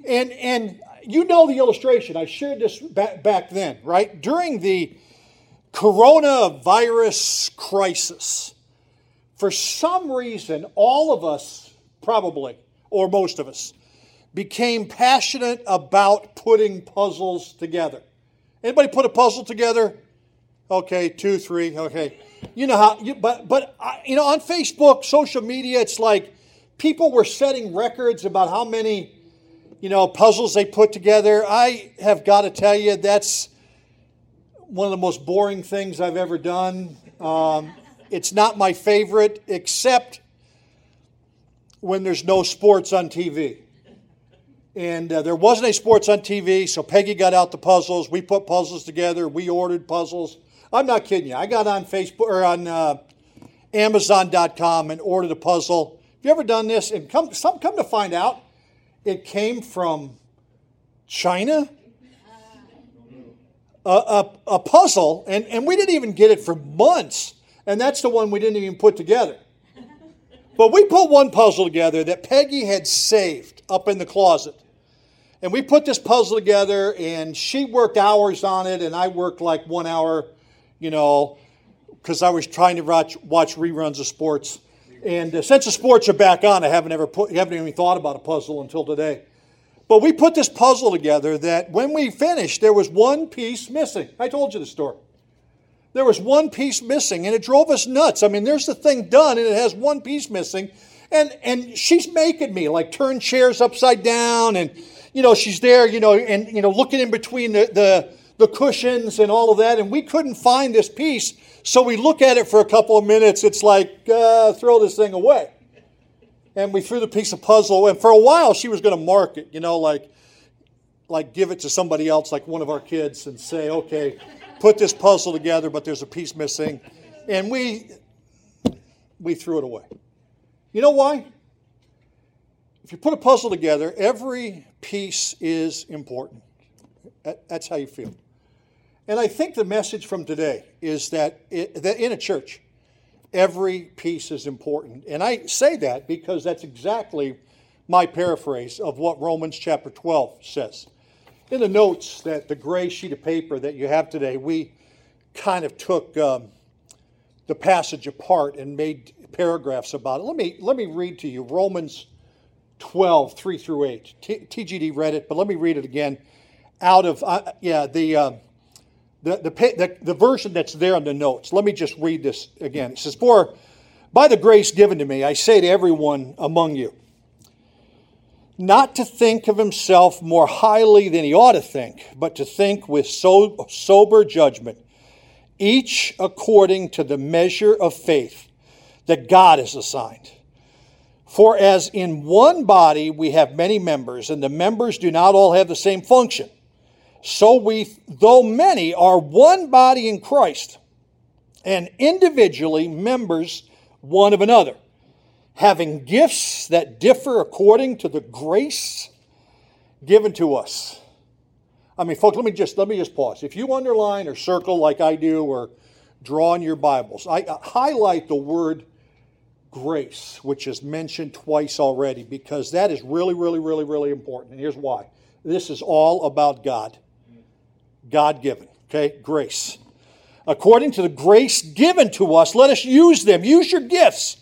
And, 0.08 0.32
and 0.32 0.80
you 1.08 1.24
know 1.26 1.48
the 1.48 1.58
illustration. 1.58 2.18
I 2.18 2.26
shared 2.26 2.60
this 2.60 2.80
back, 2.80 3.24
back 3.24 3.50
then, 3.50 3.78
right? 3.84 4.22
During 4.22 4.60
the 4.60 4.96
coronavirus 5.72 7.56
crisis, 7.56 8.54
for 9.38 9.50
some 9.50 10.12
reason, 10.12 10.66
all 10.76 11.14
of 11.14 11.24
us, 11.24 11.74
probably, 12.02 12.58
or 12.90 13.08
most 13.08 13.40
of 13.40 13.48
us, 13.48 13.74
became 14.34 14.88
passionate 14.88 15.64
about 15.66 16.36
putting 16.36 16.82
puzzles 16.82 17.54
together. 17.54 18.02
Anybody 18.64 18.90
put 18.90 19.06
a 19.06 19.10
puzzle 19.10 19.46
together? 19.46 19.96
Okay, 20.70 21.08
two, 21.08 21.38
three. 21.38 21.78
Okay, 21.78 22.20
you 22.54 22.68
know 22.68 22.76
how. 22.76 23.00
You, 23.00 23.16
but 23.16 23.48
but 23.48 23.78
you 24.06 24.18
know, 24.18 24.26
on 24.26 24.42
Facebook, 24.42 25.06
social 25.06 25.42
media, 25.42 25.80
it's 25.80 26.00
like 26.00 26.36
people 26.78 27.12
were 27.14 27.24
setting 27.24 27.74
records 27.74 28.26
about 28.26 28.50
how 28.50 28.66
many 28.66 29.17
you 29.80 29.90
know, 29.90 30.08
puzzles 30.08 30.54
they 30.54 30.66
put 30.66 30.92
together. 30.92 31.44
I 31.48 31.92
have 32.00 32.26
got 32.26 32.42
to 32.42 32.50
tell 32.50 32.76
you, 32.76 32.98
that's 32.98 33.50
one 34.60 34.86
of 34.86 34.92
the 34.92 34.98
most 34.98 35.26
boring 35.26 35.64
things 35.64 36.02
I've 36.02 36.18
ever 36.18 36.38
done. 36.38 36.98
Um, 37.20 37.74
it's 38.10 38.34
not 38.34 38.58
my 38.58 38.74
favorite, 38.74 39.44
except 39.48 40.22
when 41.80 42.04
there's 42.04 42.24
no 42.24 42.44
sports 42.44 42.94
on 42.94 43.10
TV. 43.10 43.60
And 44.76 45.12
uh, 45.12 45.22
there 45.22 45.36
wasn't 45.36 45.66
any 45.66 45.74
sports 45.74 46.08
on 46.10 46.20
TV, 46.20 46.70
so 46.70 46.84
Peggy 46.84 47.16
got 47.16 47.34
out 47.34 47.52
the 47.52 47.58
puzzles. 47.58 48.12
We 48.12 48.22
put 48.22 48.46
puzzles 48.46 48.84
together. 48.84 49.28
We 49.28 49.50
ordered 49.50 49.88
puzzles. 49.88 50.38
I'm 50.72 50.86
not 50.86 51.06
kidding 51.06 51.30
you. 51.30 51.36
I 51.36 51.46
got 51.46 51.66
on 51.66 51.86
Facebook 51.86 52.28
or 52.28 52.44
on 52.44 52.68
uh, 52.68 52.98
Amazon.com 53.74 54.92
and 54.92 55.02
ordered 55.02 55.32
a 55.32 55.36
puzzle. 55.36 56.00
Have 56.18 56.26
you 56.26 56.32
ever 56.32 56.44
done 56.44 56.68
this? 56.68 56.92
And 56.92 57.10
come, 57.10 57.34
some, 57.34 57.60
come 57.60 57.76
to 57.78 57.84
find 57.84 58.14
out, 58.14 58.42
it 59.08 59.24
came 59.24 59.62
from 59.62 60.18
China. 61.08 61.70
A, 63.86 63.90
a, 63.90 64.32
a, 64.48 64.60
puzzle, 64.60 65.24
and, 65.28 65.46
and 65.46 65.66
we 65.66 65.78
didn't 65.78 65.96
even 65.96 66.12
get 66.12 66.30
it 66.30 66.42
for 66.42 66.56
months, 66.56 67.36
and 67.66 67.80
that's 67.80 68.02
the 68.02 68.10
one 68.10 68.32
we 68.32 68.40
didn't 68.40 68.58
even 68.58 68.76
put 68.76 68.98
together. 68.98 69.38
But 70.58 70.74
we 70.74 70.84
put 70.86 71.10
one 71.10 71.32
puzzle 71.32 71.64
together 71.64 72.04
that 72.04 72.24
Peggy 72.24 72.66
had 72.66 72.86
saved 72.86 73.62
up 73.70 73.88
in 73.88 73.98
the 73.98 74.06
closet. 74.06 74.56
And 75.42 75.54
we 75.54 75.62
put 75.62 75.86
this 75.86 76.00
puzzle 76.00 76.36
together, 76.36 76.94
and 76.98 77.38
she 77.38 77.64
worked 77.64 77.96
hours 77.96 78.44
on 78.44 78.68
it, 78.68 78.82
and 78.82 78.94
I 78.94 79.08
worked 79.08 79.40
like 79.40 79.66
one 79.68 79.88
hour, 79.88 80.26
you 80.80 80.90
know, 80.90 81.38
because 82.02 82.22
I 82.22 82.32
was 82.32 82.46
trying 82.46 82.76
to 82.76 82.82
watch, 82.82 83.16
watch 83.24 83.56
reruns 83.56 84.02
of 84.02 84.08
sports. 84.08 84.60
And 85.04 85.36
uh, 85.36 85.42
since 85.42 85.66
the 85.66 85.72
sports 85.72 86.10
are 86.10 86.14
back 86.14 86.44
on, 86.44 86.64
I 86.64 86.68
haven't 86.68 86.92
ever 86.92 87.08
put, 87.08 87.32
haven't 87.32 87.54
even 87.54 87.74
thought 87.74 87.98
about 87.98 88.16
a 88.16 88.20
puzzle 88.20 88.62
until 88.62 88.86
today. 88.86 89.24
But 89.88 90.02
we 90.02 90.12
put 90.12 90.36
this 90.36 90.50
puzzle 90.50 90.92
together 90.92 91.38
that 91.38 91.72
when 91.72 91.94
we 91.94 92.10
finished, 92.12 92.62
there 92.62 92.74
was 92.74 92.90
one 92.90 93.28
piece 93.28 93.70
missing. 93.70 94.10
I 94.20 94.28
told 94.28 94.54
you 94.54 94.60
the 94.60 94.66
story. 94.66 94.98
There 95.94 96.04
was 96.06 96.20
one 96.20 96.50
piece 96.50 96.82
missing, 96.82 97.26
and 97.26 97.34
it 97.34 97.42
drove 97.42 97.70
us 97.70 97.88
nuts. 97.88 98.22
I 98.22 98.28
mean, 98.28 98.44
there's 98.44 98.66
the 98.66 98.76
thing 98.76 99.10
done, 99.10 99.38
and 99.38 99.48
it 99.48 99.56
has 99.56 99.74
one 99.74 100.02
piece 100.02 100.30
missing. 100.30 100.72
And, 101.12 101.32
and 101.42 101.78
she's 101.78 102.12
making 102.12 102.54
me 102.54 102.68
like 102.68 102.92
turn 102.92 103.20
chairs 103.20 103.62
upside 103.62 104.04
down 104.04 104.58
and, 104.58 104.72
you 105.14 105.22
know, 105.22 105.34
she's 105.34 105.62
there, 105.62 105.88
you 105.88 106.00
know, 106.00 106.14
and, 106.14 106.48
you 106.50 106.62
know, 106.62 106.70
looking 106.70 107.00
in 107.00 107.10
between 107.10 107.54
the, 107.54 107.70
the, 107.72 108.14
the 108.38 108.48
cushions 108.48 109.20
and 109.20 109.32
all 109.32 109.52
of 109.52 109.58
that, 109.60 109.80
and 109.80 109.90
we 109.90 110.02
couldn't 110.02 110.36
find 110.36 110.76
this 110.76 110.90
piece. 110.90 111.34
So 111.68 111.82
we 111.82 111.98
look 111.98 112.22
at 112.22 112.38
it 112.38 112.48
for 112.48 112.62
a 112.62 112.66
couple 112.66 112.98
of 112.98 113.04
minutes. 113.04 113.44
It's 113.44 113.62
like, 113.62 114.08
uh, 114.08 114.54
throw 114.54 114.80
this 114.80 114.96
thing 114.96 115.12
away. 115.12 115.52
And 116.56 116.72
we 116.72 116.80
threw 116.80 117.02
the 117.02 117.10
piece 117.10 117.34
of 117.34 117.42
puzzle, 117.42 117.88
and 117.88 118.00
for 118.00 118.10
a 118.10 118.18
while 118.18 118.54
she 118.54 118.70
was 118.70 118.80
going 118.80 118.98
to 118.98 119.04
mark 119.04 119.36
it, 119.36 119.50
you 119.52 119.60
know, 119.60 119.78
like, 119.78 120.10
like 121.10 121.34
give 121.34 121.52
it 121.52 121.60
to 121.60 121.70
somebody 121.70 122.08
else, 122.08 122.32
like 122.32 122.48
one 122.48 122.62
of 122.62 122.70
our 122.70 122.80
kids, 122.80 123.28
and 123.28 123.38
say, 123.38 123.70
okay, 123.70 124.18
put 124.62 124.78
this 124.78 124.94
puzzle 124.94 125.34
together, 125.34 125.70
but 125.70 125.84
there's 125.84 126.02
a 126.02 126.06
piece 126.08 126.38
missing. 126.38 126.80
And 127.28 127.52
we, 127.52 127.92
we 129.20 129.36
threw 129.36 129.58
it 129.58 129.66
away. 129.66 129.84
You 130.72 130.82
know 130.82 130.92
why? 130.92 131.26
If 132.86 132.94
you 132.94 132.98
put 132.98 133.12
a 133.12 133.18
puzzle 133.18 133.50
together, 133.50 133.94
every 133.98 134.66
piece 134.80 135.36
is 135.42 135.84
important. 135.90 136.44
That's 137.50 137.68
how 137.68 137.76
you 137.76 137.88
feel. 137.88 138.16
And 139.08 139.20
I 139.20 139.28
think 139.28 139.56
the 139.56 139.64
message 139.64 140.06
from 140.06 140.26
today 140.26 140.66
is 140.82 141.10
that, 141.12 141.40
it, 141.50 141.82
that 141.84 141.98
in 141.98 142.12
a 142.12 142.18
church, 142.18 142.62
every 143.32 143.82
piece 143.82 144.32
is 144.32 144.48
important. 144.48 145.06
And 145.08 145.24
I 145.24 145.46
say 145.46 145.78
that 145.78 146.08
because 146.08 146.44
that's 146.44 146.64
exactly 146.64 147.38
my 147.88 148.06
paraphrase 148.06 148.80
of 148.82 148.98
what 148.98 149.20
Romans 149.22 149.58
chapter 149.58 149.90
12 149.90 150.46
says. 150.46 150.88
In 151.52 151.62
the 151.62 151.70
notes 151.70 152.22
that 152.22 152.50
the 152.50 152.56
gray 152.56 152.90
sheet 152.90 153.14
of 153.14 153.24
paper 153.24 153.58
that 153.60 153.76
you 153.76 153.88
have 153.88 154.10
today, 154.10 154.36
we 154.36 154.74
kind 155.34 155.64
of 155.64 155.78
took 155.78 156.18
um, 156.18 156.50
the 157.48 157.56
passage 157.56 158.08
apart 158.08 158.58
and 158.58 158.76
made 158.76 159.14
paragraphs 159.32 159.94
about 159.94 160.20
it. 160.20 160.24
Let 160.24 160.36
me, 160.36 160.58
let 160.60 160.76
me 160.76 160.88
read 160.88 161.20
to 161.20 161.30
you 161.30 161.44
Romans 161.44 162.08
12, 162.80 163.38
3 163.38 163.58
through 163.58 163.86
8. 163.86 164.14
T- 164.22 164.48
TGD 164.50 164.96
read 164.98 165.14
it, 165.14 165.30
but 165.30 165.38
let 165.38 165.48
me 165.48 165.56
read 165.56 165.78
it 165.78 165.86
again 165.86 166.18
out 166.82 167.06
of, 167.06 167.24
uh, 167.24 167.54
yeah, 167.62 167.88
the, 167.88 168.16
uh, 168.18 168.32
the, 169.28 169.38
the, 169.38 169.50
the, 169.50 169.98
the 170.02 170.14
version 170.14 170.54
that's 170.54 170.74
there 170.74 170.96
on 170.96 171.04
the 171.04 171.14
notes. 171.14 171.52
Let 171.52 171.66
me 171.66 171.74
just 171.74 171.98
read 171.98 172.24
this 172.24 172.48
again. 172.62 172.94
It 172.94 173.00
says, 173.00 173.16
For 173.16 173.56
by 174.14 174.28
the 174.28 174.38
grace 174.38 174.72
given 174.72 175.00
to 175.00 175.06
me, 175.06 175.24
I 175.24 175.34
say 175.34 175.62
to 175.62 175.68
everyone 175.68 176.36
among 176.38 176.76
you, 176.76 176.94
not 178.58 178.96
to 178.96 179.06
think 179.06 179.48
of 179.48 179.58
himself 179.58 180.22
more 180.22 180.48
highly 180.48 181.10
than 181.10 181.24
he 181.24 181.34
ought 181.34 181.52
to 181.52 181.62
think, 181.62 182.08
but 182.16 182.36
to 182.38 182.46
think 182.46 182.88
with 182.88 183.06
so, 183.06 183.68
sober 183.70 184.24
judgment, 184.26 184.80
each 185.60 186.16
according 186.20 186.90
to 186.92 187.04
the 187.04 187.18
measure 187.18 187.76
of 187.76 187.94
faith 187.94 188.48
that 189.06 189.30
God 189.30 189.60
has 189.60 189.76
assigned. 189.76 190.32
For 191.28 191.58
as 191.58 191.90
in 191.90 192.24
one 192.24 192.64
body 192.64 193.12
we 193.12 193.32
have 193.32 193.56
many 193.56 193.78
members, 193.78 194.30
and 194.30 194.42
the 194.42 194.50
members 194.50 194.98
do 194.98 195.12
not 195.12 195.36
all 195.36 195.54
have 195.54 195.68
the 195.68 195.76
same 195.76 196.02
function, 196.02 196.50
so 197.28 197.56
we, 197.56 197.94
though 198.08 198.42
many, 198.42 198.94
are 198.94 199.20
one 199.20 199.70
body 199.70 200.08
in 200.08 200.22
Christ, 200.22 200.78
and 201.66 201.90
individually 202.00 202.88
members 202.88 203.70
one 204.00 204.34
of 204.34 204.40
another, 204.40 204.76
having 205.54 206.06
gifts 206.06 206.70
that 206.70 207.02
differ 207.02 207.42
according 207.42 207.98
to 207.98 208.08
the 208.08 208.22
grace 208.22 209.10
given 210.06 210.32
to 210.36 210.56
us. 210.56 211.02
I 211.98 212.06
mean, 212.06 212.16
folks, 212.16 212.38
let 212.38 212.46
me 212.46 212.52
just 212.54 212.78
let 212.78 212.88
me 212.88 212.96
just 212.96 213.14
pause. 213.14 213.44
If 213.44 213.58
you 213.58 213.74
underline 213.74 214.30
or 214.30 214.36
circle 214.36 214.78
like 214.78 215.02
I 215.02 215.18
do, 215.18 215.44
or 215.44 215.70
draw 216.24 216.54
in 216.54 216.62
your 216.62 216.78
Bibles, 216.78 217.28
I 217.28 217.42
uh, 217.42 217.58
highlight 217.62 218.30
the 218.30 218.36
word 218.36 218.86
grace, 219.70 220.40
which 220.44 220.66
is 220.66 220.82
mentioned 220.82 221.34
twice 221.34 221.78
already, 221.78 222.24
because 222.24 222.72
that 222.72 222.90
is 222.90 223.02
really, 223.02 223.34
really, 223.34 223.60
really, 223.60 223.84
really 223.84 224.12
important. 224.12 224.52
And 224.52 224.62
here's 224.62 224.78
why 224.78 225.08
this 225.44 225.70
is 225.70 225.82
all 225.82 226.26
about 226.26 226.64
God. 226.64 226.98
God 228.10 228.42
given, 228.42 228.68
okay? 228.90 229.18
Grace. 229.22 229.78
According 230.46 230.92
to 230.92 231.02
the 231.02 231.10
grace 231.10 231.62
given 231.62 232.10
to 232.12 232.36
us, 232.36 232.56
let 232.56 232.70
us 232.70 232.86
use 232.86 233.26
them. 233.26 233.44
Use 233.44 233.72
your 233.72 233.82
gifts. 233.82 234.38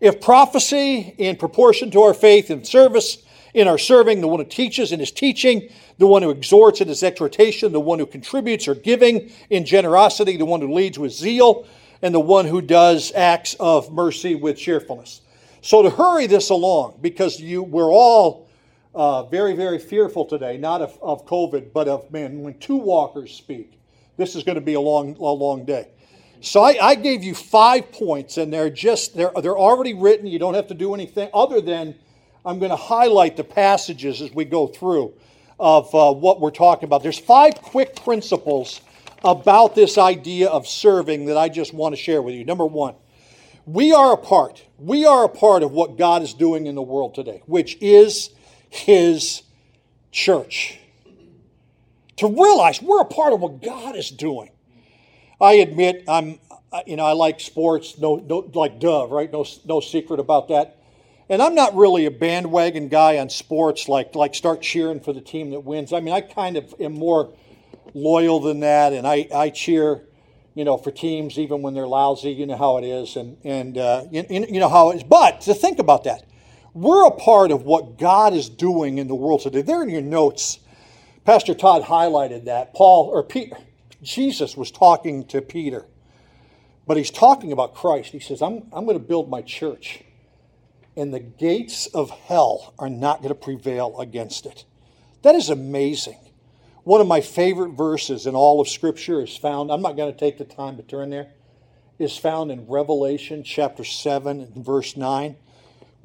If 0.00 0.20
prophecy 0.20 1.14
in 1.16 1.36
proportion 1.36 1.90
to 1.92 2.02
our 2.02 2.14
faith 2.14 2.50
and 2.50 2.66
service, 2.66 3.18
in 3.54 3.66
our 3.66 3.78
serving, 3.78 4.20
the 4.20 4.28
one 4.28 4.40
who 4.40 4.44
teaches 4.44 4.92
in 4.92 5.00
his 5.00 5.10
teaching, 5.10 5.70
the 5.96 6.06
one 6.06 6.22
who 6.22 6.28
exhorts 6.28 6.82
in 6.82 6.88
his 6.88 7.02
exhortation, 7.02 7.72
the 7.72 7.80
one 7.80 7.98
who 7.98 8.04
contributes 8.04 8.68
or 8.68 8.74
giving 8.74 9.30
in 9.48 9.64
generosity, 9.64 10.36
the 10.36 10.44
one 10.44 10.60
who 10.60 10.74
leads 10.74 10.98
with 10.98 11.12
zeal, 11.12 11.66
and 12.02 12.14
the 12.14 12.20
one 12.20 12.44
who 12.44 12.60
does 12.60 13.12
acts 13.14 13.54
of 13.58 13.90
mercy 13.90 14.34
with 14.34 14.58
cheerfulness. 14.58 15.22
So 15.62 15.82
to 15.82 15.88
hurry 15.88 16.26
this 16.26 16.50
along, 16.50 16.98
because 17.00 17.40
you 17.40 17.62
we're 17.62 17.90
all 17.90 18.45
uh, 18.96 19.24
very, 19.24 19.52
very 19.52 19.78
fearful 19.78 20.24
today, 20.24 20.56
not 20.56 20.80
of, 20.80 20.98
of 21.02 21.26
COVID, 21.26 21.72
but 21.74 21.86
of 21.86 22.10
man, 22.10 22.40
when 22.40 22.58
two 22.58 22.76
walkers 22.76 23.32
speak, 23.32 23.78
this 24.16 24.34
is 24.34 24.42
going 24.42 24.54
to 24.54 24.62
be 24.62 24.72
a 24.72 24.80
long, 24.80 25.14
a 25.16 25.22
long 25.22 25.66
day. 25.66 25.88
So 26.40 26.62
I, 26.62 26.78
I 26.80 26.94
gave 26.94 27.22
you 27.22 27.34
five 27.34 27.92
points, 27.92 28.38
and 28.38 28.52
they're 28.52 28.70
just 28.70 29.14
they're 29.14 29.32
they're 29.42 29.56
already 29.56 29.94
written. 29.94 30.26
You 30.26 30.38
don't 30.38 30.54
have 30.54 30.68
to 30.68 30.74
do 30.74 30.94
anything 30.94 31.28
other 31.34 31.60
than 31.60 31.94
I'm 32.44 32.58
going 32.58 32.70
to 32.70 32.76
highlight 32.76 33.36
the 33.36 33.44
passages 33.44 34.22
as 34.22 34.32
we 34.32 34.44
go 34.44 34.66
through 34.66 35.14
of 35.60 35.94
uh, 35.94 36.12
what 36.12 36.40
we're 36.40 36.50
talking 36.50 36.84
about. 36.84 37.02
There's 37.02 37.18
five 37.18 37.54
quick 37.56 38.02
principles 38.02 38.80
about 39.24 39.74
this 39.74 39.98
idea 39.98 40.48
of 40.48 40.66
serving 40.66 41.26
that 41.26 41.36
I 41.36 41.48
just 41.48 41.74
want 41.74 41.94
to 41.94 42.00
share 42.00 42.22
with 42.22 42.34
you. 42.34 42.44
Number 42.44 42.66
one, 42.66 42.94
we 43.66 43.92
are 43.92 44.12
a 44.12 44.18
part, 44.18 44.64
we 44.78 45.04
are 45.04 45.24
a 45.24 45.28
part 45.28 45.62
of 45.62 45.72
what 45.72 45.98
God 45.98 46.22
is 46.22 46.32
doing 46.32 46.66
in 46.66 46.74
the 46.74 46.82
world 46.82 47.14
today, 47.14 47.42
which 47.46 47.76
is 47.80 48.30
His 48.76 49.42
church. 50.12 50.78
To 52.16 52.28
realize 52.28 52.80
we're 52.80 53.00
a 53.00 53.06
part 53.06 53.32
of 53.32 53.40
what 53.40 53.62
God 53.62 53.94
is 53.96 54.10
doing. 54.10 54.50
I 55.40 55.54
admit 55.54 56.04
I'm, 56.08 56.38
you 56.86 56.96
know, 56.96 57.04
I 57.04 57.12
like 57.12 57.40
sports, 57.40 57.98
no, 57.98 58.16
no 58.16 58.50
like 58.54 58.80
Dove, 58.80 59.10
right? 59.10 59.30
No, 59.30 59.44
no 59.66 59.80
secret 59.80 60.18
about 60.18 60.48
that. 60.48 60.78
And 61.28 61.42
I'm 61.42 61.54
not 61.54 61.74
really 61.74 62.06
a 62.06 62.10
bandwagon 62.10 62.88
guy 62.88 63.18
on 63.18 63.28
sports, 63.28 63.88
like 63.88 64.14
like 64.14 64.34
start 64.34 64.62
cheering 64.62 65.00
for 65.00 65.12
the 65.12 65.20
team 65.20 65.50
that 65.50 65.60
wins. 65.60 65.92
I 65.92 66.00
mean, 66.00 66.14
I 66.14 66.20
kind 66.20 66.56
of 66.56 66.72
am 66.80 66.92
more 66.92 67.32
loyal 67.94 68.40
than 68.40 68.60
that, 68.60 68.92
and 68.92 69.06
I, 69.06 69.26
I 69.34 69.50
cheer, 69.50 70.02
you 70.54 70.64
know, 70.64 70.76
for 70.76 70.92
teams 70.92 71.38
even 71.38 71.62
when 71.62 71.74
they're 71.74 71.86
lousy. 71.86 72.30
You 72.30 72.46
know 72.46 72.56
how 72.56 72.78
it 72.78 72.84
is, 72.84 73.16
and 73.16 73.36
and 73.42 73.76
uh, 73.76 74.04
you, 74.10 74.24
you 74.30 74.60
know 74.60 74.68
how 74.68 74.90
it 74.90 74.96
is. 74.96 75.02
But 75.02 75.40
to 75.42 75.54
think 75.54 75.80
about 75.80 76.04
that, 76.04 76.25
we're 76.76 77.06
a 77.06 77.10
part 77.10 77.50
of 77.50 77.62
what 77.62 77.98
God 77.98 78.34
is 78.34 78.50
doing 78.50 78.98
in 78.98 79.08
the 79.08 79.14
world 79.14 79.40
today. 79.40 79.62
There 79.62 79.82
in 79.82 79.88
your 79.88 80.02
notes, 80.02 80.58
Pastor 81.24 81.54
Todd 81.54 81.82
highlighted 81.82 82.44
that 82.44 82.74
Paul 82.74 83.06
or 83.06 83.22
Peter, 83.22 83.56
Jesus 84.02 84.56
was 84.56 84.70
talking 84.70 85.26
to 85.28 85.40
Peter, 85.40 85.86
but 86.86 86.98
he's 86.98 87.10
talking 87.10 87.50
about 87.50 87.74
Christ. 87.74 88.12
He 88.12 88.20
says, 88.20 88.42
"I'm 88.42 88.68
I'm 88.72 88.84
going 88.84 88.98
to 88.98 89.04
build 89.04 89.30
my 89.30 89.40
church." 89.40 90.02
And 90.98 91.12
the 91.12 91.20
gates 91.20 91.86
of 91.86 92.10
hell 92.10 92.74
are 92.78 92.90
not 92.90 93.18
going 93.18 93.30
to 93.30 93.34
prevail 93.34 93.98
against 93.98 94.46
it. 94.46 94.64
That 95.22 95.34
is 95.34 95.48
amazing. 95.48 96.18
One 96.84 97.00
of 97.00 97.06
my 97.06 97.20
favorite 97.20 97.70
verses 97.70 98.26
in 98.26 98.34
all 98.34 98.60
of 98.60 98.68
Scripture 98.68 99.20
is 99.20 99.36
found, 99.36 99.70
I'm 99.72 99.82
not 99.82 99.96
going 99.96 100.12
to 100.12 100.18
take 100.18 100.38
the 100.38 100.44
time 100.44 100.76
to 100.76 100.82
turn 100.82 101.10
there, 101.10 101.32
is 101.98 102.16
found 102.16 102.50
in 102.50 102.66
Revelation 102.66 103.42
chapter 103.42 103.82
7 103.82 104.40
and 104.40 104.64
verse 104.64 104.96
9. 104.96 105.36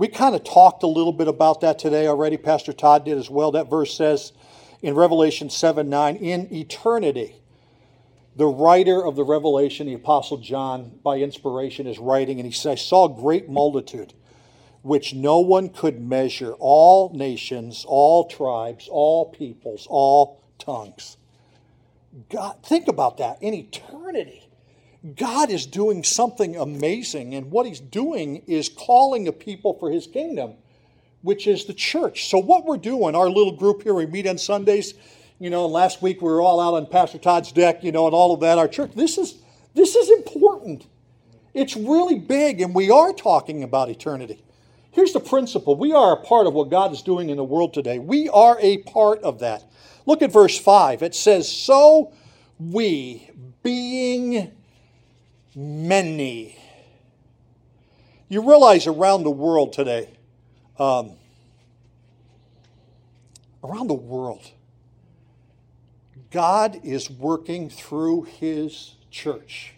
We 0.02 0.08
kind 0.08 0.34
of 0.34 0.43
talked 0.43 0.82
a 0.82 0.88
little 0.88 1.14
bit 1.14 1.28
about 1.28 1.62
that 1.62 1.78
today 1.78 2.08
already. 2.08 2.36
Pastor 2.36 2.74
Todd 2.74 3.06
did 3.06 3.20
as 3.20 3.30
well. 3.30 3.52
That 3.52 3.70
verse 3.70 3.95
says 3.95 4.34
in 4.82 4.95
Revelation 4.95 5.52
7 5.52 5.88
9, 5.88 6.16
in 6.16 6.52
eternity, 6.52 7.36
the 8.36 8.47
writer 8.47 9.06
of 9.06 9.16
the 9.16 9.24
Revelation, 9.24 9.86
the 9.86 9.93
Apostle 9.93 10.38
John, 10.38 10.97
by 11.04 11.18
inspiration, 11.18 11.86
is 11.86 11.99
writing, 11.99 12.39
and 12.39 12.47
he 12.47 12.52
says, 12.52 12.72
I 12.72 12.76
saw 12.82 13.06
a 13.06 13.22
great 13.22 13.47
multitude 13.47 14.16
which 14.82 15.14
no 15.14 15.39
one 15.39 15.70
could 15.70 16.02
measure, 16.02 16.54
all 16.54 17.12
nations, 17.14 17.86
all 17.88 18.28
tribes, 18.28 18.88
all 18.89 19.26
peoples, 19.26 19.86
all 19.88 20.41
tongues. 20.58 21.18
God, 22.28 22.56
think 22.64 22.88
about 22.88 23.18
that. 23.18 23.38
In 23.43 23.54
eternity, 23.54 24.49
God 25.16 25.49
is 25.49 25.66
doing 25.66 26.04
something 26.04 26.56
amazing, 26.56 27.34
and 27.34 27.49
what 27.49 27.66
He's 27.66 27.80
doing 27.80 28.43
is 28.45 28.70
calling 28.70 29.28
a 29.28 29.32
people 29.32 29.74
for 29.80 29.89
His 29.89 30.06
kingdom, 30.06 30.54
which 31.24 31.47
is 31.47 31.66
the 31.66 31.74
church. 31.74 32.30
So, 32.30 32.38
what 32.38 32.66
we're 32.66 32.78
doing, 32.78 33.16
our 33.16 33.30
little 33.30 33.56
group 33.56 33.82
here, 33.82 33.95
we 33.95 34.06
meet 34.06 34.28
on 34.28 34.38
Sundays. 34.38 34.93
You 35.39 35.49
know, 35.49 35.66
last 35.66 36.04
week 36.04 36.22
we 36.22 36.30
were 36.30 36.41
all 36.41 36.60
out 36.60 36.76
on 36.76 36.86
Pastor 36.86 37.18
Todd's 37.18 37.52
deck, 37.52 37.84
you 37.84 37.91
know, 37.91 38.06
and 38.06 38.14
all 38.14 38.32
of 38.32 38.41
that. 38.41 38.60
Our 38.60 38.68
church, 38.68 38.91
this 38.93 39.18
is 39.18 39.39
this 39.74 39.95
is 39.95 40.10
important. 40.10 40.86
It's 41.56 41.76
really 41.76 42.20
big, 42.20 42.62
and 42.62 42.76
we 42.76 42.91
are 42.91 43.12
talking 43.12 43.64
about 43.64 43.89
eternity. 43.89 44.43
Here's 44.91 45.14
the 45.14 45.20
principle 45.20 45.76
we 45.76 45.93
are 45.93 46.14
a 46.14 46.22
part 46.22 46.45
of 46.45 46.54
what 46.54 46.70
God 46.70 46.91
is 46.91 47.02
doing 47.02 47.30
in 47.30 47.38
the 47.38 47.43
world 47.43 47.74
today. 47.74 47.97
We 47.97 48.30
are 48.30 48.58
a 48.62 48.80
part 48.80 49.20
of 49.24 49.39
that. 49.39 49.64
Look 50.06 50.22
at 50.22 50.32
verse 50.32 50.60
5. 50.60 51.02
It 51.02 51.16
says, 51.16 51.52
So 51.52 52.14
we, 52.60 53.30
being 53.64 54.52
many. 55.56 56.58
You 58.30 58.47
realize 58.47 58.88
around 58.88 59.24
the 59.24 59.32
world 59.32 59.74
today, 59.74 60.10
um, 60.80 61.12
around 63.64 63.88
the 63.88 63.93
world, 63.93 64.52
God 66.32 66.80
is 66.84 67.10
working 67.10 67.70
through 67.70 68.24
His 68.24 68.95
church. 69.10 69.74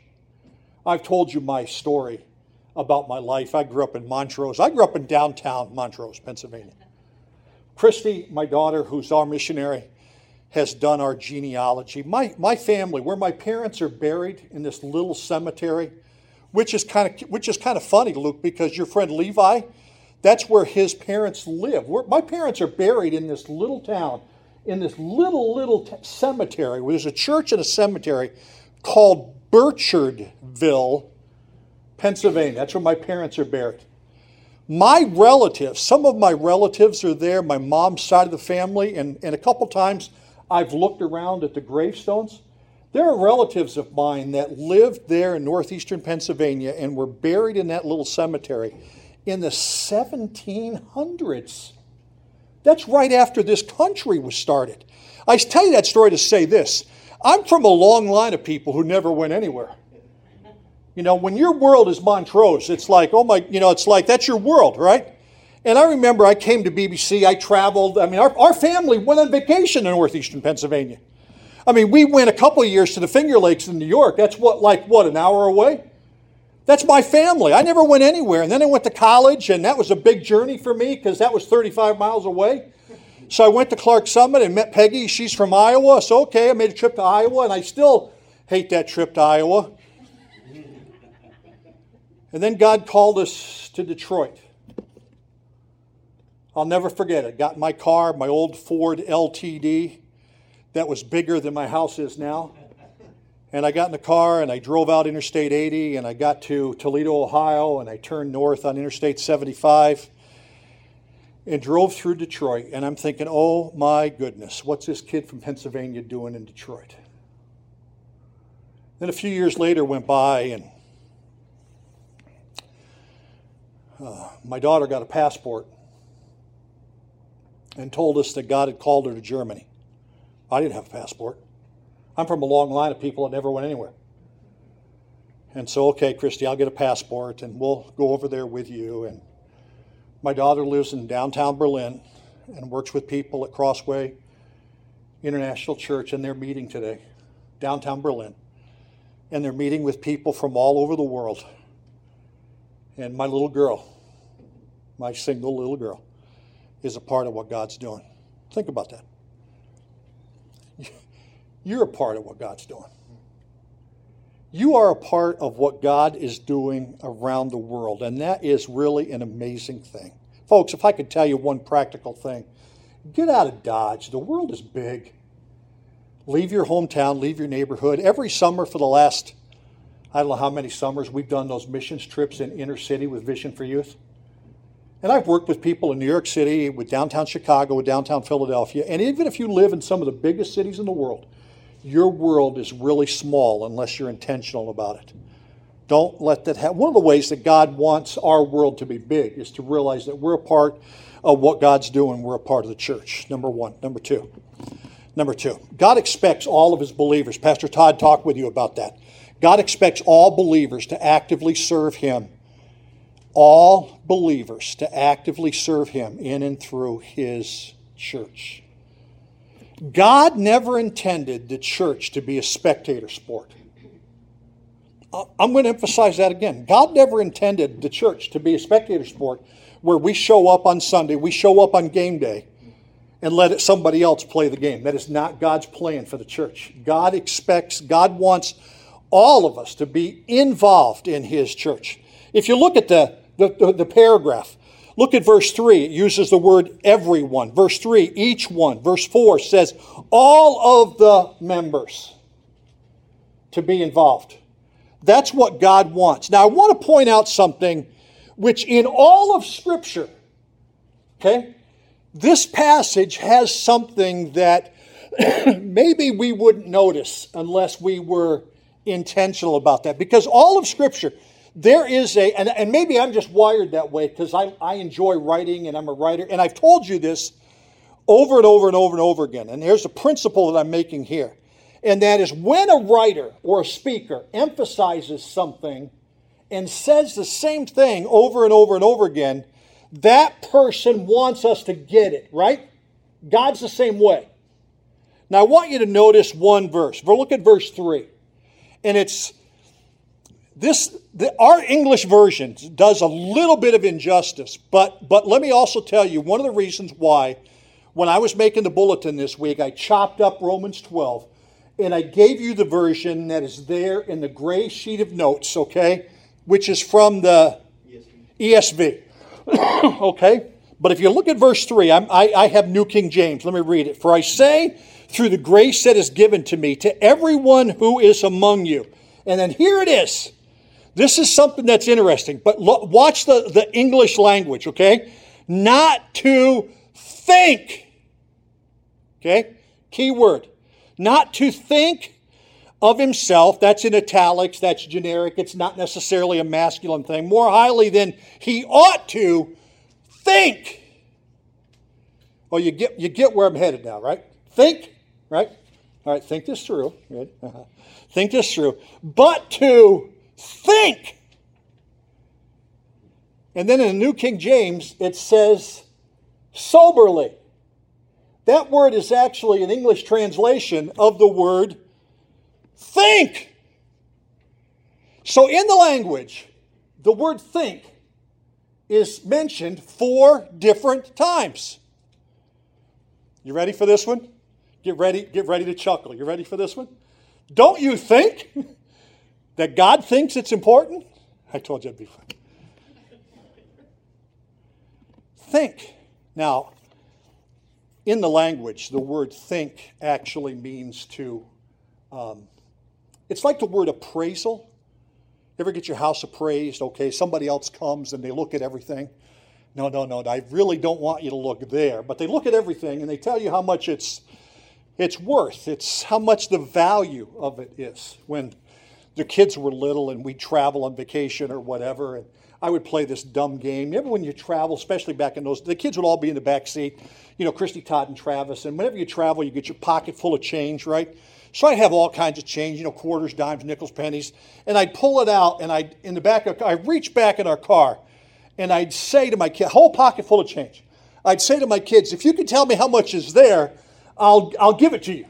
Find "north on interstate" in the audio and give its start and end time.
108.32-109.20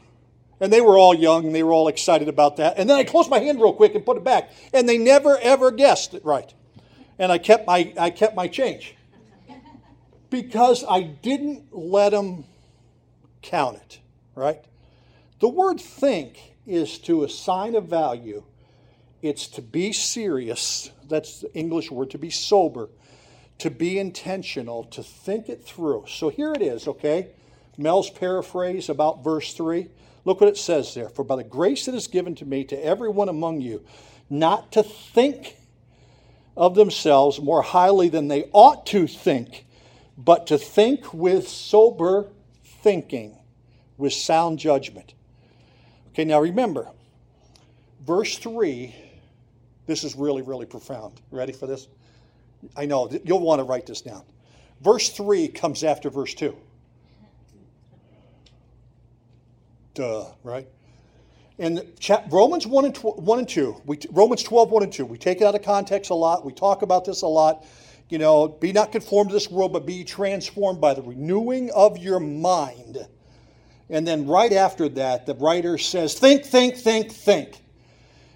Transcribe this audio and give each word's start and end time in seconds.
And 0.64 0.72
they 0.72 0.80
were 0.80 0.98
all 0.98 1.14
young, 1.14 1.46
and 1.46 1.54
they 1.54 1.62
were 1.62 1.72
all 1.72 1.88
excited 1.88 2.28
about 2.28 2.56
that. 2.56 2.78
And 2.78 2.90
then 2.90 2.96
I 2.96 3.04
closed 3.04 3.30
my 3.30 3.38
hand 3.38 3.60
real 3.60 3.72
quick 3.72 3.94
and 3.94 4.04
put 4.04 4.16
it 4.16 4.24
back, 4.24 4.50
and 4.72 4.88
they 4.88 4.98
never 4.98 5.38
ever 5.38 5.70
guessed 5.70 6.14
it 6.14 6.24
right 6.24 6.52
and 7.18 7.30
I 7.30 7.38
kept 7.38 7.66
my, 7.66 7.92
I 7.98 8.10
kept 8.10 8.34
my 8.34 8.48
change 8.48 8.96
because 10.30 10.84
I 10.88 11.02
didn't 11.02 11.66
let 11.72 12.10
them 12.10 12.44
count 13.42 13.76
it, 13.76 14.00
right? 14.34 14.64
The 15.40 15.48
word 15.48 15.80
think 15.80 16.54
is 16.66 16.98
to 17.00 17.24
assign 17.24 17.74
a 17.74 17.80
value, 17.80 18.42
it's 19.22 19.46
to 19.48 19.62
be 19.62 19.92
serious. 19.92 20.90
That's 21.08 21.40
the 21.40 21.54
English 21.54 21.90
word, 21.90 22.10
to 22.10 22.18
be 22.18 22.30
sober, 22.30 22.88
to 23.58 23.70
be 23.70 23.98
intentional, 23.98 24.84
to 24.84 25.02
think 25.02 25.48
it 25.48 25.64
through. 25.64 26.06
So 26.08 26.30
here 26.30 26.52
it 26.52 26.62
is, 26.62 26.88
okay? 26.88 27.28
Mel's 27.76 28.10
paraphrase 28.10 28.88
about 28.88 29.22
verse 29.22 29.52
3. 29.52 29.88
Look 30.24 30.40
what 30.40 30.48
it 30.48 30.56
says 30.56 30.94
there. 30.94 31.08
For 31.08 31.24
by 31.24 31.36
the 31.36 31.44
grace 31.44 31.86
that 31.86 31.94
is 31.94 32.06
given 32.06 32.34
to 32.36 32.46
me, 32.46 32.64
to 32.64 32.84
everyone 32.84 33.28
among 33.28 33.60
you, 33.60 33.84
not 34.30 34.72
to 34.72 34.82
think 34.82 35.56
of 36.56 36.74
themselves 36.74 37.40
more 37.40 37.62
highly 37.62 38.08
than 38.08 38.28
they 38.28 38.48
ought 38.52 38.86
to 38.86 39.06
think, 39.06 39.66
but 40.16 40.46
to 40.46 40.58
think 40.58 41.12
with 41.12 41.48
sober 41.48 42.28
thinking, 42.64 43.36
with 43.98 44.12
sound 44.12 44.58
judgment. 44.58 45.14
Okay, 46.08 46.24
now 46.24 46.40
remember, 46.40 46.88
verse 48.06 48.38
3, 48.38 48.94
this 49.86 50.04
is 50.04 50.14
really, 50.14 50.42
really 50.42 50.66
profound. 50.66 51.20
Ready 51.30 51.52
for 51.52 51.66
this? 51.66 51.88
I 52.76 52.86
know, 52.86 53.10
you'll 53.24 53.40
want 53.40 53.58
to 53.58 53.64
write 53.64 53.86
this 53.86 54.00
down. 54.00 54.22
Verse 54.80 55.10
3 55.10 55.48
comes 55.48 55.82
after 55.84 56.08
verse 56.08 56.34
2. 56.34 56.56
Duh, 59.94 60.26
right? 60.42 60.68
in 61.58 61.80
Romans 62.30 62.66
1 62.66 62.84
and, 62.84 62.96
1 62.96 63.38
and 63.38 63.48
2, 63.48 63.82
we, 63.86 63.98
Romans 64.10 64.42
12, 64.42 64.70
1 64.70 64.82
and 64.82 64.92
2, 64.92 65.06
we 65.06 65.18
take 65.18 65.40
it 65.40 65.44
out 65.44 65.54
of 65.54 65.62
context 65.62 66.10
a 66.10 66.14
lot. 66.14 66.44
We 66.44 66.52
talk 66.52 66.82
about 66.82 67.04
this 67.04 67.22
a 67.22 67.26
lot. 67.26 67.64
You 68.08 68.18
know, 68.18 68.48
be 68.48 68.72
not 68.72 68.92
conformed 68.92 69.30
to 69.30 69.34
this 69.34 69.50
world, 69.50 69.72
but 69.72 69.86
be 69.86 70.04
transformed 70.04 70.80
by 70.80 70.94
the 70.94 71.02
renewing 71.02 71.70
of 71.70 71.96
your 71.96 72.20
mind. 72.20 73.06
And 73.88 74.06
then 74.06 74.26
right 74.26 74.52
after 74.52 74.88
that, 74.90 75.26
the 75.26 75.34
writer 75.34 75.78
says, 75.78 76.18
think, 76.18 76.44
think, 76.44 76.76
think, 76.76 77.12
think. 77.12 77.62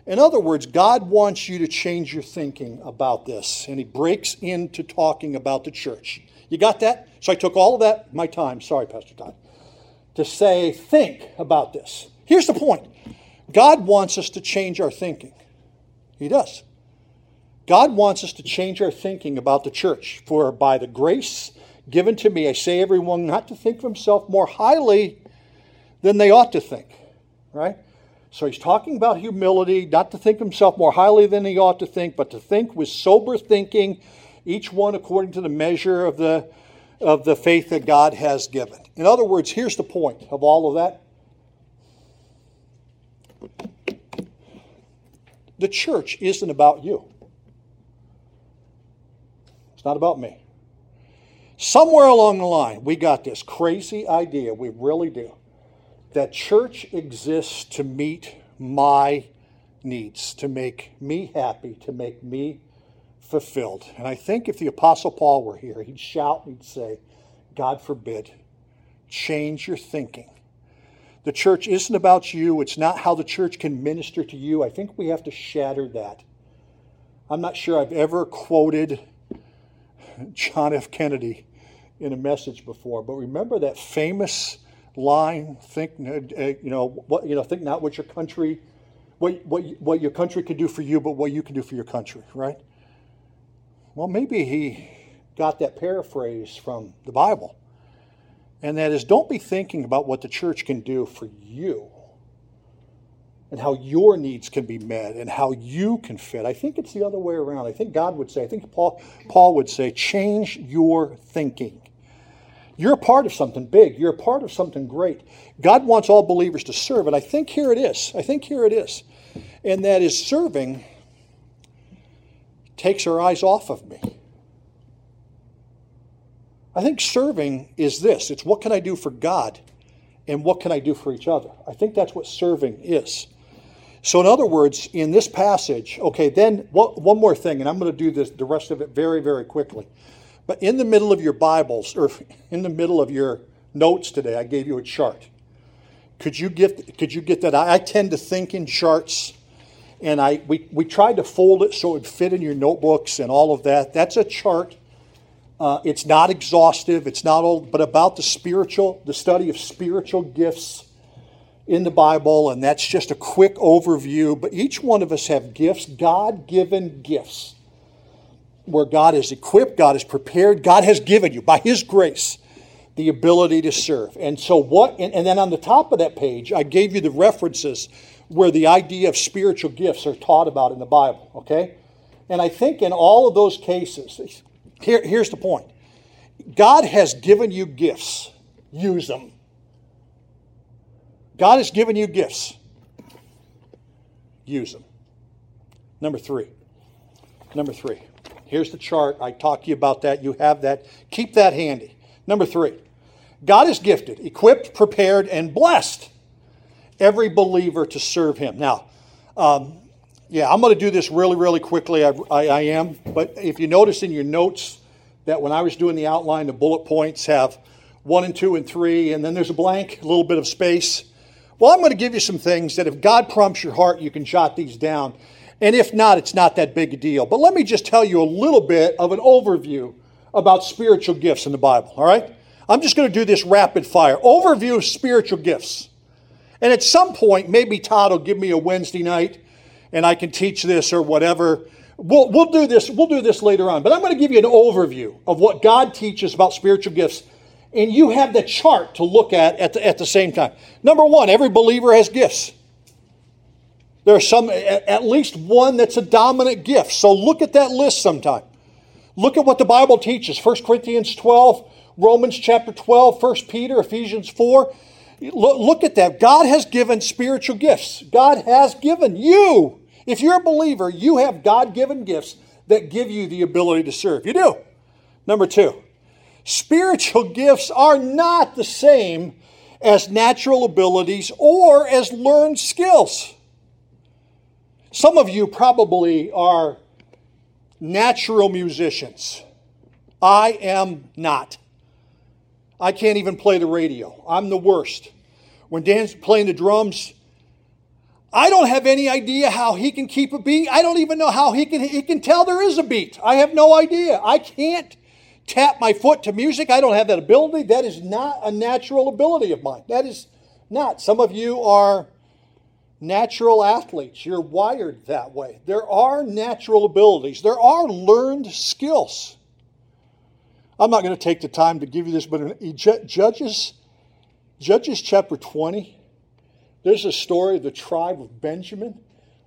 In 0.07 0.19
other 0.19 0.41
words, 0.41 0.65
God 0.65 1.03
wants 1.03 1.49
you 1.49 1.59
to 1.59 1.69
change 1.69 2.15
your 2.15 2.23
thinking 2.23 2.81
about 2.83 3.27
this. 3.27 3.67
And 3.69 3.79
he 3.79 3.85
breaks 3.85 4.37
into 4.41 4.83
talking 4.83 5.37
about 5.37 5.65
the 5.65 5.71
church. 5.71 6.23
You 6.49 6.57
got 6.57 6.81
that? 6.81 7.09
So 7.21 7.33
I 7.33 7.35
took 7.35 7.57
all 7.57 7.75
of 7.75 7.81
that, 7.81 8.15
my 8.15 8.27
time, 8.27 8.61
sorry, 8.61 8.87
Pastor 8.87 9.15
Todd, 9.15 9.35
to 10.19 10.25
say, 10.25 10.73
think 10.73 11.29
about 11.39 11.73
this. 11.73 12.09
Here's 12.25 12.49
the 12.49 12.53
point 12.53 12.89
God 13.53 13.87
wants 13.87 14.19
us 14.19 14.29
to 14.31 14.41
change 14.41 14.81
our 14.81 14.91
thinking. 14.91 15.33
He 16.19 16.27
does. 16.27 16.65
God 17.69 17.93
wants 17.93 18.25
us 18.25 18.33
to 18.33 18.43
change 18.43 18.83
our 18.83 18.91
thinking 18.91 19.39
about 19.39 19.63
the 19.63 19.71
church. 19.71 20.21
For 20.27 20.51
by 20.51 20.77
the 20.77 20.89
grace 20.89 21.53
given 21.89 22.17
to 22.17 22.31
me, 22.31 22.49
I 22.49 22.53
say 22.53 22.81
everyone 22.81 23.27
not 23.27 23.47
to 23.47 23.55
think 23.55 23.77
of 23.77 23.85
himself 23.85 24.29
more 24.29 24.47
highly 24.47 25.19
than 26.03 26.19
they 26.19 26.33
ought 26.33 26.51
to 26.51 26.61
think. 26.61 26.89
Right? 27.53 27.77
So 28.33 28.47
he's 28.47 28.59
talking 28.59 28.97
about 28.97 29.19
humility, 29.19 29.87
not 29.87 30.11
to 30.11 30.19
think 30.19 30.41
himself 30.41 30.77
more 30.77 30.91
highly 30.91 31.29
than 31.29 31.45
he 31.45 31.59
ought 31.59 31.79
to 31.79 31.87
think, 31.87 32.17
but 32.17 32.33
to 32.33 32.41
think 32.41 32.75
with 32.75 32.89
sober 32.89 33.39
thinking, 33.39 34.01
each 34.45 34.73
one 34.73 34.97
according 34.97 35.31
to 35.33 35.41
the 35.41 35.49
measure 35.49 36.05
of 36.05 36.17
the, 36.17 36.51
of 37.01 37.25
the 37.25 37.37
faith 37.37 37.71
that 37.71 37.87
God 37.87 38.15
has 38.15 38.49
given. 38.49 38.81
In 38.97 39.07
other 39.07 39.25
words, 39.25 39.51
here's 39.51 39.77
the 39.77 39.85
point 39.85 40.25
of 40.31 40.43
all 40.43 40.69
of 40.69 40.75
that 40.75 41.03
the 45.59 45.69
church 45.69 46.17
isn't 46.21 46.51
about 46.51 46.85
you. 46.85 47.05
It's 49.75 49.85
not 49.85 49.97
about 49.97 50.19
me. 50.19 50.39
Somewhere 51.57 52.07
along 52.07 52.39
the 52.39 52.47
line, 52.47 52.85
we 52.85 52.95
got 52.95 53.25
this 53.25 53.43
crazy 53.43 54.07
idea, 54.07 54.55
we 54.55 54.71
really 54.71 55.11
do, 55.11 55.35
that 56.13 56.33
church 56.33 56.87
exists 56.93 57.65
to 57.65 57.83
meet 57.83 58.37
my 58.59 59.27
needs, 59.83 60.35
to 60.35 60.47
make 60.47 60.93
me 61.01 61.33
happy, 61.35 61.75
to 61.85 61.93
make 61.93 62.23
me 62.23 62.61
fulfilled. 63.29 63.85
And 63.97 64.07
I 64.07 64.15
think 64.15 64.49
if 64.49 64.59
the 64.59 64.67
Apostle 64.67 65.11
Paul 65.11 65.45
were 65.45 65.57
here, 65.57 65.83
he'd 65.83 66.01
shout 66.01 66.47
and 66.47 66.57
he'd 66.57 66.65
say, 66.65 66.99
God 67.55 67.83
forbid 67.83 68.33
change 69.09 69.67
your 69.67 69.77
thinking. 69.77 70.31
The 71.25 71.33
church 71.33 71.67
isn't 71.67 71.95
about 71.95 72.33
you, 72.33 72.61
it's 72.61 72.79
not 72.79 72.99
how 72.99 73.15
the 73.15 73.25
church 73.25 73.59
can 73.59 73.83
minister 73.83 74.25
to 74.25 74.37
you. 74.37 74.63
I 74.63 74.71
think 74.71 74.97
we 74.97 75.09
have 75.09 75.23
to 75.25 75.31
shatter 75.31 75.89
that. 75.89 76.23
I'm 77.31 77.41
not 77.41 77.57
sure 77.57 77.81
I've 77.81 77.93
ever 77.93 78.25
quoted 78.25 79.01
John 80.33 80.73
F. 80.73 80.91
Kennedy 80.91 81.47
in 82.01 82.13
a 82.13 82.17
message 82.17 82.65
before, 82.65 83.03
but 83.03 83.15
remember 83.15 83.59
that 83.59 83.79
famous 83.79 84.59
line 84.97 85.57
think 85.63 85.93
uh, 86.01 86.43
you 86.61 86.71
know 86.71 87.05
what 87.07 87.25
you 87.25 87.37
know 87.37 87.45
think 87.45 87.63
not 87.63 87.83
what 87.83 87.97
your 87.97 88.05
country 88.05 88.61
what, 89.19 89.47
what, 89.47 89.63
what 89.81 90.01
your 90.01 90.11
country 90.11 90.43
can 90.43 90.57
do 90.57 90.67
for 90.67 90.83
you 90.83 91.01
but 91.01 91.13
what 91.13 91.31
you 91.31 91.41
can 91.41 91.55
do 91.55 91.63
for 91.63 91.77
your 91.77 91.85
country 91.85 92.21
right 92.35 92.59
well 93.99 94.07
maybe 94.07 94.45
he 94.45 94.89
got 95.37 95.59
that 95.59 95.77
paraphrase 95.77 96.57
from 96.57 96.95
the 97.05 97.11
bible 97.11 97.57
and 98.63 98.79
that 98.79 98.93
is 98.93 99.03
don't 99.03 99.29
be 99.29 99.39
thinking 99.39 99.83
about 99.83 100.07
what 100.07 100.21
the 100.21 100.29
church 100.29 100.65
can 100.65 100.81
do 100.81 101.05
for 101.05 101.29
you 101.43 101.91
and 103.51 103.59
how 103.59 103.75
your 103.75 104.17
needs 104.17 104.49
can 104.49 104.65
be 104.67 104.79
met 104.79 105.17
and 105.17 105.29
how 105.29 105.51
you 105.51 105.99
can 105.99 106.17
fit 106.17 106.47
i 106.47 106.53
think 106.53 106.79
it's 106.79 106.95
the 106.95 107.05
other 107.05 107.19
way 107.19 107.35
around 107.35 107.67
i 107.67 107.73
think 107.73 107.93
god 107.93 108.15
would 108.17 108.31
say 108.31 108.43
i 108.43 108.47
think 108.47 108.71
paul, 108.71 109.03
paul 109.29 109.57
would 109.57 109.69
say 109.69 109.91
change 109.91 110.57
your 110.57 111.17
thinking 111.17 111.83
you're 112.81 112.93
a 112.93 112.97
part 112.97 113.27
of 113.27 113.33
something 113.33 113.67
big. 113.67 113.99
You're 113.99 114.13
a 114.13 114.17
part 114.17 114.45
of 114.45 114.53
something 114.53 114.87
great. 114.87 115.23
God 115.61 115.85
wants 115.85 116.09
all 116.09 116.23
believers 116.23 116.63
to 116.63 116.73
serve, 116.73 117.09
and 117.09 117.17
I 117.17 117.19
think 117.19 117.51
here 117.51 117.73
it 117.73 117.79
is. 117.79 118.13
I 118.15 118.23
think 118.23 118.45
here 118.45 118.65
it 118.65 118.73
is. 118.73 119.03
And 119.65 119.85
that 119.85 120.01
is 120.01 120.17
serving 120.17 120.85
takes 122.79 123.07
our 123.07 123.21
eyes 123.21 123.43
off 123.43 123.71
of 123.71 123.87
me. 123.89 124.01
I 126.75 126.83
think 126.83 127.01
serving 127.01 127.75
is 127.77 128.01
this 128.01 128.31
it's 128.31 128.45
what 128.45 128.61
can 128.61 128.73
I 128.73 128.81
do 128.81 128.97
for 128.97 129.11
God 129.11 129.59
and 130.29 130.45
what 130.45 130.61
can 130.61 130.71
I 130.71 130.79
do 130.79 130.95
for 130.95 131.13
each 131.13 131.27
other? 131.27 131.51
I 131.67 131.73
think 131.73 131.95
that's 131.95 132.15
what 132.15 132.27
serving 132.27 132.81
is. 132.83 133.27
So, 134.03 134.21
in 134.21 134.27
other 134.27 134.47
words, 134.47 134.89
in 134.93 135.11
this 135.11 135.27
passage, 135.27 135.99
okay, 135.99 136.29
then 136.29 136.69
one 136.71 137.19
more 137.19 137.35
thing, 137.35 137.61
and 137.61 137.69
I'm 137.69 137.79
going 137.79 137.91
to 137.91 137.97
do 137.97 138.11
this, 138.11 138.31
the 138.31 138.45
rest 138.45 138.71
of 138.71 138.81
it 138.81 138.91
very, 138.91 139.21
very 139.21 139.45
quickly. 139.45 139.89
But 140.47 140.63
in 140.63 140.77
the 140.77 140.85
middle 140.85 141.13
of 141.13 141.21
your 141.21 141.33
Bibles, 141.33 141.97
or 141.97 142.11
in 142.51 142.63
the 142.63 142.69
middle 142.69 143.01
of 143.01 143.11
your 143.11 143.41
notes 143.75 144.11
today, 144.11 144.37
I 144.37 144.45
gave 144.45 144.67
you 144.67 144.79
a 144.79 144.83
chart. 144.83 145.29
Could 146.19 146.39
you 146.39 146.49
get, 146.49 146.97
could 146.99 147.13
you 147.13 147.21
get 147.21 147.41
that? 147.43 147.55
I 147.55 147.79
tend 147.79 148.11
to 148.13 148.17
think 148.17 148.55
in 148.55 148.67
charts, 148.67 149.33
and 150.01 150.21
I, 150.21 150.41
we, 150.47 150.69
we 150.71 150.85
tried 150.85 151.17
to 151.17 151.25
fold 151.25 151.63
it 151.63 151.75
so 151.75 151.91
it 151.91 151.93
would 151.93 152.07
fit 152.07 152.33
in 152.33 152.43
your 152.43 152.55
notebooks 152.55 153.19
and 153.19 153.31
all 153.31 153.53
of 153.53 153.65
that. 153.65 153.93
That's 153.93 154.17
a 154.17 154.25
chart. 154.25 154.77
Uh, 155.59 155.81
it's 155.85 156.07
not 156.07 156.31
exhaustive, 156.31 157.09
it's 157.09 157.25
not 157.25 157.43
all, 157.43 157.61
but 157.61 157.81
about 157.81 158.15
the 158.15 158.23
spiritual, 158.23 159.03
the 159.07 159.15
study 159.15 159.51
of 159.51 159.59
spiritual 159.59 160.23
gifts 160.23 160.87
in 161.67 161.83
the 161.83 161.91
Bible, 161.91 162.51
and 162.51 162.63
that's 162.63 162.87
just 162.87 163.11
a 163.11 163.15
quick 163.17 163.57
overview. 163.57 164.41
But 164.41 164.53
each 164.53 164.83
one 164.83 165.03
of 165.03 165.11
us 165.11 165.27
have 165.27 165.55
gifts, 165.55 165.87
God 165.87 166.47
given 166.47 167.03
gifts 167.03 167.57
where 168.71 168.85
God 168.85 169.15
has 169.15 169.33
equipped, 169.33 169.77
God 169.77 169.95
has 169.95 170.05
prepared, 170.05 170.63
God 170.63 170.85
has 170.85 171.01
given 171.01 171.33
you 171.33 171.43
by 171.43 171.59
His 171.59 171.83
grace 171.83 172.39
the 172.97 173.09
ability 173.09 173.63
to 173.63 173.73
serve. 173.73 174.17
And 174.19 174.39
so, 174.39 174.57
what, 174.57 174.99
and, 174.99 175.15
and, 175.15 175.27
then 175.27 175.39
on 175.39 175.51
the 175.51 175.57
top 175.57 175.93
of 175.93 176.01
that 176.01 176.17
page, 176.17 176.53
I 176.53 176.65
gave 176.65 176.95
you 176.95 177.01
the 177.01 177.11
references 177.11 177.89
where 178.29 178.51
the 178.51 178.67
idea 178.67 179.09
of 179.09 179.17
spiritual 179.17 179.71
gifts 179.71 180.07
are 180.07 180.15
taught 180.15 180.49
about 180.49 180.73
in 180.73 180.79
the 180.79 180.87
Bible, 180.87 181.31
okay? 181.35 181.75
And 182.29 182.41
I 182.41 182.49
think 182.49 182.83
in 182.83 182.93
all 182.93 183.27
of 183.27 183.35
those 183.35 183.57
cases, 183.57 184.43
here, 184.81 185.03
here's 185.03 185.31
the 185.31 185.37
point 185.37 185.67
God 186.55 186.85
has 186.85 187.15
given 187.15 187.51
you 187.51 187.67
gifts, 187.67 188.31
use 188.71 189.09
them. 189.09 189.33
God 191.39 191.59
has 191.59 191.71
given 191.71 191.97
you 191.97 192.07
gifts, 192.07 192.57
use 194.45 194.73
them. 194.73 194.85
Number 196.01 196.19
three. 196.19 196.49
Number 197.55 197.73
three. 197.73 198.03
Here's 198.45 198.71
the 198.71 198.79
chart. 198.79 199.17
I 199.21 199.31
talked 199.33 199.65
to 199.65 199.71
you 199.71 199.75
about 199.75 200.03
that. 200.03 200.23
You 200.23 200.35
have 200.35 200.63
that. 200.63 200.87
Keep 201.11 201.35
that 201.35 201.53
handy. 201.53 201.97
Number 202.27 202.47
three 202.47 202.79
God 203.45 203.69
is 203.69 203.79
gifted, 203.79 204.21
equipped, 204.21 204.75
prepared, 204.75 205.29
and 205.29 205.55
blessed 205.55 206.11
every 207.01 207.29
believer 207.29 207.87
to 207.87 208.01
serve 208.01 208.39
Him. 208.39 208.59
Now, 208.59 208.87
um, 209.37 209.75
yeah, 210.29 210.53
I'm 210.53 210.61
going 210.61 210.75
to 210.75 210.79
do 210.79 210.91
this 210.91 211.11
really, 211.11 211.37
really 211.37 211.61
quickly. 211.61 212.05
I, 212.05 212.11
I, 212.31 212.47
I 212.47 212.61
am. 212.61 212.99
But 213.07 213.35
if 213.37 213.59
you 213.59 213.67
notice 213.67 214.03
in 214.03 214.13
your 214.13 214.25
notes 214.25 214.79
that 215.25 215.41
when 215.41 215.53
I 215.53 215.63
was 215.63 215.77
doing 215.77 215.97
the 215.97 216.07
outline, 216.07 216.47
the 216.47 216.53
bullet 216.53 216.85
points 216.85 217.27
have 217.27 217.57
one 218.03 218.25
and 218.25 218.35
two 218.35 218.57
and 218.57 218.67
three, 218.67 219.13
and 219.13 219.25
then 219.25 219.35
there's 219.35 219.51
a 219.51 219.55
blank, 219.55 220.01
a 220.03 220.07
little 220.07 220.25
bit 220.25 220.39
of 220.39 220.47
space. 220.47 221.05
Well, 221.59 221.73
I'm 221.73 221.81
going 221.81 221.91
to 221.91 221.97
give 221.97 222.15
you 222.15 222.21
some 222.21 222.39
things 222.39 222.77
that 222.77 222.87
if 222.87 223.01
God 223.01 223.29
prompts 223.29 223.65
your 223.65 223.75
heart, 223.75 224.01
you 224.01 224.11
can 224.11 224.25
jot 224.25 224.55
these 224.55 224.77
down. 224.77 225.15
And 225.61 225.75
if 225.75 225.93
not, 225.93 226.19
it's 226.19 226.35
not 226.35 226.57
that 226.57 226.75
big 226.75 226.95
a 226.95 226.97
deal. 226.97 227.27
But 227.27 227.41
let 227.41 227.53
me 227.53 227.65
just 227.65 227.85
tell 227.85 228.05
you 228.05 228.23
a 228.23 228.25
little 228.25 228.61
bit 228.61 228.95
of 228.99 229.13
an 229.13 229.19
overview 229.19 229.95
about 230.33 230.63
spiritual 230.63 231.17
gifts 231.17 231.47
in 231.47 231.53
the 231.53 231.59
Bible, 231.59 231.93
all 231.97 232.05
right? 232.05 232.35
I'm 232.69 232.81
just 232.81 232.97
going 232.97 233.09
to 233.09 233.15
do 233.15 233.25
this 233.25 233.45
rapid 233.45 233.87
fire. 233.87 234.17
Overview 234.19 234.77
of 234.77 234.85
spiritual 234.85 235.39
gifts. 235.39 235.88
And 236.61 236.73
at 236.73 236.83
some 236.83 237.15
point, 237.15 237.49
maybe 237.49 237.79
Todd 237.79 238.11
will 238.11 238.19
give 238.19 238.39
me 238.39 238.51
a 238.51 238.59
Wednesday 238.59 239.03
night 239.03 239.41
and 239.93 240.05
I 240.05 240.15
can 240.15 240.31
teach 240.31 240.63
this 240.63 240.93
or 240.93 241.03
whatever. 241.03 241.67
We'll, 241.97 242.31
we'll 242.31 242.51
do 242.51 242.67
this. 242.67 242.91
We'll 242.91 243.07
do 243.07 243.21
this 243.21 243.43
later 243.43 243.71
on. 243.71 243.83
But 243.83 243.93
I'm 243.93 244.01
going 244.01 244.13
to 244.13 244.19
give 244.19 244.31
you 244.31 244.39
an 244.39 244.45
overview 244.45 245.17
of 245.27 245.41
what 245.41 245.63
God 245.63 245.95
teaches 245.95 246.35
about 246.35 246.53
spiritual 246.53 246.93
gifts. 246.93 247.23
And 247.73 247.93
you 247.93 248.11
have 248.11 248.33
the 248.33 248.43
chart 248.43 248.95
to 248.97 249.05
look 249.05 249.33
at 249.33 249.59
at 249.59 249.75
the, 249.75 249.87
at 249.87 249.99
the 249.99 250.07
same 250.07 250.33
time. 250.33 250.53
Number 250.83 251.05
one, 251.05 251.29
every 251.29 251.49
believer 251.49 251.93
has 251.95 252.09
gifts. 252.09 252.53
There's 254.05 254.27
some, 254.27 254.49
at 254.49 255.05
least 255.05 255.37
one 255.37 255.77
that's 255.77 255.99
a 255.99 256.03
dominant 256.03 256.65
gift. 256.65 256.93
So 256.93 257.13
look 257.13 257.43
at 257.43 257.53
that 257.53 257.71
list 257.71 258.01
sometime. 258.01 258.43
Look 259.17 259.37
at 259.37 259.45
what 259.45 259.59
the 259.59 259.65
Bible 259.65 259.99
teaches 259.99 260.39
1 260.39 260.65
Corinthians 260.65 261.15
12, 261.15 261.71
Romans 261.99 262.39
chapter 262.39 262.73
12, 262.73 263.23
1 263.23 263.35
Peter, 263.49 263.79
Ephesians 263.81 264.29
4. 264.29 264.73
Look 265.21 265.85
at 265.85 265.97
that. 265.97 266.21
God 266.21 266.47
has 266.47 266.65
given 266.65 267.01
spiritual 267.01 267.57
gifts. 267.57 268.03
God 268.13 268.45
has 268.45 268.75
given 268.77 269.17
you. 269.17 269.81
If 270.07 270.21
you're 270.21 270.37
a 270.37 270.43
believer, 270.43 270.89
you 270.89 271.19
have 271.19 271.43
God 271.43 271.75
given 271.75 272.05
gifts 272.05 272.37
that 272.69 272.91
give 272.91 273.11
you 273.11 273.27
the 273.27 273.43
ability 273.43 273.83
to 273.85 273.93
serve. 273.93 274.27
You 274.27 274.33
do. 274.33 274.57
Number 275.27 275.47
two, 275.47 275.83
spiritual 276.45 277.25
gifts 277.35 277.71
are 277.71 277.99
not 277.99 278.57
the 278.57 278.65
same 278.65 279.35
as 279.81 280.09
natural 280.09 280.65
abilities 280.65 281.31
or 281.39 281.87
as 281.87 282.13
learned 282.13 282.59
skills. 282.59 283.35
Some 284.93 285.19
of 285.19 285.29
you 285.29 285.47
probably 285.47 286.33
are 286.33 286.79
natural 287.81 288.49
musicians. 288.49 289.43
I 290.21 290.59
am 290.61 291.11
not. 291.17 291.59
I 292.81 292.93
can't 292.93 293.19
even 293.19 293.37
play 293.37 293.59
the 293.59 293.67
radio. 293.67 294.25
I'm 294.29 294.49
the 294.49 294.57
worst. 294.57 295.11
When 295.69 295.83
Dan's 295.83 296.15
playing 296.15 296.47
the 296.47 296.53
drums, 296.53 297.13
I 298.33 298.51
don't 298.51 298.69
have 298.69 298.87
any 298.87 299.09
idea 299.09 299.51
how 299.51 299.75
he 299.75 299.91
can 299.91 300.07
keep 300.07 300.33
a 300.33 300.39
beat. 300.39 300.69
I 300.69 300.83
don't 300.83 300.99
even 300.99 301.19
know 301.19 301.31
how 301.31 301.53
he 301.53 301.67
can 301.67 301.81
he 301.81 302.03
can 302.03 302.21
tell 302.21 302.45
there 302.45 302.63
is 302.63 302.79
a 302.79 302.83
beat. 302.83 303.19
I 303.23 303.37
have 303.37 303.55
no 303.55 303.75
idea. 303.75 304.21
I 304.23 304.39
can't 304.39 304.97
tap 305.47 305.81
my 305.81 305.93
foot 305.93 306.23
to 306.25 306.33
music. 306.33 306.71
I 306.71 306.81
don't 306.81 306.95
have 306.95 307.09
that 307.09 307.19
ability. 307.19 307.65
That 307.65 307.85
is 307.85 308.03
not 308.03 308.41
a 308.43 308.51
natural 308.51 309.09
ability 309.09 309.53
of 309.53 309.63
mine. 309.63 309.83
That 309.89 310.05
is 310.05 310.27
not. 310.71 311.01
Some 311.01 311.21
of 311.21 311.33
you 311.33 311.63
are 311.63 312.07
natural 313.01 313.65
athletes. 313.65 314.27
You're 314.27 314.41
wired 314.41 315.07
that 315.07 315.33
way. 315.33 315.61
There 315.67 315.89
are 315.89 316.23
natural 316.23 316.85
abilities, 316.85 317.43
there 317.43 317.59
are 317.59 317.89
learned 317.89 318.47
skills. 318.49 319.38
I'm 320.81 320.91
not 320.91 321.03
going 321.03 321.15
to 321.15 321.21
take 321.21 321.41
the 321.41 321.49
time 321.49 321.81
to 321.81 321.87
give 321.87 322.07
you 322.07 322.13
this, 322.13 322.27
but 322.27 322.61
in 322.61 322.77
Judges, 322.77 323.75
Judges 324.61 325.03
chapter 325.03 325.37
20, 325.37 325.97
there's 326.85 327.05
a 327.05 327.13
story 327.13 327.57
of 327.57 327.65
the 327.65 327.73
tribe 327.73 328.21
of 328.23 328.41
Benjamin 328.41 329.01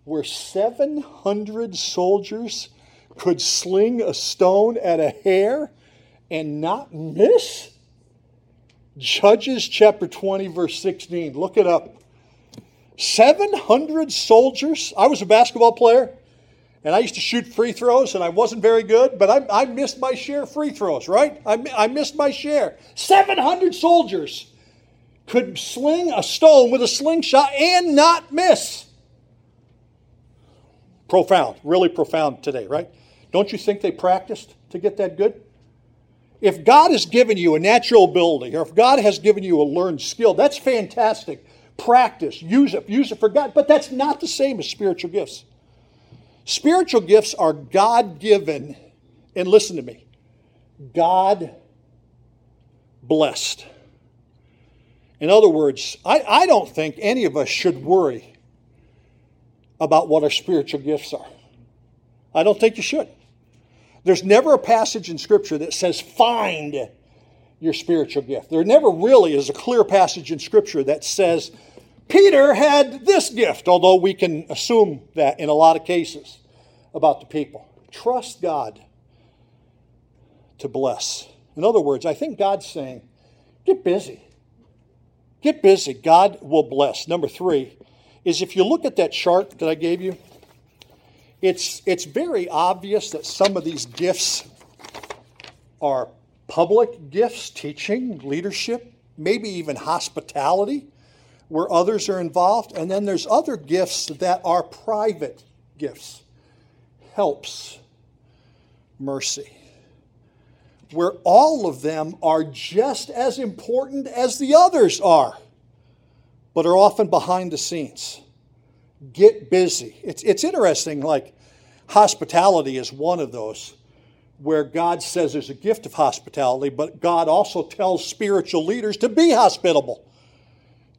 where 0.03 0.23
700 0.23 1.75
soldiers 1.75 2.69
could 3.17 3.41
sling 3.41 4.01
a 4.01 4.13
stone 4.13 4.77
at 4.77 4.99
a 4.99 5.09
hair 5.09 5.71
and 6.29 6.59
not 6.59 6.93
miss. 6.93 7.71
Judges 8.97 9.67
chapter 9.67 10.07
20, 10.07 10.47
verse 10.47 10.79
16. 10.81 11.33
Look 11.33 11.55
it 11.55 11.67
up. 11.67 11.95
700 12.97 14.11
soldiers. 14.11 14.93
I 14.97 15.07
was 15.07 15.21
a 15.21 15.25
basketball 15.25 15.71
player 15.71 16.09
and 16.83 16.95
I 16.95 16.99
used 16.99 17.15
to 17.15 17.21
shoot 17.21 17.47
free 17.47 17.73
throws 17.73 18.15
and 18.15 18.23
I 18.23 18.29
wasn't 18.29 18.61
very 18.61 18.83
good, 18.83 19.19
but 19.19 19.29
I, 19.29 19.61
I 19.61 19.65
missed 19.65 19.99
my 19.99 20.13
share 20.13 20.43
of 20.43 20.51
free 20.51 20.71
throws, 20.71 21.07
right? 21.07 21.41
I, 21.45 21.63
I 21.77 21.87
missed 21.87 22.15
my 22.15 22.31
share. 22.31 22.77
700 22.95 23.75
soldiers 23.75 24.47
could 25.27 25.57
sling 25.57 26.11
a 26.11 26.23
stone 26.23 26.71
with 26.71 26.81
a 26.81 26.87
slingshot 26.87 27.53
and 27.53 27.95
not 27.95 28.31
miss. 28.31 28.85
Profound, 31.07 31.57
really 31.63 31.89
profound 31.89 32.43
today, 32.43 32.65
right? 32.67 32.89
Don't 33.31 33.51
you 33.51 33.57
think 33.57 33.81
they 33.81 33.91
practiced 33.91 34.55
to 34.71 34.79
get 34.79 34.97
that 34.97 35.17
good? 35.17 35.41
If 36.41 36.65
God 36.65 36.91
has 36.91 37.05
given 37.05 37.37
you 37.37 37.53
a 37.53 37.59
natural 37.59 38.05
ability, 38.05 38.55
or 38.55 38.63
if 38.63 38.73
God 38.73 38.97
has 38.99 39.19
given 39.19 39.43
you 39.43 39.61
a 39.61 39.63
learned 39.63 40.01
skill, 40.01 40.33
that's 40.33 40.57
fantastic. 40.57 41.45
Practice, 41.77 42.41
use 42.41 42.73
it, 42.73 42.89
use 42.89 43.11
it 43.11 43.19
for 43.19 43.29
God. 43.29 43.53
But 43.53 43.67
that's 43.67 43.91
not 43.91 44.19
the 44.19 44.27
same 44.27 44.59
as 44.59 44.67
spiritual 44.67 45.11
gifts. 45.11 45.45
Spiritual 46.45 47.01
gifts 47.01 47.33
are 47.33 47.53
God 47.53 48.19
given, 48.19 48.75
and 49.35 49.47
listen 49.47 49.75
to 49.75 49.81
me, 49.81 50.05
God 50.95 51.55
blessed. 53.03 53.65
In 55.19 55.29
other 55.29 55.49
words, 55.49 55.97
I, 56.03 56.23
I 56.27 56.45
don't 56.47 56.67
think 56.67 56.95
any 56.97 57.25
of 57.25 57.37
us 57.37 57.47
should 57.47 57.83
worry 57.83 58.33
about 59.79 60.09
what 60.09 60.23
our 60.23 60.29
spiritual 60.29 60.79
gifts 60.79 61.13
are. 61.13 61.27
I 62.33 62.43
don't 62.43 62.59
think 62.59 62.77
you 62.77 62.83
should. 62.83 63.07
There's 64.03 64.23
never 64.23 64.53
a 64.53 64.57
passage 64.57 65.09
in 65.09 65.17
Scripture 65.17 65.59
that 65.59 65.73
says, 65.73 66.01
find 66.01 66.89
your 67.59 67.73
spiritual 67.73 68.23
gift. 68.23 68.49
There 68.49 68.63
never 68.63 68.89
really 68.89 69.35
is 69.35 69.49
a 69.49 69.53
clear 69.53 69.83
passage 69.83 70.31
in 70.31 70.39
Scripture 70.39 70.83
that 70.83 71.03
says, 71.03 71.51
Peter 72.07 72.53
had 72.53 73.05
this 73.05 73.29
gift, 73.29 73.67
although 73.67 73.95
we 73.95 74.13
can 74.13 74.45
assume 74.49 75.01
that 75.15 75.39
in 75.39 75.49
a 75.49 75.53
lot 75.53 75.75
of 75.75 75.85
cases 75.85 76.39
about 76.93 77.19
the 77.19 77.25
people. 77.25 77.67
Trust 77.91 78.41
God 78.41 78.81
to 80.59 80.67
bless. 80.67 81.27
In 81.55 81.63
other 81.63 81.81
words, 81.81 82.05
I 82.05 82.13
think 82.13 82.37
God's 82.37 82.65
saying, 82.65 83.01
get 83.65 83.83
busy. 83.83 84.21
Get 85.41 85.61
busy. 85.61 85.93
God 85.93 86.37
will 86.41 86.63
bless. 86.63 87.07
Number 87.07 87.27
three 87.27 87.77
is 88.23 88.41
if 88.41 88.55
you 88.55 88.63
look 88.63 88.85
at 88.85 88.95
that 88.97 89.11
chart 89.11 89.57
that 89.59 89.67
I 89.67 89.75
gave 89.75 90.01
you, 90.01 90.17
it's, 91.41 91.81
it's 91.85 92.05
very 92.05 92.47
obvious 92.47 93.09
that 93.11 93.25
some 93.25 93.57
of 93.57 93.63
these 93.63 93.87
gifts 93.87 94.47
are 95.81 96.09
public 96.47 97.09
gifts, 97.09 97.49
teaching, 97.49 98.19
leadership, 98.19 98.93
maybe 99.17 99.49
even 99.49 99.75
hospitality, 99.75 100.90
where 101.51 101.71
others 101.71 102.07
are 102.07 102.21
involved. 102.21 102.71
And 102.77 102.89
then 102.89 103.03
there's 103.03 103.27
other 103.27 103.57
gifts 103.57 104.05
that 104.05 104.41
are 104.45 104.63
private 104.63 105.43
gifts 105.77 106.23
helps, 107.13 107.77
mercy, 108.97 109.51
where 110.93 111.11
all 111.25 111.67
of 111.67 111.81
them 111.81 112.15
are 112.23 112.45
just 112.45 113.09
as 113.09 113.37
important 113.37 114.07
as 114.07 114.39
the 114.39 114.55
others 114.55 115.01
are, 115.01 115.37
but 116.53 116.65
are 116.65 116.77
often 116.77 117.07
behind 117.07 117.51
the 117.51 117.57
scenes 117.57 118.21
get 119.13 119.49
busy. 119.49 119.97
It's, 120.03 120.23
it's 120.23 120.43
interesting, 120.43 121.01
like 121.01 121.33
hospitality 121.87 122.77
is 122.77 122.93
one 122.93 123.19
of 123.19 123.31
those 123.31 123.73
where 124.37 124.63
God 124.63 125.03
says 125.03 125.33
there's 125.33 125.49
a 125.49 125.55
gift 125.55 125.85
of 125.85 125.93
hospitality, 125.93 126.73
but 126.73 126.99
God 126.99 127.27
also 127.27 127.63
tells 127.63 128.07
spiritual 128.07 128.65
leaders 128.65 128.97
to 128.97 129.09
be 129.09 129.31
hospitable. 129.31 130.05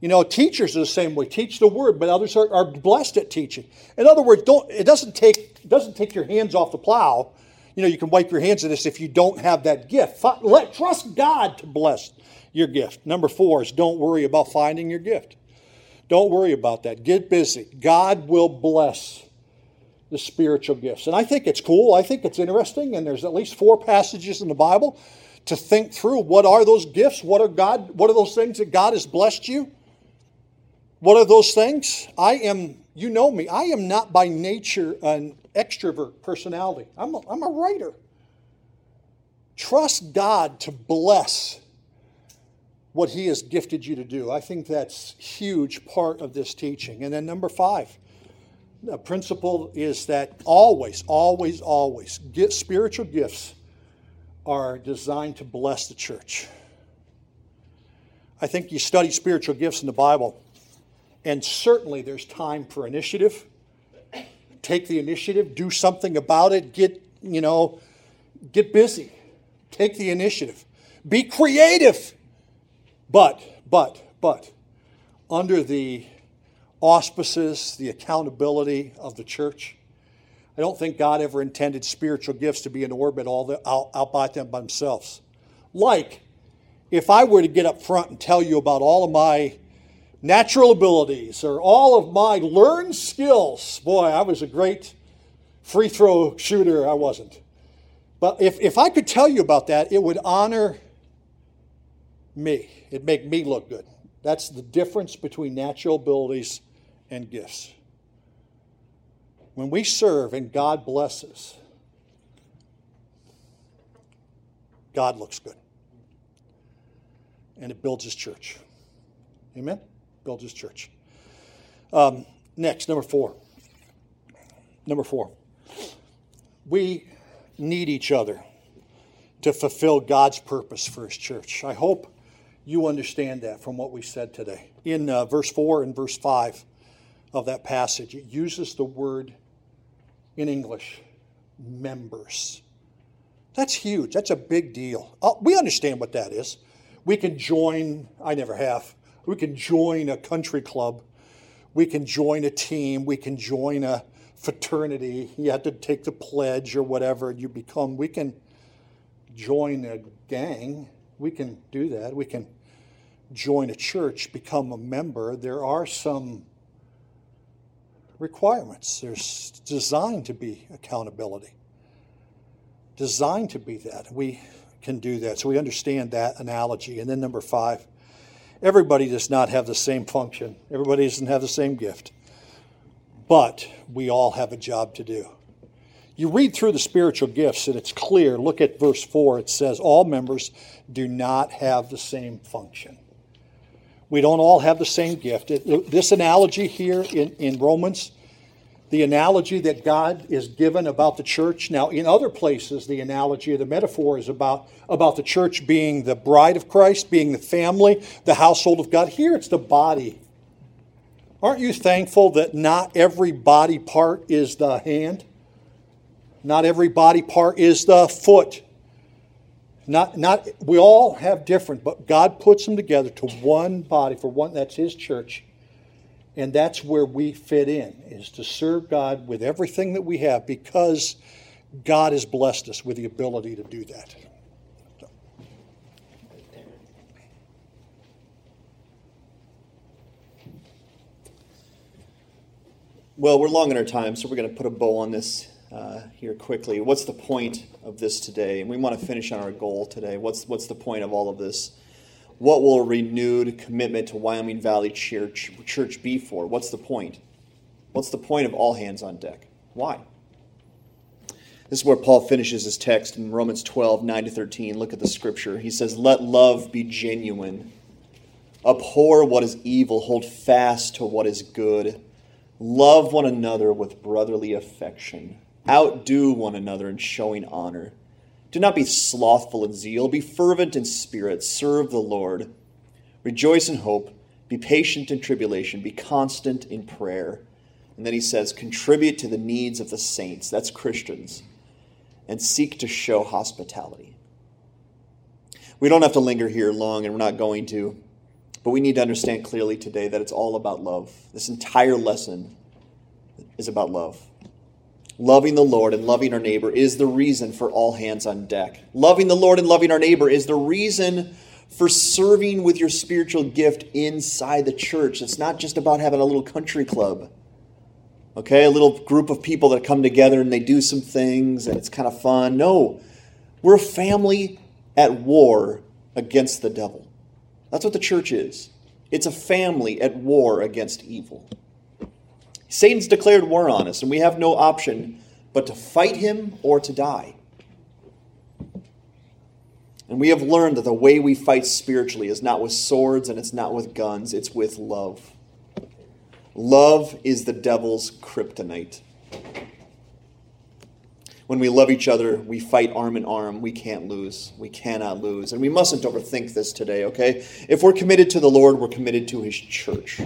You 0.03 0.09
know, 0.09 0.24
teachers 0.24 0.76
are 0.76 0.80
the 0.80 0.86
same 0.86 1.14
way. 1.14 1.26
Teach 1.26 1.61
the 1.61 1.68
word, 1.68 2.00
but 2.00 2.09
others 2.09 2.34
are, 2.34 2.53
are 2.53 2.64
blessed 2.64 3.16
at 3.18 3.30
teaching. 3.30 3.64
In 3.96 4.09
other 4.09 4.20
words, 4.20 4.42
don't 4.42 4.68
it 4.68 4.82
doesn't 4.82 5.14
take 5.14 5.38
it 5.38 5.68
doesn't 5.68 5.94
take 5.96 6.12
your 6.12 6.24
hands 6.24 6.57
off 6.57 6.72
the 6.72 6.78
plow. 6.78 7.30
You 7.76 7.82
know, 7.82 7.88
you 7.88 7.96
can 7.96 8.11
wipe 8.11 8.32
your 8.32 8.40
hands 8.40 8.64
of 8.64 8.70
this 8.70 8.84
if 8.84 9.00
you 9.00 9.07
don't 9.07 9.38
have 9.38 9.62
that 9.62 9.88
gift. 9.88 10.22
Let 10.42 10.74
trust 10.74 11.14
God 11.14 11.57
to 11.59 11.66
bless 11.68 12.12
your 12.53 12.66
gift. 12.66 13.07
Number 13.07 13.28
four 13.28 13.62
is 13.62 13.70
don't 13.70 14.00
worry 14.00 14.24
about 14.24 14.50
finding 14.50 14.90
your 14.90 14.98
gift. 14.98 15.36
Don't 16.09 16.30
worry 16.30 16.53
about 16.53 16.82
that. 16.82 17.05
Get 17.05 17.30
busy. 17.30 17.68
God 17.78 18.26
will 18.26 18.48
bless 18.48 19.22
the 20.11 20.18
spiritual 20.18 20.74
gifts. 20.74 21.07
And 21.07 21.14
I 21.14 21.22
think 21.22 21.46
it's 21.46 21.61
cool. 21.61 21.94
I 21.94 22.03
think 22.03 22.24
it's 22.24 22.40
interesting. 22.40 22.96
And 22.96 23.07
there's 23.07 23.24
at 23.24 23.32
least 23.32 23.55
four 23.55 23.78
passages 23.78 24.42
in 24.42 24.48
the 24.48 24.55
Bible 24.55 25.00
to 25.44 25.55
think 25.55 25.92
through 25.94 26.22
what 26.22 26.44
are 26.44 26.64
those 26.64 26.86
gifts? 26.86 27.22
What 27.22 27.40
are 27.40 27.46
God, 27.46 27.92
what 27.92 28.11
are 28.11 28.14
those 28.14 28.34
things 28.34 28.59
that 28.59 28.72
God 28.72 28.94
has 28.94 29.07
blessed 29.07 29.46
you? 29.46 29.70
What 31.03 31.16
are 31.16 31.24
those 31.24 31.50
things? 31.50 32.07
I 32.16 32.34
am, 32.34 32.76
you 32.94 33.11
know 33.11 33.28
me, 33.28 33.48
I 33.48 33.62
am 33.62 33.88
not 33.88 34.12
by 34.12 34.28
nature 34.28 34.94
an 35.03 35.34
extrovert 35.53 36.22
personality. 36.22 36.88
I'm 36.96 37.16
a, 37.16 37.28
I'm 37.28 37.42
a 37.42 37.48
writer. 37.48 37.92
Trust 39.57 40.12
God 40.12 40.61
to 40.61 40.70
bless 40.70 41.59
what 42.92 43.11
he 43.11 43.26
has 43.26 43.42
gifted 43.42 43.84
you 43.84 43.96
to 43.96 44.05
do. 44.05 44.30
I 44.30 44.38
think 44.38 44.68
that's 44.68 45.16
huge 45.18 45.84
part 45.86 46.20
of 46.20 46.34
this 46.34 46.55
teaching. 46.55 47.03
And 47.03 47.12
then 47.12 47.26
number 47.26 47.48
five, 47.48 47.88
the 48.84 48.96
principle 48.96 49.72
is 49.74 50.07
that 50.07 50.40
always, 50.44 51.03
always, 51.09 51.61
always, 51.61 52.18
get 52.32 52.53
spiritual 52.53 53.07
gifts 53.07 53.57
are 54.46 54.78
designed 54.78 55.38
to 55.38 55.44
bless 55.44 55.88
the 55.88 55.94
church. 55.94 56.46
I 58.40 58.46
think 58.46 58.70
you 58.70 58.78
study 58.78 59.11
spiritual 59.11 59.57
gifts 59.57 59.80
in 59.80 59.86
the 59.86 59.92
Bible, 59.92 60.40
and 61.24 61.44
certainly 61.44 62.02
there's 62.02 62.24
time 62.24 62.64
for 62.64 62.86
initiative. 62.86 63.44
Take 64.62 64.88
the 64.88 64.98
initiative, 64.98 65.54
do 65.54 65.70
something 65.70 66.16
about 66.16 66.52
it, 66.52 66.72
get, 66.72 67.02
you 67.22 67.40
know, 67.40 67.80
get 68.52 68.72
busy. 68.72 69.12
Take 69.70 69.96
the 69.96 70.10
initiative. 70.10 70.64
Be 71.08 71.24
creative 71.24 72.12
but, 73.12 73.42
but, 73.68 74.02
but, 74.22 74.50
under 75.30 75.62
the 75.62 76.06
auspices, 76.80 77.76
the 77.76 77.90
accountability 77.90 78.94
of 78.98 79.16
the 79.16 79.22
church, 79.22 79.76
I 80.56 80.62
don't 80.62 80.78
think 80.78 80.96
God 80.96 81.20
ever 81.20 81.42
intended 81.42 81.84
spiritual 81.84 82.34
gifts 82.34 82.62
to 82.62 82.70
be 82.70 82.84
in 82.84 82.90
orbit 82.90 83.26
all 83.26 83.44
the, 83.44 83.68
out, 83.68 83.90
out 83.94 84.12
by 84.12 84.28
them 84.28 84.48
by 84.48 84.60
themselves. 84.60 85.20
Like, 85.74 86.22
if 86.90 87.10
I 87.10 87.24
were 87.24 87.42
to 87.42 87.48
get 87.48 87.66
up 87.66 87.82
front 87.82 88.08
and 88.08 88.18
tell 88.18 88.42
you 88.42 88.56
about 88.56 88.80
all 88.80 89.04
of 89.04 89.10
my 89.10 89.58
natural 90.22 90.70
abilities 90.70 91.42
or 91.42 91.60
all 91.60 91.98
of 91.98 92.12
my 92.12 92.38
learned 92.38 92.94
skills, 92.94 93.80
boy, 93.80 94.06
I 94.06 94.22
was 94.22 94.40
a 94.40 94.46
great 94.46 94.94
free 95.62 95.88
throw 95.88 96.36
shooter. 96.36 96.88
I 96.88 96.94
wasn't. 96.94 97.40
But 98.20 98.40
if, 98.40 98.60
if 98.60 98.78
I 98.78 98.88
could 98.88 99.06
tell 99.06 99.28
you 99.28 99.40
about 99.40 99.66
that, 99.66 99.92
it 99.92 100.00
would 100.00 100.18
honor 100.24 100.78
me. 102.36 102.70
It'd 102.90 103.04
make 103.04 103.26
me 103.26 103.44
look 103.44 103.68
good. 103.68 103.84
That's 104.22 104.48
the 104.48 104.62
difference 104.62 105.16
between 105.16 105.54
natural 105.54 105.96
abilities 105.96 106.60
and 107.10 107.28
gifts. 107.28 107.72
When 109.54 109.70
we 109.70 109.82
serve 109.82 110.32
and 110.32 110.52
God 110.52 110.86
blesses, 110.86 111.56
God 114.94 115.18
looks 115.18 115.40
good. 115.40 115.56
And 117.60 117.72
it 117.72 117.82
builds 117.82 118.04
his 118.04 118.14
church. 118.14 118.58
Amen? 119.56 119.80
Builds 120.24 120.42
his 120.42 120.52
church. 120.52 120.90
Um, 121.92 122.24
next, 122.56 122.88
number 122.88 123.02
four. 123.02 123.34
Number 124.86 125.04
four. 125.04 125.30
We 126.66 127.06
need 127.58 127.88
each 127.88 128.12
other 128.12 128.42
to 129.42 129.52
fulfill 129.52 130.00
God's 130.00 130.38
purpose 130.38 130.86
for 130.86 131.06
his 131.06 131.16
church. 131.16 131.64
I 131.64 131.72
hope 131.72 132.12
you 132.64 132.86
understand 132.86 133.42
that 133.42 133.60
from 133.60 133.76
what 133.76 133.90
we 133.90 134.02
said 134.02 134.32
today. 134.32 134.70
In 134.84 135.10
uh, 135.10 135.24
verse 135.24 135.50
4 135.50 135.82
and 135.82 135.94
verse 135.94 136.16
5 136.16 136.64
of 137.32 137.46
that 137.46 137.64
passage, 137.64 138.14
it 138.14 138.24
uses 138.24 138.74
the 138.74 138.84
word 138.84 139.34
in 140.36 140.48
English, 140.48 141.02
members. 141.58 142.62
That's 143.54 143.74
huge. 143.74 144.14
That's 144.14 144.30
a 144.30 144.36
big 144.36 144.72
deal. 144.72 145.16
Uh, 145.20 145.32
we 145.40 145.56
understand 145.56 146.00
what 146.00 146.12
that 146.12 146.32
is. 146.32 146.58
We 147.04 147.16
can 147.16 147.36
join, 147.36 148.08
I 148.22 148.34
never 148.34 148.54
have, 148.54 148.94
we 149.26 149.36
can 149.36 149.54
join 149.54 150.08
a 150.08 150.16
country 150.16 150.60
club. 150.60 151.02
We 151.74 151.86
can 151.86 152.06
join 152.06 152.44
a 152.44 152.50
team. 152.50 153.04
We 153.04 153.16
can 153.16 153.36
join 153.36 153.84
a 153.84 154.04
fraternity. 154.36 155.30
You 155.38 155.50
have 155.50 155.62
to 155.62 155.70
take 155.70 156.04
the 156.04 156.12
pledge 156.12 156.76
or 156.76 156.82
whatever 156.82 157.30
you 157.30 157.48
become. 157.48 157.96
We 157.96 158.08
can 158.08 158.34
join 159.34 159.84
a 159.84 159.98
gang 160.28 160.88
we 161.22 161.30
can 161.30 161.58
do 161.70 161.88
that. 161.90 162.14
We 162.14 162.24
can 162.24 162.48
join 163.32 163.70
a 163.70 163.76
church, 163.76 164.32
become 164.32 164.72
a 164.72 164.76
member. 164.76 165.36
There 165.36 165.64
are 165.64 165.86
some 165.86 166.44
requirements. 168.18 169.00
There's 169.00 169.52
designed 169.64 170.26
to 170.26 170.34
be 170.34 170.66
accountability, 170.74 171.54
designed 172.96 173.50
to 173.50 173.60
be 173.60 173.78
that. 173.78 174.12
We 174.12 174.40
can 174.82 174.98
do 174.98 175.20
that. 175.20 175.38
So 175.38 175.48
we 175.48 175.58
understand 175.58 176.10
that 176.10 176.40
analogy. 176.40 176.98
And 176.98 177.08
then 177.08 177.20
number 177.20 177.40
five, 177.40 177.86
everybody 178.62 179.08
does 179.08 179.28
not 179.28 179.48
have 179.48 179.66
the 179.66 179.74
same 179.74 180.04
function, 180.04 180.56
everybody 180.70 181.04
doesn't 181.04 181.26
have 181.26 181.40
the 181.40 181.48
same 181.48 181.76
gift, 181.76 182.12
but 183.28 183.68
we 183.92 184.10
all 184.10 184.32
have 184.32 184.52
a 184.52 184.56
job 184.56 184.94
to 184.94 185.04
do. 185.04 185.28
You 186.14 186.28
read 186.28 186.54
through 186.54 186.72
the 186.72 186.78
spiritual 186.78 187.28
gifts 187.28 187.66
and 187.68 187.76
it's 187.76 187.92
clear. 187.92 188.36
Look 188.36 188.60
at 188.60 188.78
verse 188.78 189.02
4. 189.02 189.40
It 189.40 189.50
says, 189.50 189.80
All 189.80 190.04
members 190.04 190.50
do 190.92 191.08
not 191.08 191.50
have 191.52 191.88
the 191.88 191.98
same 191.98 192.38
function. 192.38 192.98
We 194.10 194.20
don't 194.20 194.40
all 194.40 194.60
have 194.60 194.78
the 194.78 194.84
same 194.84 195.18
gift. 195.18 195.50
It, 195.50 195.90
this 195.90 196.12
analogy 196.12 196.66
here 196.66 197.02
in, 197.02 197.30
in 197.36 197.58
Romans, 197.58 198.12
the 198.93 199.03
analogy 199.03 199.59
that 199.59 199.86
God 199.86 200.26
is 200.28 200.49
given 200.49 200.86
about 200.86 201.16
the 201.16 201.22
church. 201.22 201.70
Now, 201.70 201.88
in 201.88 202.05
other 202.05 202.28
places, 202.28 202.86
the 202.86 203.01
analogy 203.01 203.55
or 203.55 203.57
the 203.57 203.64
metaphor 203.64 204.18
is 204.18 204.28
about, 204.28 204.68
about 204.86 205.16
the 205.16 205.22
church 205.22 205.66
being 205.66 206.03
the 206.03 206.14
bride 206.14 206.59
of 206.59 206.68
Christ, 206.68 207.11
being 207.11 207.32
the 207.32 207.38
family, 207.38 208.05
the 208.26 208.34
household 208.34 208.80
of 208.80 208.90
God. 208.90 209.09
Here 209.09 209.34
it's 209.34 209.49
the 209.49 209.57
body. 209.57 210.20
Aren't 211.43 211.61
you 211.61 211.72
thankful 211.72 212.32
that 212.32 212.53
not 212.53 212.95
every 212.95 213.32
body 213.32 213.78
part 213.78 214.30
is 214.30 214.57
the 214.57 214.78
hand? 214.80 215.24
Not 216.45 216.66
every 216.66 216.88
body 216.88 217.22
part 217.22 217.59
is 217.59 217.86
the 217.86 218.09
foot. 218.09 218.62
Not, 219.86 220.18
not, 220.18 220.47
we 220.61 220.76
all 220.76 221.14
have 221.14 221.47
different, 221.47 221.82
but 221.82 222.07
God 222.07 222.40
puts 222.40 222.66
them 222.66 222.76
together 222.76 223.09
to 223.09 223.26
one 223.26 223.80
body 223.80 224.16
for 224.16 224.30
one, 224.30 224.53
that's 224.53 224.76
His 224.76 224.95
church. 224.95 225.45
And 226.36 226.52
that's 226.52 226.82
where 226.82 227.04
we 227.04 227.32
fit 227.32 227.68
in, 227.68 228.02
is 228.06 228.30
to 228.30 228.44
serve 228.44 228.88
God 228.88 229.28
with 229.28 229.42
everything 229.42 229.92
that 229.94 230.02
we 230.02 230.18
have 230.18 230.46
because 230.46 231.16
God 231.84 232.12
has 232.12 232.24
blessed 232.24 232.68
us 232.68 232.84
with 232.84 232.96
the 232.96 233.04
ability 233.04 233.56
to 233.56 233.62
do 233.62 233.84
that. 233.84 234.14
Well, 243.18 243.38
we're 243.38 243.48
long 243.48 243.70
in 243.70 243.76
our 243.76 243.84
time, 243.84 244.16
so 244.16 244.26
we're 244.26 244.36
going 244.36 244.48
to 244.48 244.56
put 244.56 244.66
a 244.66 244.70
bow 244.70 244.96
on 244.98 245.10
this 245.10 245.46
uh, 245.70 246.00
here 246.14 246.34
quickly. 246.34 246.80
What's 246.80 247.04
the 247.04 247.12
point 247.12 247.66
of 247.84 248.00
this 248.00 248.20
today? 248.20 248.62
And 248.62 248.70
we 248.70 248.78
want 248.78 248.98
to 248.98 249.06
finish 249.06 249.32
on 249.32 249.40
our 249.40 249.52
goal 249.52 249.86
today. 249.86 250.16
What's, 250.16 250.48
what's 250.48 250.66
the 250.66 250.74
point 250.74 251.04
of 251.04 251.12
all 251.12 251.28
of 251.28 251.36
this? 251.38 251.72
What 252.38 252.62
will 252.62 252.80
a 252.80 252.84
renewed 252.84 253.58
commitment 253.58 254.08
to 254.08 254.16
Wyoming 254.16 254.60
Valley 254.60 254.90
Church, 254.90 255.52
Church 255.66 256.02
be 256.02 256.18
for? 256.18 256.46
What's 256.46 256.70
the 256.70 256.78
point? 256.78 257.20
What's 257.92 258.10
the 258.10 258.18
point 258.18 258.46
of 258.46 258.54
all 258.54 258.74
hands 258.74 259.02
on 259.02 259.16
deck? 259.16 259.46
Why? 259.74 260.00
This 261.68 261.80
is 261.80 261.84
where 261.84 261.96
Paul 261.96 262.28
finishes 262.28 262.64
his 262.64 262.76
text 262.76 263.16
in 263.16 263.30
Romans 263.30 263.62
12, 263.62 264.02
9 264.04 264.24
to 264.24 264.30
13. 264.30 264.78
Look 264.78 264.92
at 264.92 265.00
the 265.00 265.08
scripture. 265.08 265.58
He 265.58 265.70
says, 265.70 265.96
Let 265.96 266.22
love 266.22 266.70
be 266.70 266.84
genuine. 266.84 267.72
Abhor 268.64 269.24
what 269.24 269.42
is 269.42 269.56
evil, 269.64 270.00
hold 270.00 270.24
fast 270.24 270.96
to 270.96 271.04
what 271.04 271.26
is 271.26 271.42
good. 271.42 272.00
Love 272.60 273.12
one 273.12 273.24
another 273.24 273.72
with 273.72 274.02
brotherly 274.02 274.52
affection. 274.52 275.38
Outdo 275.68 276.32
one 276.32 276.54
another 276.54 276.88
in 276.88 276.96
showing 276.96 277.44
honor. 277.46 277.92
Do 278.53 278.61
not 278.61 278.74
be 278.74 278.84
slothful 278.84 279.64
in 279.64 279.72
zeal. 279.72 280.09
Be 280.09 280.20
fervent 280.20 280.76
in 280.76 280.84
spirit. 280.84 281.42
Serve 281.42 281.90
the 281.90 281.98
Lord. 281.98 282.53
Rejoice 283.24 283.68
in 283.68 283.78
hope. 283.78 284.14
Be 284.48 284.59
patient 284.59 285.11
in 285.11 285.20
tribulation. 285.20 285.80
Be 285.80 285.90
constant 285.90 286.66
in 286.66 286.86
prayer. 286.86 287.40
And 287.96 288.05
then 288.05 288.12
he 288.12 288.20
says, 288.20 288.53
contribute 288.53 289.16
to 289.18 289.28
the 289.28 289.38
needs 289.38 289.80
of 289.80 289.90
the 289.90 289.98
saints. 289.98 290.50
That's 290.50 290.70
Christians. 290.70 291.42
And 292.28 292.40
seek 292.40 292.78
to 292.80 292.86
show 292.86 293.24
hospitality. 293.24 294.16
We 295.80 295.88
don't 295.88 296.03
have 296.03 296.12
to 296.12 296.20
linger 296.20 296.48
here 296.48 296.72
long, 296.72 297.05
and 297.05 297.14
we're 297.14 297.18
not 297.18 297.38
going 297.38 297.66
to. 297.66 297.96
But 298.62 298.70
we 298.70 298.80
need 298.80 298.94
to 298.96 299.03
understand 299.03 299.44
clearly 299.44 299.76
today 299.76 300.09
that 300.09 300.20
it's 300.20 300.30
all 300.30 300.57
about 300.57 300.82
love. 300.82 301.11
This 301.32 301.48
entire 301.48 301.96
lesson 301.96 302.55
is 303.57 303.66
about 303.66 303.90
love. 303.90 304.20
Loving 305.18 305.54
the 305.54 305.64
Lord 305.64 305.94
and 305.94 306.04
loving 306.04 306.32
our 306.32 306.40
neighbor 306.40 306.70
is 306.70 306.96
the 306.96 307.06
reason 307.06 307.52
for 307.52 307.70
all 307.70 307.92
hands 307.92 308.26
on 308.26 308.46
deck. 308.46 308.80
Loving 308.94 309.28
the 309.28 309.36
Lord 309.36 309.58
and 309.58 309.68
loving 309.68 309.90
our 309.90 309.98
neighbor 309.98 310.28
is 310.28 310.46
the 310.46 310.54
reason 310.54 311.36
for 311.68 311.88
serving 311.88 312.62
with 312.62 312.78
your 312.78 312.88
spiritual 312.88 313.44
gift 313.44 313.84
inside 313.94 314.64
the 314.64 314.72
church. 314.72 315.22
It's 315.22 315.38
not 315.38 315.58
just 315.58 315.76
about 315.76 316.00
having 316.00 316.20
a 316.20 316.24
little 316.24 316.42
country 316.42 316.84
club. 316.84 317.30
Okay, 318.36 318.64
a 318.64 318.70
little 318.70 318.98
group 319.00 319.28
of 319.28 319.42
people 319.42 319.68
that 319.70 319.84
come 319.84 320.02
together 320.02 320.40
and 320.40 320.50
they 320.50 320.60
do 320.60 320.80
some 320.80 321.02
things 321.02 321.66
and 321.66 321.76
it's 321.76 321.90
kind 321.90 322.08
of 322.08 322.20
fun. 322.20 322.56
No, 322.56 323.00
we're 323.60 323.76
a 323.76 323.78
family 323.78 324.58
at 324.96 325.12
war 325.20 325.82
against 326.16 326.62
the 326.62 326.70
devil. 326.70 327.06
That's 327.70 327.84
what 327.84 327.92
the 327.92 327.98
church 327.98 328.32
is. 328.32 328.70
It's 329.10 329.26
a 329.26 329.30
family 329.30 330.00
at 330.00 330.16
war 330.16 330.62
against 330.62 331.04
evil. 331.04 331.46
Satan's 332.72 333.06
declared 333.06 333.44
war 333.44 333.68
on 333.68 333.86
us, 333.86 334.00
and 334.00 334.10
we 334.10 334.20
have 334.20 334.38
no 334.38 334.56
option 334.56 335.20
but 335.52 335.66
to 335.66 335.74
fight 335.74 336.16
him 336.16 336.54
or 336.62 336.80
to 336.80 336.90
die. 336.90 337.34
And 340.08 340.18
we 340.18 340.30
have 340.30 340.40
learned 340.40 340.78
that 340.78 340.84
the 340.84 340.94
way 340.94 341.18
we 341.18 341.34
fight 341.34 341.66
spiritually 341.66 342.28
is 342.28 342.42
not 342.42 342.62
with 342.62 342.72
swords 342.72 343.28
and 343.28 343.38
it's 343.38 343.52
not 343.52 343.74
with 343.74 343.92
guns, 343.92 344.32
it's 344.32 344.54
with 344.54 344.78
love. 344.78 345.32
Love 346.54 347.18
is 347.22 347.44
the 347.44 347.52
devil's 347.52 348.10
kryptonite. 348.10 349.02
When 351.46 351.58
we 351.58 351.68
love 351.68 351.90
each 351.90 352.08
other, 352.08 352.36
we 352.36 352.58
fight 352.58 352.90
arm 352.94 353.18
in 353.18 353.26
arm. 353.26 353.60
We 353.60 353.72
can't 353.72 354.08
lose. 354.08 354.54
We 354.56 354.70
cannot 354.70 355.20
lose. 355.20 355.52
And 355.52 355.60
we 355.60 355.68
mustn't 355.68 356.04
overthink 356.04 356.54
this 356.54 356.72
today, 356.72 357.04
okay? 357.04 357.46
If 357.68 357.82
we're 357.82 357.92
committed 357.92 358.30
to 358.30 358.40
the 358.40 358.48
Lord, 358.48 358.78
we're 358.78 358.88
committed 358.88 359.28
to 359.28 359.42
his 359.42 359.56
church. 359.56 360.22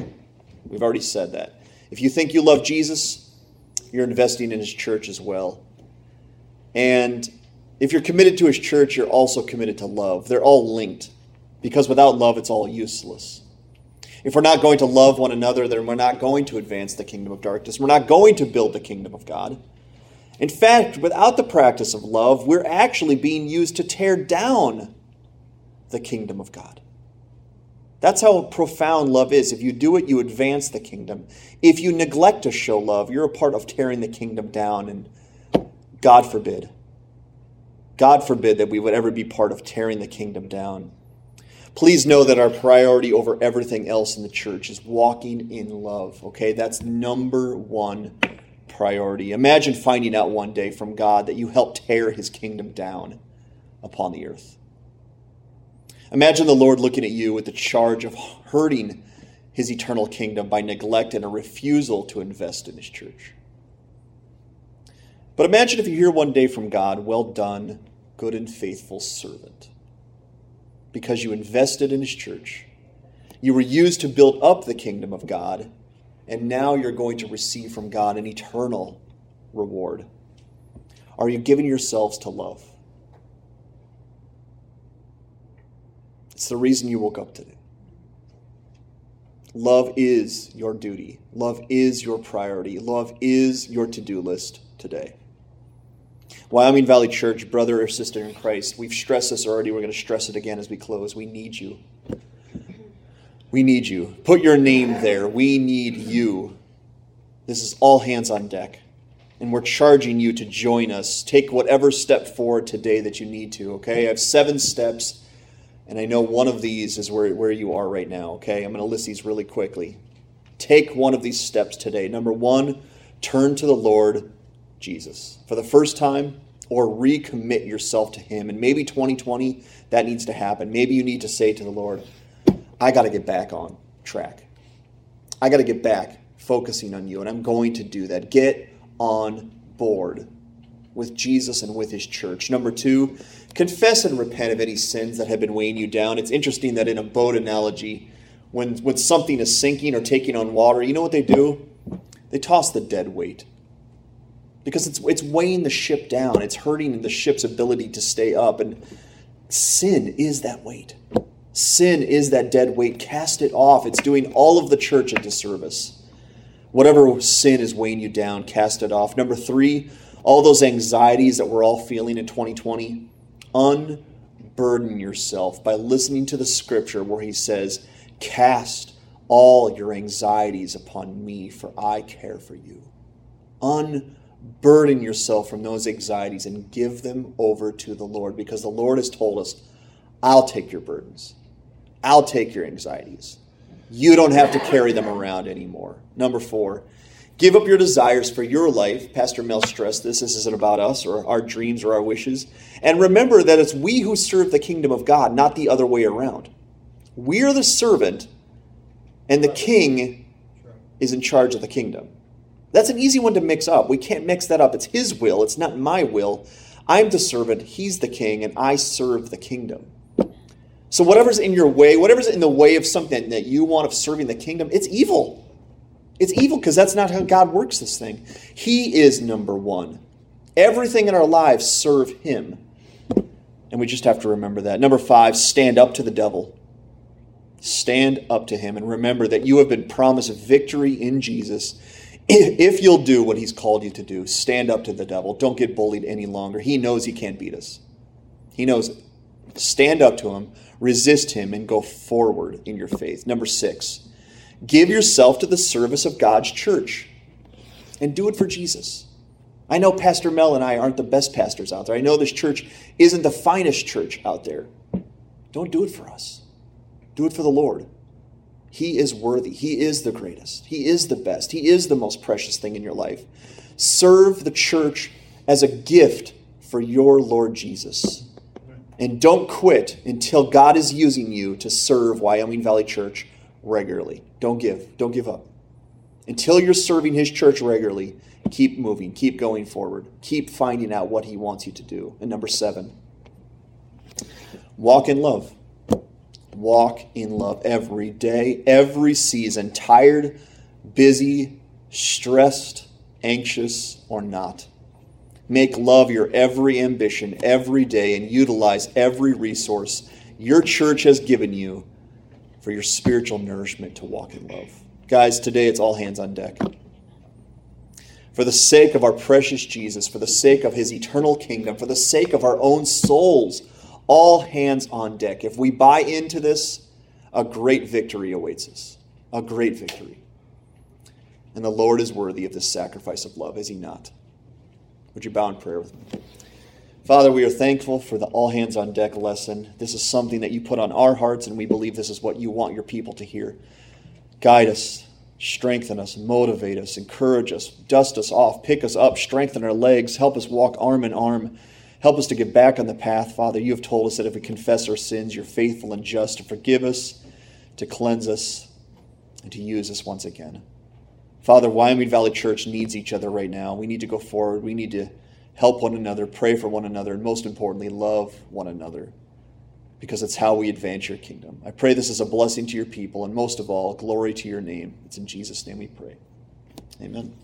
We've 0.69 0.83
already 0.83 1.01
said 1.01 1.33
that. 1.33 1.66
If 1.91 2.01
you 2.01 2.09
think 2.09 2.35
you 2.35 2.43
love 2.43 2.65
Jesus, 2.65 3.31
you're 3.93 4.05
investing 4.05 4.53
in 4.53 4.59
his 4.59 4.73
church 4.73 5.09
as 5.09 5.21
well. 5.21 5.65
And 6.75 7.29
if 7.81 7.93
you're 7.93 8.03
committed 8.03 8.39
to 8.39 8.47
his 8.47 8.59
church, 8.59 8.97
you're 8.97 9.07
also 9.07 9.43
committed 9.43 9.79
to 9.79 9.87
love. 9.87 10.29
They're 10.29 10.43
all 10.43 10.75
linked 10.75 11.11
because 11.63 11.89
without 11.89 12.19
love, 12.19 12.39
it's 12.39 12.51
all 12.51 12.69
useless. 12.69 13.43
If 14.25 14.35
we're 14.35 14.41
not 14.41 14.61
going 14.61 14.79
to 14.79 14.87
love 14.87 15.19
one 15.19 15.31
another, 15.31 15.69
then 15.69 15.87
we're 15.87 15.95
not 15.95 16.19
going 16.19 16.45
to 16.47 16.59
advance 16.59 16.95
the 16.95 17.05
kingdom 17.05 17.33
of 17.33 17.41
darkness. 17.41 17.79
We're 17.79 17.87
not 17.87 18.09
going 18.09 18.35
to 18.37 18.45
build 18.45 18.73
the 18.73 18.81
kingdom 18.81 19.15
of 19.15 19.25
God. 19.25 19.63
In 20.39 20.49
fact, 20.49 20.99
without 20.99 21.37
the 21.37 21.45
practice 21.45 21.95
of 21.95 22.03
love, 22.03 22.47
we're 22.47 22.67
actually 22.67 23.15
being 23.15 23.49
used 23.49 23.77
to 23.77 23.85
tear 23.85 24.17
down 24.17 24.95
the 25.91 26.01
kingdom 26.01 26.41
of 26.41 26.53
God. 26.53 26.81
That's 28.07 28.23
how 28.23 28.43
profound 28.43 29.13
love 29.13 29.33
is. 29.33 29.53
If 29.53 29.61
you 29.61 29.73
do 29.73 29.97
it, 29.97 30.09
you 30.09 30.21
advance 30.21 30.69
the 30.69 30.79
kingdom. 30.79 31.27
If 31.61 31.81
you 31.81 31.91
neglect 31.91 32.45
to 32.45 32.53
show 32.53 32.79
love, 32.79 33.11
you're 33.11 33.25
a 33.25 33.29
part 33.29 33.53
of 33.53 33.67
tearing 33.67 33.99
the 33.99 34.07
kingdom 34.07 34.53
down. 34.53 34.89
And 34.89 35.09
God 36.03 36.23
forbid, 36.23 36.71
God 37.97 38.25
forbid 38.25 38.59
that 38.59 38.69
we 38.69 38.79
would 38.79 38.95
ever 38.95 39.11
be 39.11 39.25
part 39.25 39.51
of 39.51 39.65
tearing 39.65 39.99
the 39.99 40.07
kingdom 40.07 40.47
down. 40.47 40.93
Please 41.75 42.07
know 42.07 42.23
that 42.23 42.39
our 42.39 42.49
priority 42.49 43.13
over 43.13 43.43
everything 43.43 43.89
else 43.89 44.17
in 44.17 44.23
the 44.23 44.29
church 44.29 44.71
is 44.71 44.85
walking 44.85 45.51
in 45.51 45.69
love, 45.71 46.23
okay? 46.23 46.53
That's 46.53 46.83
number 46.83 47.57
one 47.57 48.17
priority. 48.69 49.33
Imagine 49.33 49.75
finding 49.75 50.15
out 50.15 50.31
one 50.31 50.55
day 50.55 50.71
from 50.71 50.95
God 50.95 51.27
that 51.27 51.35
you 51.35 51.49
helped 51.49 51.89
tear 51.89 52.13
his 52.13 52.31
kingdom 52.31 52.71
down 52.71 53.19
upon 53.83 54.13
the 54.13 54.29
earth. 54.29 54.59
Imagine 56.13 56.47
the 56.47 56.55
Lord 56.55 56.79
looking 56.79 57.05
at 57.05 57.11
you 57.11 57.33
with 57.35 57.47
the 57.47 57.53
charge 57.53 58.05
of 58.05 58.15
hurting 58.47 59.03
his 59.53 59.71
eternal 59.71 60.07
kingdom 60.07 60.49
by 60.49 60.61
neglect 60.61 61.15
and 61.15 61.25
a 61.25 61.29
refusal 61.29 62.05
to 62.05 62.21
invest 62.21 62.69
in 62.69 62.77
his 62.77 62.89
church. 62.89 63.33
But 65.35 65.47
imagine 65.47 65.81
if 65.81 65.89
you 65.89 65.97
hear 65.97 66.11
one 66.11 66.33
day 66.33 66.47
from 66.47 66.69
God, 66.69 67.01
Well 67.07 67.25
done, 67.25 67.81
good 68.17 68.35
and 68.35 68.49
faithful 68.49 69.01
servant. 69.01 69.71
Because 70.93 71.25
you 71.25 71.33
invested 71.33 71.93
in 71.93 72.01
his 72.01 72.15
church, 72.15 72.65
you 73.41 73.53
were 73.53 73.61
used 73.61 74.01
to 74.01 74.09
build 74.09 74.43
up 74.43 74.65
the 74.65 74.75
kingdom 74.75 75.13
of 75.13 75.27
God, 75.27 75.71
and 76.27 76.49
now 76.49 76.75
you're 76.75 76.93
going 76.93 77.19
to 77.19 77.27
receive 77.27 77.73
from 77.73 77.91
God 77.91 78.17
an 78.17 78.27
eternal 78.27 79.01
reward. 79.53 80.07
Are 81.19 81.29
you 81.29 81.39
giving 81.39 81.67
yourselves 81.67 82.19
to 82.19 82.31
love? 82.31 82.65
It's 86.37 86.51
the 86.51 86.57
reason 86.59 86.91
you 86.91 86.99
woke 86.99 87.17
up 87.17 87.33
today. 87.33 87.57
Love 89.55 89.95
is 89.97 90.55
your 90.55 90.75
duty. 90.75 91.19
Love 91.33 91.63
is 91.71 92.05
your 92.05 92.19
priority. 92.19 92.79
Love 92.79 93.17
is 93.23 93.71
your 93.71 93.87
to 93.87 94.03
do 94.03 94.21
list 94.21 94.61
today. 94.77 95.17
Wyoming 96.51 96.85
Valley 96.85 97.09
Church, 97.09 97.51
brother 97.51 97.81
or 97.81 97.89
sister 97.89 98.21
in 98.21 98.35
Christ, 98.35 98.77
we've 98.77 98.93
stressed 98.93 99.31
this 99.31 99.47
already. 99.47 99.71
We're 99.71 99.81
going 99.81 99.91
to 99.91 99.99
stress 99.99 100.29
it 100.29 100.37
again 100.37 100.59
as 100.59 100.69
we 100.69 100.77
close. 100.77 101.17
We 101.17 101.25
need 101.25 101.59
you. 101.59 101.79
We 103.51 103.63
need 103.63 103.87
you. 103.87 104.15
Put 104.25 104.43
your 104.43 104.59
name 104.59 104.93
there. 105.01 105.27
We 105.27 105.57
need 105.57 105.97
you. 105.97 106.59
This 107.47 107.63
is 107.63 107.77
all 107.81 108.01
hands 108.01 108.31
on 108.31 108.49
deck. 108.49 108.81
And 109.41 109.55
we're 109.55 109.63
charging 109.63 110.21
you 110.21 110.35
to 110.35 110.45
join 110.45 110.91
us. 110.91 111.23
Take 111.23 111.51
whatever 111.51 111.91
step 111.91 112.29
forward 112.29 112.67
today 112.67 113.01
that 113.01 113.21
you 113.21 113.25
need 113.25 113.53
to, 113.53 113.73
okay? 113.77 114.05
I 114.05 114.09
have 114.09 114.21
seven 114.21 114.59
steps 114.59 115.23
and 115.89 115.99
I 115.99 116.05
know 116.05 116.21
one 116.21 116.49
of 116.49 116.63
these 116.63 116.99
is 116.99 117.11
where, 117.11 117.35
where 117.35 117.51
you 117.51 117.75
are 117.75 117.89
right 117.89 118.09
now, 118.09 118.33
okay? 118.33 118.65
I'm 118.65 118.73
going 118.73 118.79
to 118.79 118.85
list 118.85 119.07
these 119.07 119.25
really 119.25 119.45
quickly. 119.45 119.97
Take 120.59 120.95
one 120.97 121.15
of 121.15 121.23
these 121.23 121.41
steps 121.41 121.77
today. 121.77 122.09
Number 122.09 122.33
one, 122.33 122.83
turn 123.21 123.55
to 123.57 123.67
the 123.67 123.77
Lord 123.77 124.33
Jesus 124.81 125.39
for 125.47 125.55
the 125.55 125.63
first 125.63 125.97
time 125.97 126.41
or 126.69 126.87
recommit 126.87 127.67
yourself 127.67 128.13
to 128.13 128.21
Him. 128.21 128.51
And 128.51 128.61
maybe 128.61 128.85
2020, 128.85 129.65
that 129.91 130.07
needs 130.07 130.25
to 130.27 130.33
happen. 130.33 130.73
Maybe 130.73 130.95
you 130.95 131.05
need 131.05 131.21
to 131.21 131.29
say 131.29 131.53
to 131.53 131.63
the 131.63 131.71
Lord, 131.71 132.03
I 132.81 132.91
got 132.91 133.03
to 133.03 133.11
get 133.11 133.25
back 133.25 133.53
on 133.53 133.77
track. 134.05 134.45
I 135.41 135.49
got 135.49 135.59
to 135.59 135.65
get 135.65 135.83
back 135.83 136.21
focusing 136.39 136.95
on 136.95 137.07
you, 137.09 137.21
and 137.21 137.29
I'm 137.29 137.43
going 137.43 137.75
to 137.75 137.85
do 137.85 138.07
that. 138.09 138.31
Get 138.31 138.69
on 138.99 139.53
board 139.77 140.27
with 140.95 141.15
Jesus 141.15 141.63
and 141.63 141.75
with 141.75 141.91
his 141.91 142.07
church. 142.07 142.51
Number 142.51 142.71
two, 142.71 143.19
confess 143.57 144.05
and 144.05 144.19
repent 144.19 144.53
of 144.53 144.61
any 144.61 144.77
sins 144.77 145.19
that 145.19 145.29
have 145.29 145.41
been 145.41 145.55
weighing 145.55 145.77
you 145.77 145.87
down. 145.87 146.19
It's 146.19 146.31
interesting 146.31 146.75
that 146.75 146.89
in 146.89 146.99
a 146.99 147.03
boat 147.03 147.37
analogy, 147.37 148.11
when, 148.53 148.79
when 148.79 148.97
something 148.97 149.41
is 149.41 149.59
sinking 149.59 149.95
or 149.95 150.01
taking 150.01 150.37
on 150.37 150.53
water, 150.53 150.83
you 150.83 150.93
know 150.93 151.03
what 151.03 151.13
they 151.13 151.23
do? 151.23 151.69
They 152.31 152.39
toss 152.39 152.71
the 152.71 152.81
dead 152.81 153.09
weight. 153.09 153.45
Because 154.65 154.87
it's, 154.87 154.99
it's 155.01 155.23
weighing 155.23 155.63
the 155.63 155.71
ship 155.71 156.09
down, 156.09 156.43
it's 156.43 156.57
hurting 156.57 157.03
the 157.03 157.09
ship's 157.09 157.45
ability 157.45 157.89
to 157.89 158.01
stay 158.01 158.35
up. 158.35 158.61
And 158.61 158.85
sin 159.49 160.15
is 160.19 160.43
that 160.43 160.63
weight. 160.63 160.95
Sin 161.53 162.03
is 162.03 162.31
that 162.31 162.51
dead 162.51 162.77
weight. 162.77 162.99
Cast 162.99 163.41
it 163.41 163.53
off. 163.53 163.87
It's 163.87 164.03
doing 164.03 164.33
all 164.35 164.59
of 164.59 164.69
the 164.69 164.77
church 164.77 165.13
a 165.13 165.17
disservice. 165.17 166.03
Whatever 166.73 167.19
sin 167.23 167.61
is 167.61 167.75
weighing 167.75 168.01
you 168.01 168.11
down, 168.11 168.45
cast 168.45 168.83
it 168.83 168.93
off. 168.93 169.17
Number 169.17 169.35
three, 169.35 169.89
all 170.25 170.43
those 170.43 170.63
anxieties 170.63 171.39
that 171.39 171.47
we're 171.47 171.65
all 171.65 171.81
feeling 171.81 172.19
in 172.19 172.27
2020, 172.27 173.09
unburden 173.57 175.01
yourself 175.01 175.65
by 175.65 175.75
listening 175.75 176.27
to 176.27 176.37
the 176.37 176.47
scripture 176.47 177.03
where 177.03 177.23
he 177.23 177.33
says, 177.33 177.87
Cast 178.21 178.93
all 179.29 179.77
your 179.77 179.93
anxieties 179.93 180.75
upon 180.75 181.25
me, 181.25 181.49
for 181.49 181.73
I 181.79 182.03
care 182.03 182.39
for 182.39 182.55
you. 182.55 182.83
Unburden 183.63 185.03
yourself 185.03 185.49
from 185.49 185.63
those 185.63 185.87
anxieties 185.87 186.47
and 186.47 186.71
give 186.71 187.03
them 187.03 187.35
over 187.39 187.73
to 187.73 187.95
the 187.95 188.05
Lord 188.05 188.37
because 188.37 188.63
the 188.63 188.69
Lord 188.69 188.99
has 188.99 189.11
told 189.11 189.39
us, 189.39 189.63
I'll 190.23 190.47
take 190.47 190.71
your 190.71 190.81
burdens. 190.81 191.35
I'll 192.05 192.25
take 192.25 192.55
your 192.55 192.67
anxieties. 192.67 193.39
You 193.91 194.17
don't 194.17 194.33
have 194.33 194.53
to 194.53 194.61
carry 194.61 194.93
them 194.93 195.09
around 195.09 195.49
anymore. 195.49 195.97
Number 196.15 196.41
four, 196.41 196.83
give 197.39 197.57
up 197.57 197.67
your 197.67 197.79
desires 197.79 198.31
for 198.31 198.43
your 198.43 198.71
life. 198.71 199.13
Pastor 199.13 199.43
Mel 199.43 199.63
stressed 199.63 200.03
this. 200.03 200.21
This 200.21 200.37
isn't 200.37 200.55
about 200.55 200.81
us 200.81 201.05
or 201.05 201.27
our 201.27 201.41
dreams 201.41 201.85
or 201.85 201.95
our 201.95 202.03
wishes. 202.03 202.47
And 202.83 203.01
remember 203.01 203.43
that 203.43 203.59
it's 203.59 203.75
we 203.75 204.01
who 204.01 204.17
serve 204.17 204.51
the 204.51 204.59
kingdom 204.59 204.91
of 204.91 205.05
God, 205.05 205.35
not 205.35 205.55
the 205.55 205.69
other 205.69 205.87
way 205.87 206.05
around. 206.05 206.51
We 207.15 207.43
are 207.43 207.55
the 207.55 207.65
servant, 207.65 208.29
and 209.29 209.43
the 209.43 209.49
king 209.49 210.35
is 211.01 211.13
in 211.13 211.21
charge 211.21 211.55
of 211.55 211.61
the 211.61 211.69
kingdom. 211.69 212.09
That's 212.73 212.91
an 212.91 212.99
easy 212.99 213.19
one 213.19 213.35
to 213.35 213.41
mix 213.41 213.69
up. 213.69 213.89
We 213.89 213.97
can't 213.97 214.27
mix 214.27 214.47
that 214.47 214.61
up. 214.61 214.75
It's 214.75 214.87
his 214.87 215.15
will, 215.15 215.43
it's 215.43 215.59
not 215.59 215.79
my 215.79 216.03
will. 216.03 216.47
I'm 216.89 217.11
the 217.11 217.19
servant, 217.19 217.63
he's 217.63 217.99
the 217.99 218.09
king, 218.09 218.45
and 218.45 218.53
I 218.57 218.77
serve 218.77 219.31
the 219.31 219.37
kingdom. 219.37 219.87
So, 220.89 221.03
whatever's 221.03 221.39
in 221.39 221.53
your 221.53 221.67
way, 221.67 221.97
whatever's 221.97 222.29
in 222.29 222.41
the 222.41 222.49
way 222.49 222.77
of 222.77 222.87
something 222.87 223.31
that 223.31 223.47
you 223.47 223.65
want 223.65 223.87
of 223.87 223.95
serving 223.95 224.29
the 224.29 224.35
kingdom, 224.35 224.69
it's 224.73 224.87
evil. 224.89 225.46
It's 226.19 226.33
evil 226.33 226.59
because 226.59 226.77
that's 226.77 226.95
not 226.95 227.11
how 227.11 227.21
God 227.21 227.53
works 227.53 227.79
this 227.79 227.99
thing. 227.99 228.27
He 228.55 229.01
is 229.01 229.21
number 229.21 229.55
one. 229.55 229.99
Everything 230.57 231.09
in 231.09 231.15
our 231.15 231.27
lives 231.27 231.67
serve 231.67 232.11
Him. 232.21 232.59
And 233.71 233.81
we 233.81 233.87
just 233.87 234.05
have 234.05 234.21
to 234.23 234.29
remember 234.29 234.63
that. 234.63 234.81
Number 234.81 234.99
five, 234.99 235.37
stand 235.37 235.79
up 235.79 235.95
to 235.95 236.03
the 236.03 236.11
devil. 236.11 236.57
Stand 237.61 238.25
up 238.31 238.47
to 238.49 238.57
him 238.57 238.77
and 238.77 238.89
remember 238.89 239.27
that 239.27 239.45
you 239.45 239.59
have 239.59 239.69
been 239.69 239.89
promised 239.89 240.33
victory 240.33 240.93
in 240.93 241.21
Jesus. 241.21 241.81
If 242.29 242.83
you'll 242.83 243.03
do 243.03 243.23
what 243.23 243.39
he's 243.39 243.53
called 243.53 243.83
you 243.83 243.91
to 243.91 244.03
do, 244.03 244.27
stand 244.27 244.71
up 244.71 244.85
to 244.85 244.93
the 244.93 245.05
devil. 245.05 245.35
Don't 245.35 245.59
get 245.59 245.75
bullied 245.75 246.05
any 246.05 246.27
longer. 246.27 246.61
He 246.61 246.79
knows 246.79 247.05
he 247.05 247.13
can't 247.13 247.39
beat 247.39 247.55
us. 247.55 247.81
He 248.55 248.67
knows 248.67 248.91
it. 248.91 248.99
Stand 249.57 250.03
up 250.03 250.17
to 250.19 250.31
him, 250.31 250.53
resist 250.81 251.33
him, 251.33 251.55
and 251.55 251.67
go 251.67 251.81
forward 251.81 252.61
in 252.67 252.77
your 252.77 252.89
faith. 252.89 253.27
Number 253.27 253.47
six, 253.47 254.07
give 254.65 254.89
yourself 254.89 255.39
to 255.41 255.47
the 255.47 255.57
service 255.57 256.07
of 256.07 256.19
God's 256.19 256.53
church 256.53 257.09
and 258.01 258.15
do 258.15 258.29
it 258.29 258.37
for 258.37 258.47
Jesus. 258.47 259.07
I 259.69 259.79
know 259.79 259.93
Pastor 259.93 260.31
Mel 260.31 260.55
and 260.55 260.63
I 260.63 260.79
aren't 260.79 260.97
the 260.97 261.03
best 261.03 261.33
pastors 261.33 261.73
out 261.73 261.87
there. 261.87 261.97
I 261.97 262.01
know 262.01 262.17
this 262.17 262.33
church 262.33 262.67
isn't 262.99 263.23
the 263.23 263.31
finest 263.31 263.87
church 263.87 264.21
out 264.25 264.45
there. 264.45 264.67
Don't 265.53 265.73
do 265.73 265.85
it 265.85 265.91
for 265.91 266.09
us. 266.09 266.43
Do 267.15 267.27
it 267.27 267.33
for 267.33 267.43
the 267.43 267.49
Lord. 267.49 267.87
He 268.71 268.99
is 268.99 269.15
worthy. 269.15 269.51
He 269.51 269.81
is 269.81 270.03
the 270.03 270.13
greatest. 270.13 270.67
He 270.67 270.87
is 270.87 271.09
the 271.09 271.17
best. 271.17 271.53
He 271.53 271.69
is 271.69 271.89
the 271.89 271.97
most 271.97 272.23
precious 272.23 272.59
thing 272.59 272.77
in 272.77 272.83
your 272.83 272.93
life. 272.93 273.25
Serve 273.77 274.45
the 274.45 274.51
church 274.51 275.11
as 275.49 275.63
a 275.63 275.69
gift 275.69 276.35
for 276.61 276.81
your 276.81 277.21
Lord 277.21 277.55
Jesus. 277.55 278.25
And 278.99 279.21
don't 279.21 279.49
quit 279.49 280.01
until 280.05 280.51
God 280.51 280.77
is 280.77 280.93
using 280.93 281.33
you 281.33 281.57
to 281.57 281.71
serve 281.71 282.21
Wyoming 282.21 282.63
Valley 282.63 282.85
Church 282.85 283.27
regularly. 283.67 284.23
Don't 284.41 284.59
give. 284.59 284.97
Don't 284.97 285.13
give 285.13 285.29
up. 285.29 285.47
Until 286.27 286.59
you're 286.59 286.75
serving 286.75 287.15
His 287.15 287.31
church 287.31 287.61
regularly, 287.61 288.17
keep 288.51 288.79
moving, 288.79 289.13
keep 289.13 289.39
going 289.39 289.67
forward, 289.67 290.07
keep 290.23 290.49
finding 290.49 290.93
out 290.93 291.11
what 291.11 291.27
He 291.27 291.37
wants 291.37 291.67
you 291.67 291.73
to 291.73 291.83
do. 291.83 292.17
And 292.21 292.31
number 292.31 292.47
seven, 292.47 292.97
walk 294.77 295.09
in 295.09 295.19
love. 295.19 295.53
Walk 296.55 297.01
in 297.15 297.33
love 297.33 297.61
every 297.67 298.11
day, 298.11 298.63
every 298.67 299.13
season, 299.13 299.73
tired, 299.73 300.41
busy, 300.95 301.61
stressed, 301.91 302.89
anxious, 303.23 304.03
or 304.09 304.23
not. 304.23 304.67
Make 305.51 305.77
love 305.77 306.11
your 306.11 306.31
every 306.33 306.81
ambition 306.81 307.39
every 307.45 307.85
day 307.85 308.17
and 308.17 308.31
utilize 308.31 308.89
every 308.97 309.35
resource 309.35 310.11
your 310.39 310.61
church 310.61 311.03
has 311.05 311.21
given 311.21 311.53
you 311.53 311.85
for 312.67 312.73
your 312.73 312.83
spiritual 312.83 313.39
nourishment 313.39 313.95
to 313.95 314.05
walk 314.05 314.35
in 314.35 314.49
love. 314.49 314.69
Guys, 315.07 315.39
today 315.39 315.69
it's 315.69 315.79
all 315.79 315.95
hands 315.95 316.19
on 316.19 316.35
deck. 316.35 316.59
For 318.33 318.43
the 318.43 318.51
sake 318.51 318.97
of 318.97 319.05
our 319.05 319.13
precious 319.13 319.65
Jesus, 319.65 320.09
for 320.09 320.19
the 320.19 320.27
sake 320.27 320.65
of 320.65 320.75
his 320.75 320.93
eternal 320.93 321.37
kingdom, 321.37 321.77
for 321.77 321.87
the 321.87 321.95
sake 321.95 322.33
of 322.33 322.43
our 322.43 322.61
own 322.61 322.85
souls, 322.85 323.63
all 324.09 324.41
hands 324.41 324.89
on 324.91 325.17
deck. 325.17 325.45
If 325.45 325.57
we 325.57 325.71
buy 325.71 326.01
into 326.01 326.41
this, 326.41 326.89
a 327.33 327.45
great 327.45 327.89
victory 327.89 328.33
awaits 328.33 328.69
us. 328.69 328.99
A 329.33 329.43
great 329.43 329.77
victory. 329.77 330.19
And 331.55 331.65
the 331.65 331.71
Lord 331.71 332.01
is 332.01 332.13
worthy 332.13 332.47
of 332.47 332.53
this 332.53 332.69
sacrifice 332.69 333.25
of 333.25 333.37
love, 333.37 333.59
is 333.59 333.69
he 333.69 333.77
not? 333.77 334.11
Would 335.15 335.25
you 335.25 335.31
bow 335.31 335.51
in 335.51 335.57
prayer 335.59 335.79
with 335.79 335.95
me? 335.95 336.21
Father, 337.07 337.31
we 337.31 337.45
are 337.45 337.51
thankful 337.51 338.01
for 338.01 338.19
the 338.19 338.27
all 338.27 338.51
hands 338.51 338.77
on 338.77 338.93
deck 338.93 339.17
lesson. 339.17 339.73
This 339.79 339.95
is 339.95 340.03
something 340.03 340.41
that 340.41 340.51
you 340.51 340.61
put 340.61 340.81
on 340.81 340.91
our 340.91 341.15
hearts, 341.15 341.47
and 341.47 341.57
we 341.57 341.65
believe 341.65 341.95
this 341.95 342.11
is 342.11 342.21
what 342.21 342.35
you 342.35 342.51
want 342.51 342.75
your 342.75 342.83
people 342.83 343.13
to 343.13 343.25
hear. 343.25 343.57
Guide 344.41 344.69
us, 344.69 345.07
strengthen 345.39 346.01
us, 346.01 346.17
motivate 346.17 346.79
us, 346.79 346.97
encourage 346.97 347.53
us, 347.53 347.69
dust 347.69 348.19
us 348.19 348.33
off, 348.33 348.65
pick 348.65 348.83
us 348.83 348.97
up, 348.97 349.19
strengthen 349.19 349.63
our 349.63 349.73
legs, 349.73 350.17
help 350.17 350.37
us 350.37 350.49
walk 350.49 350.75
arm 350.81 351.05
in 351.05 351.15
arm. 351.15 351.57
Help 352.01 352.19
us 352.19 352.27
to 352.27 352.35
get 352.35 352.53
back 352.53 352.81
on 352.81 352.89
the 352.89 352.95
path, 352.95 353.37
Father. 353.37 353.61
You 353.61 353.71
have 353.71 353.83
told 353.83 354.09
us 354.09 354.17
that 354.17 354.27
if 354.27 354.35
we 354.35 354.41
confess 354.41 354.89
our 354.89 354.97
sins, 354.97 355.33
you're 355.33 355.45
faithful 355.45 355.93
and 355.93 356.03
just 356.03 356.39
to 356.39 356.45
forgive 356.45 356.83
us, 356.83 357.25
to 357.77 357.87
cleanse 357.87 358.27
us, 358.27 358.67
and 359.45 359.53
to 359.53 359.63
use 359.63 359.93
us 359.93 360.05
once 360.05 360.25
again. 360.25 360.61
Father, 361.43 361.71
Wyoming 361.71 362.11
Valley 362.11 362.33
Church 362.33 362.67
needs 362.67 362.97
each 362.97 363.13
other 363.13 363.31
right 363.31 363.49
now. 363.49 363.75
We 363.75 363.87
need 363.87 364.01
to 364.01 364.09
go 364.09 364.19
forward. 364.19 364.65
We 364.65 364.75
need 364.75 364.91
to 364.91 365.09
help 365.57 365.83
one 365.83 365.95
another, 365.95 366.27
pray 366.27 366.57
for 366.57 366.69
one 366.69 366.85
another, 366.85 367.15
and 367.15 367.23
most 367.23 367.45
importantly, 367.45 367.89
love 367.89 368.35
one 368.51 368.69
another 368.69 369.13
because 369.99 370.23
it's 370.23 370.37
how 370.37 370.55
we 370.55 370.69
advance 370.69 371.09
your 371.09 371.19
kingdom. 371.19 371.61
I 371.65 371.71
pray 371.71 371.95
this 371.95 372.11
is 372.11 372.21
a 372.21 372.27
blessing 372.27 372.67
to 372.67 372.77
your 372.77 372.87
people, 372.87 373.25
and 373.25 373.35
most 373.35 373.59
of 373.59 373.71
all, 373.71 373.95
glory 373.95 374.35
to 374.35 374.49
your 374.49 374.61
name. 374.61 374.95
It's 375.07 375.19
in 375.19 375.27
Jesus' 375.27 375.67
name 375.67 375.79
we 375.79 375.89
pray. 375.89 376.17
Amen. 377.01 377.35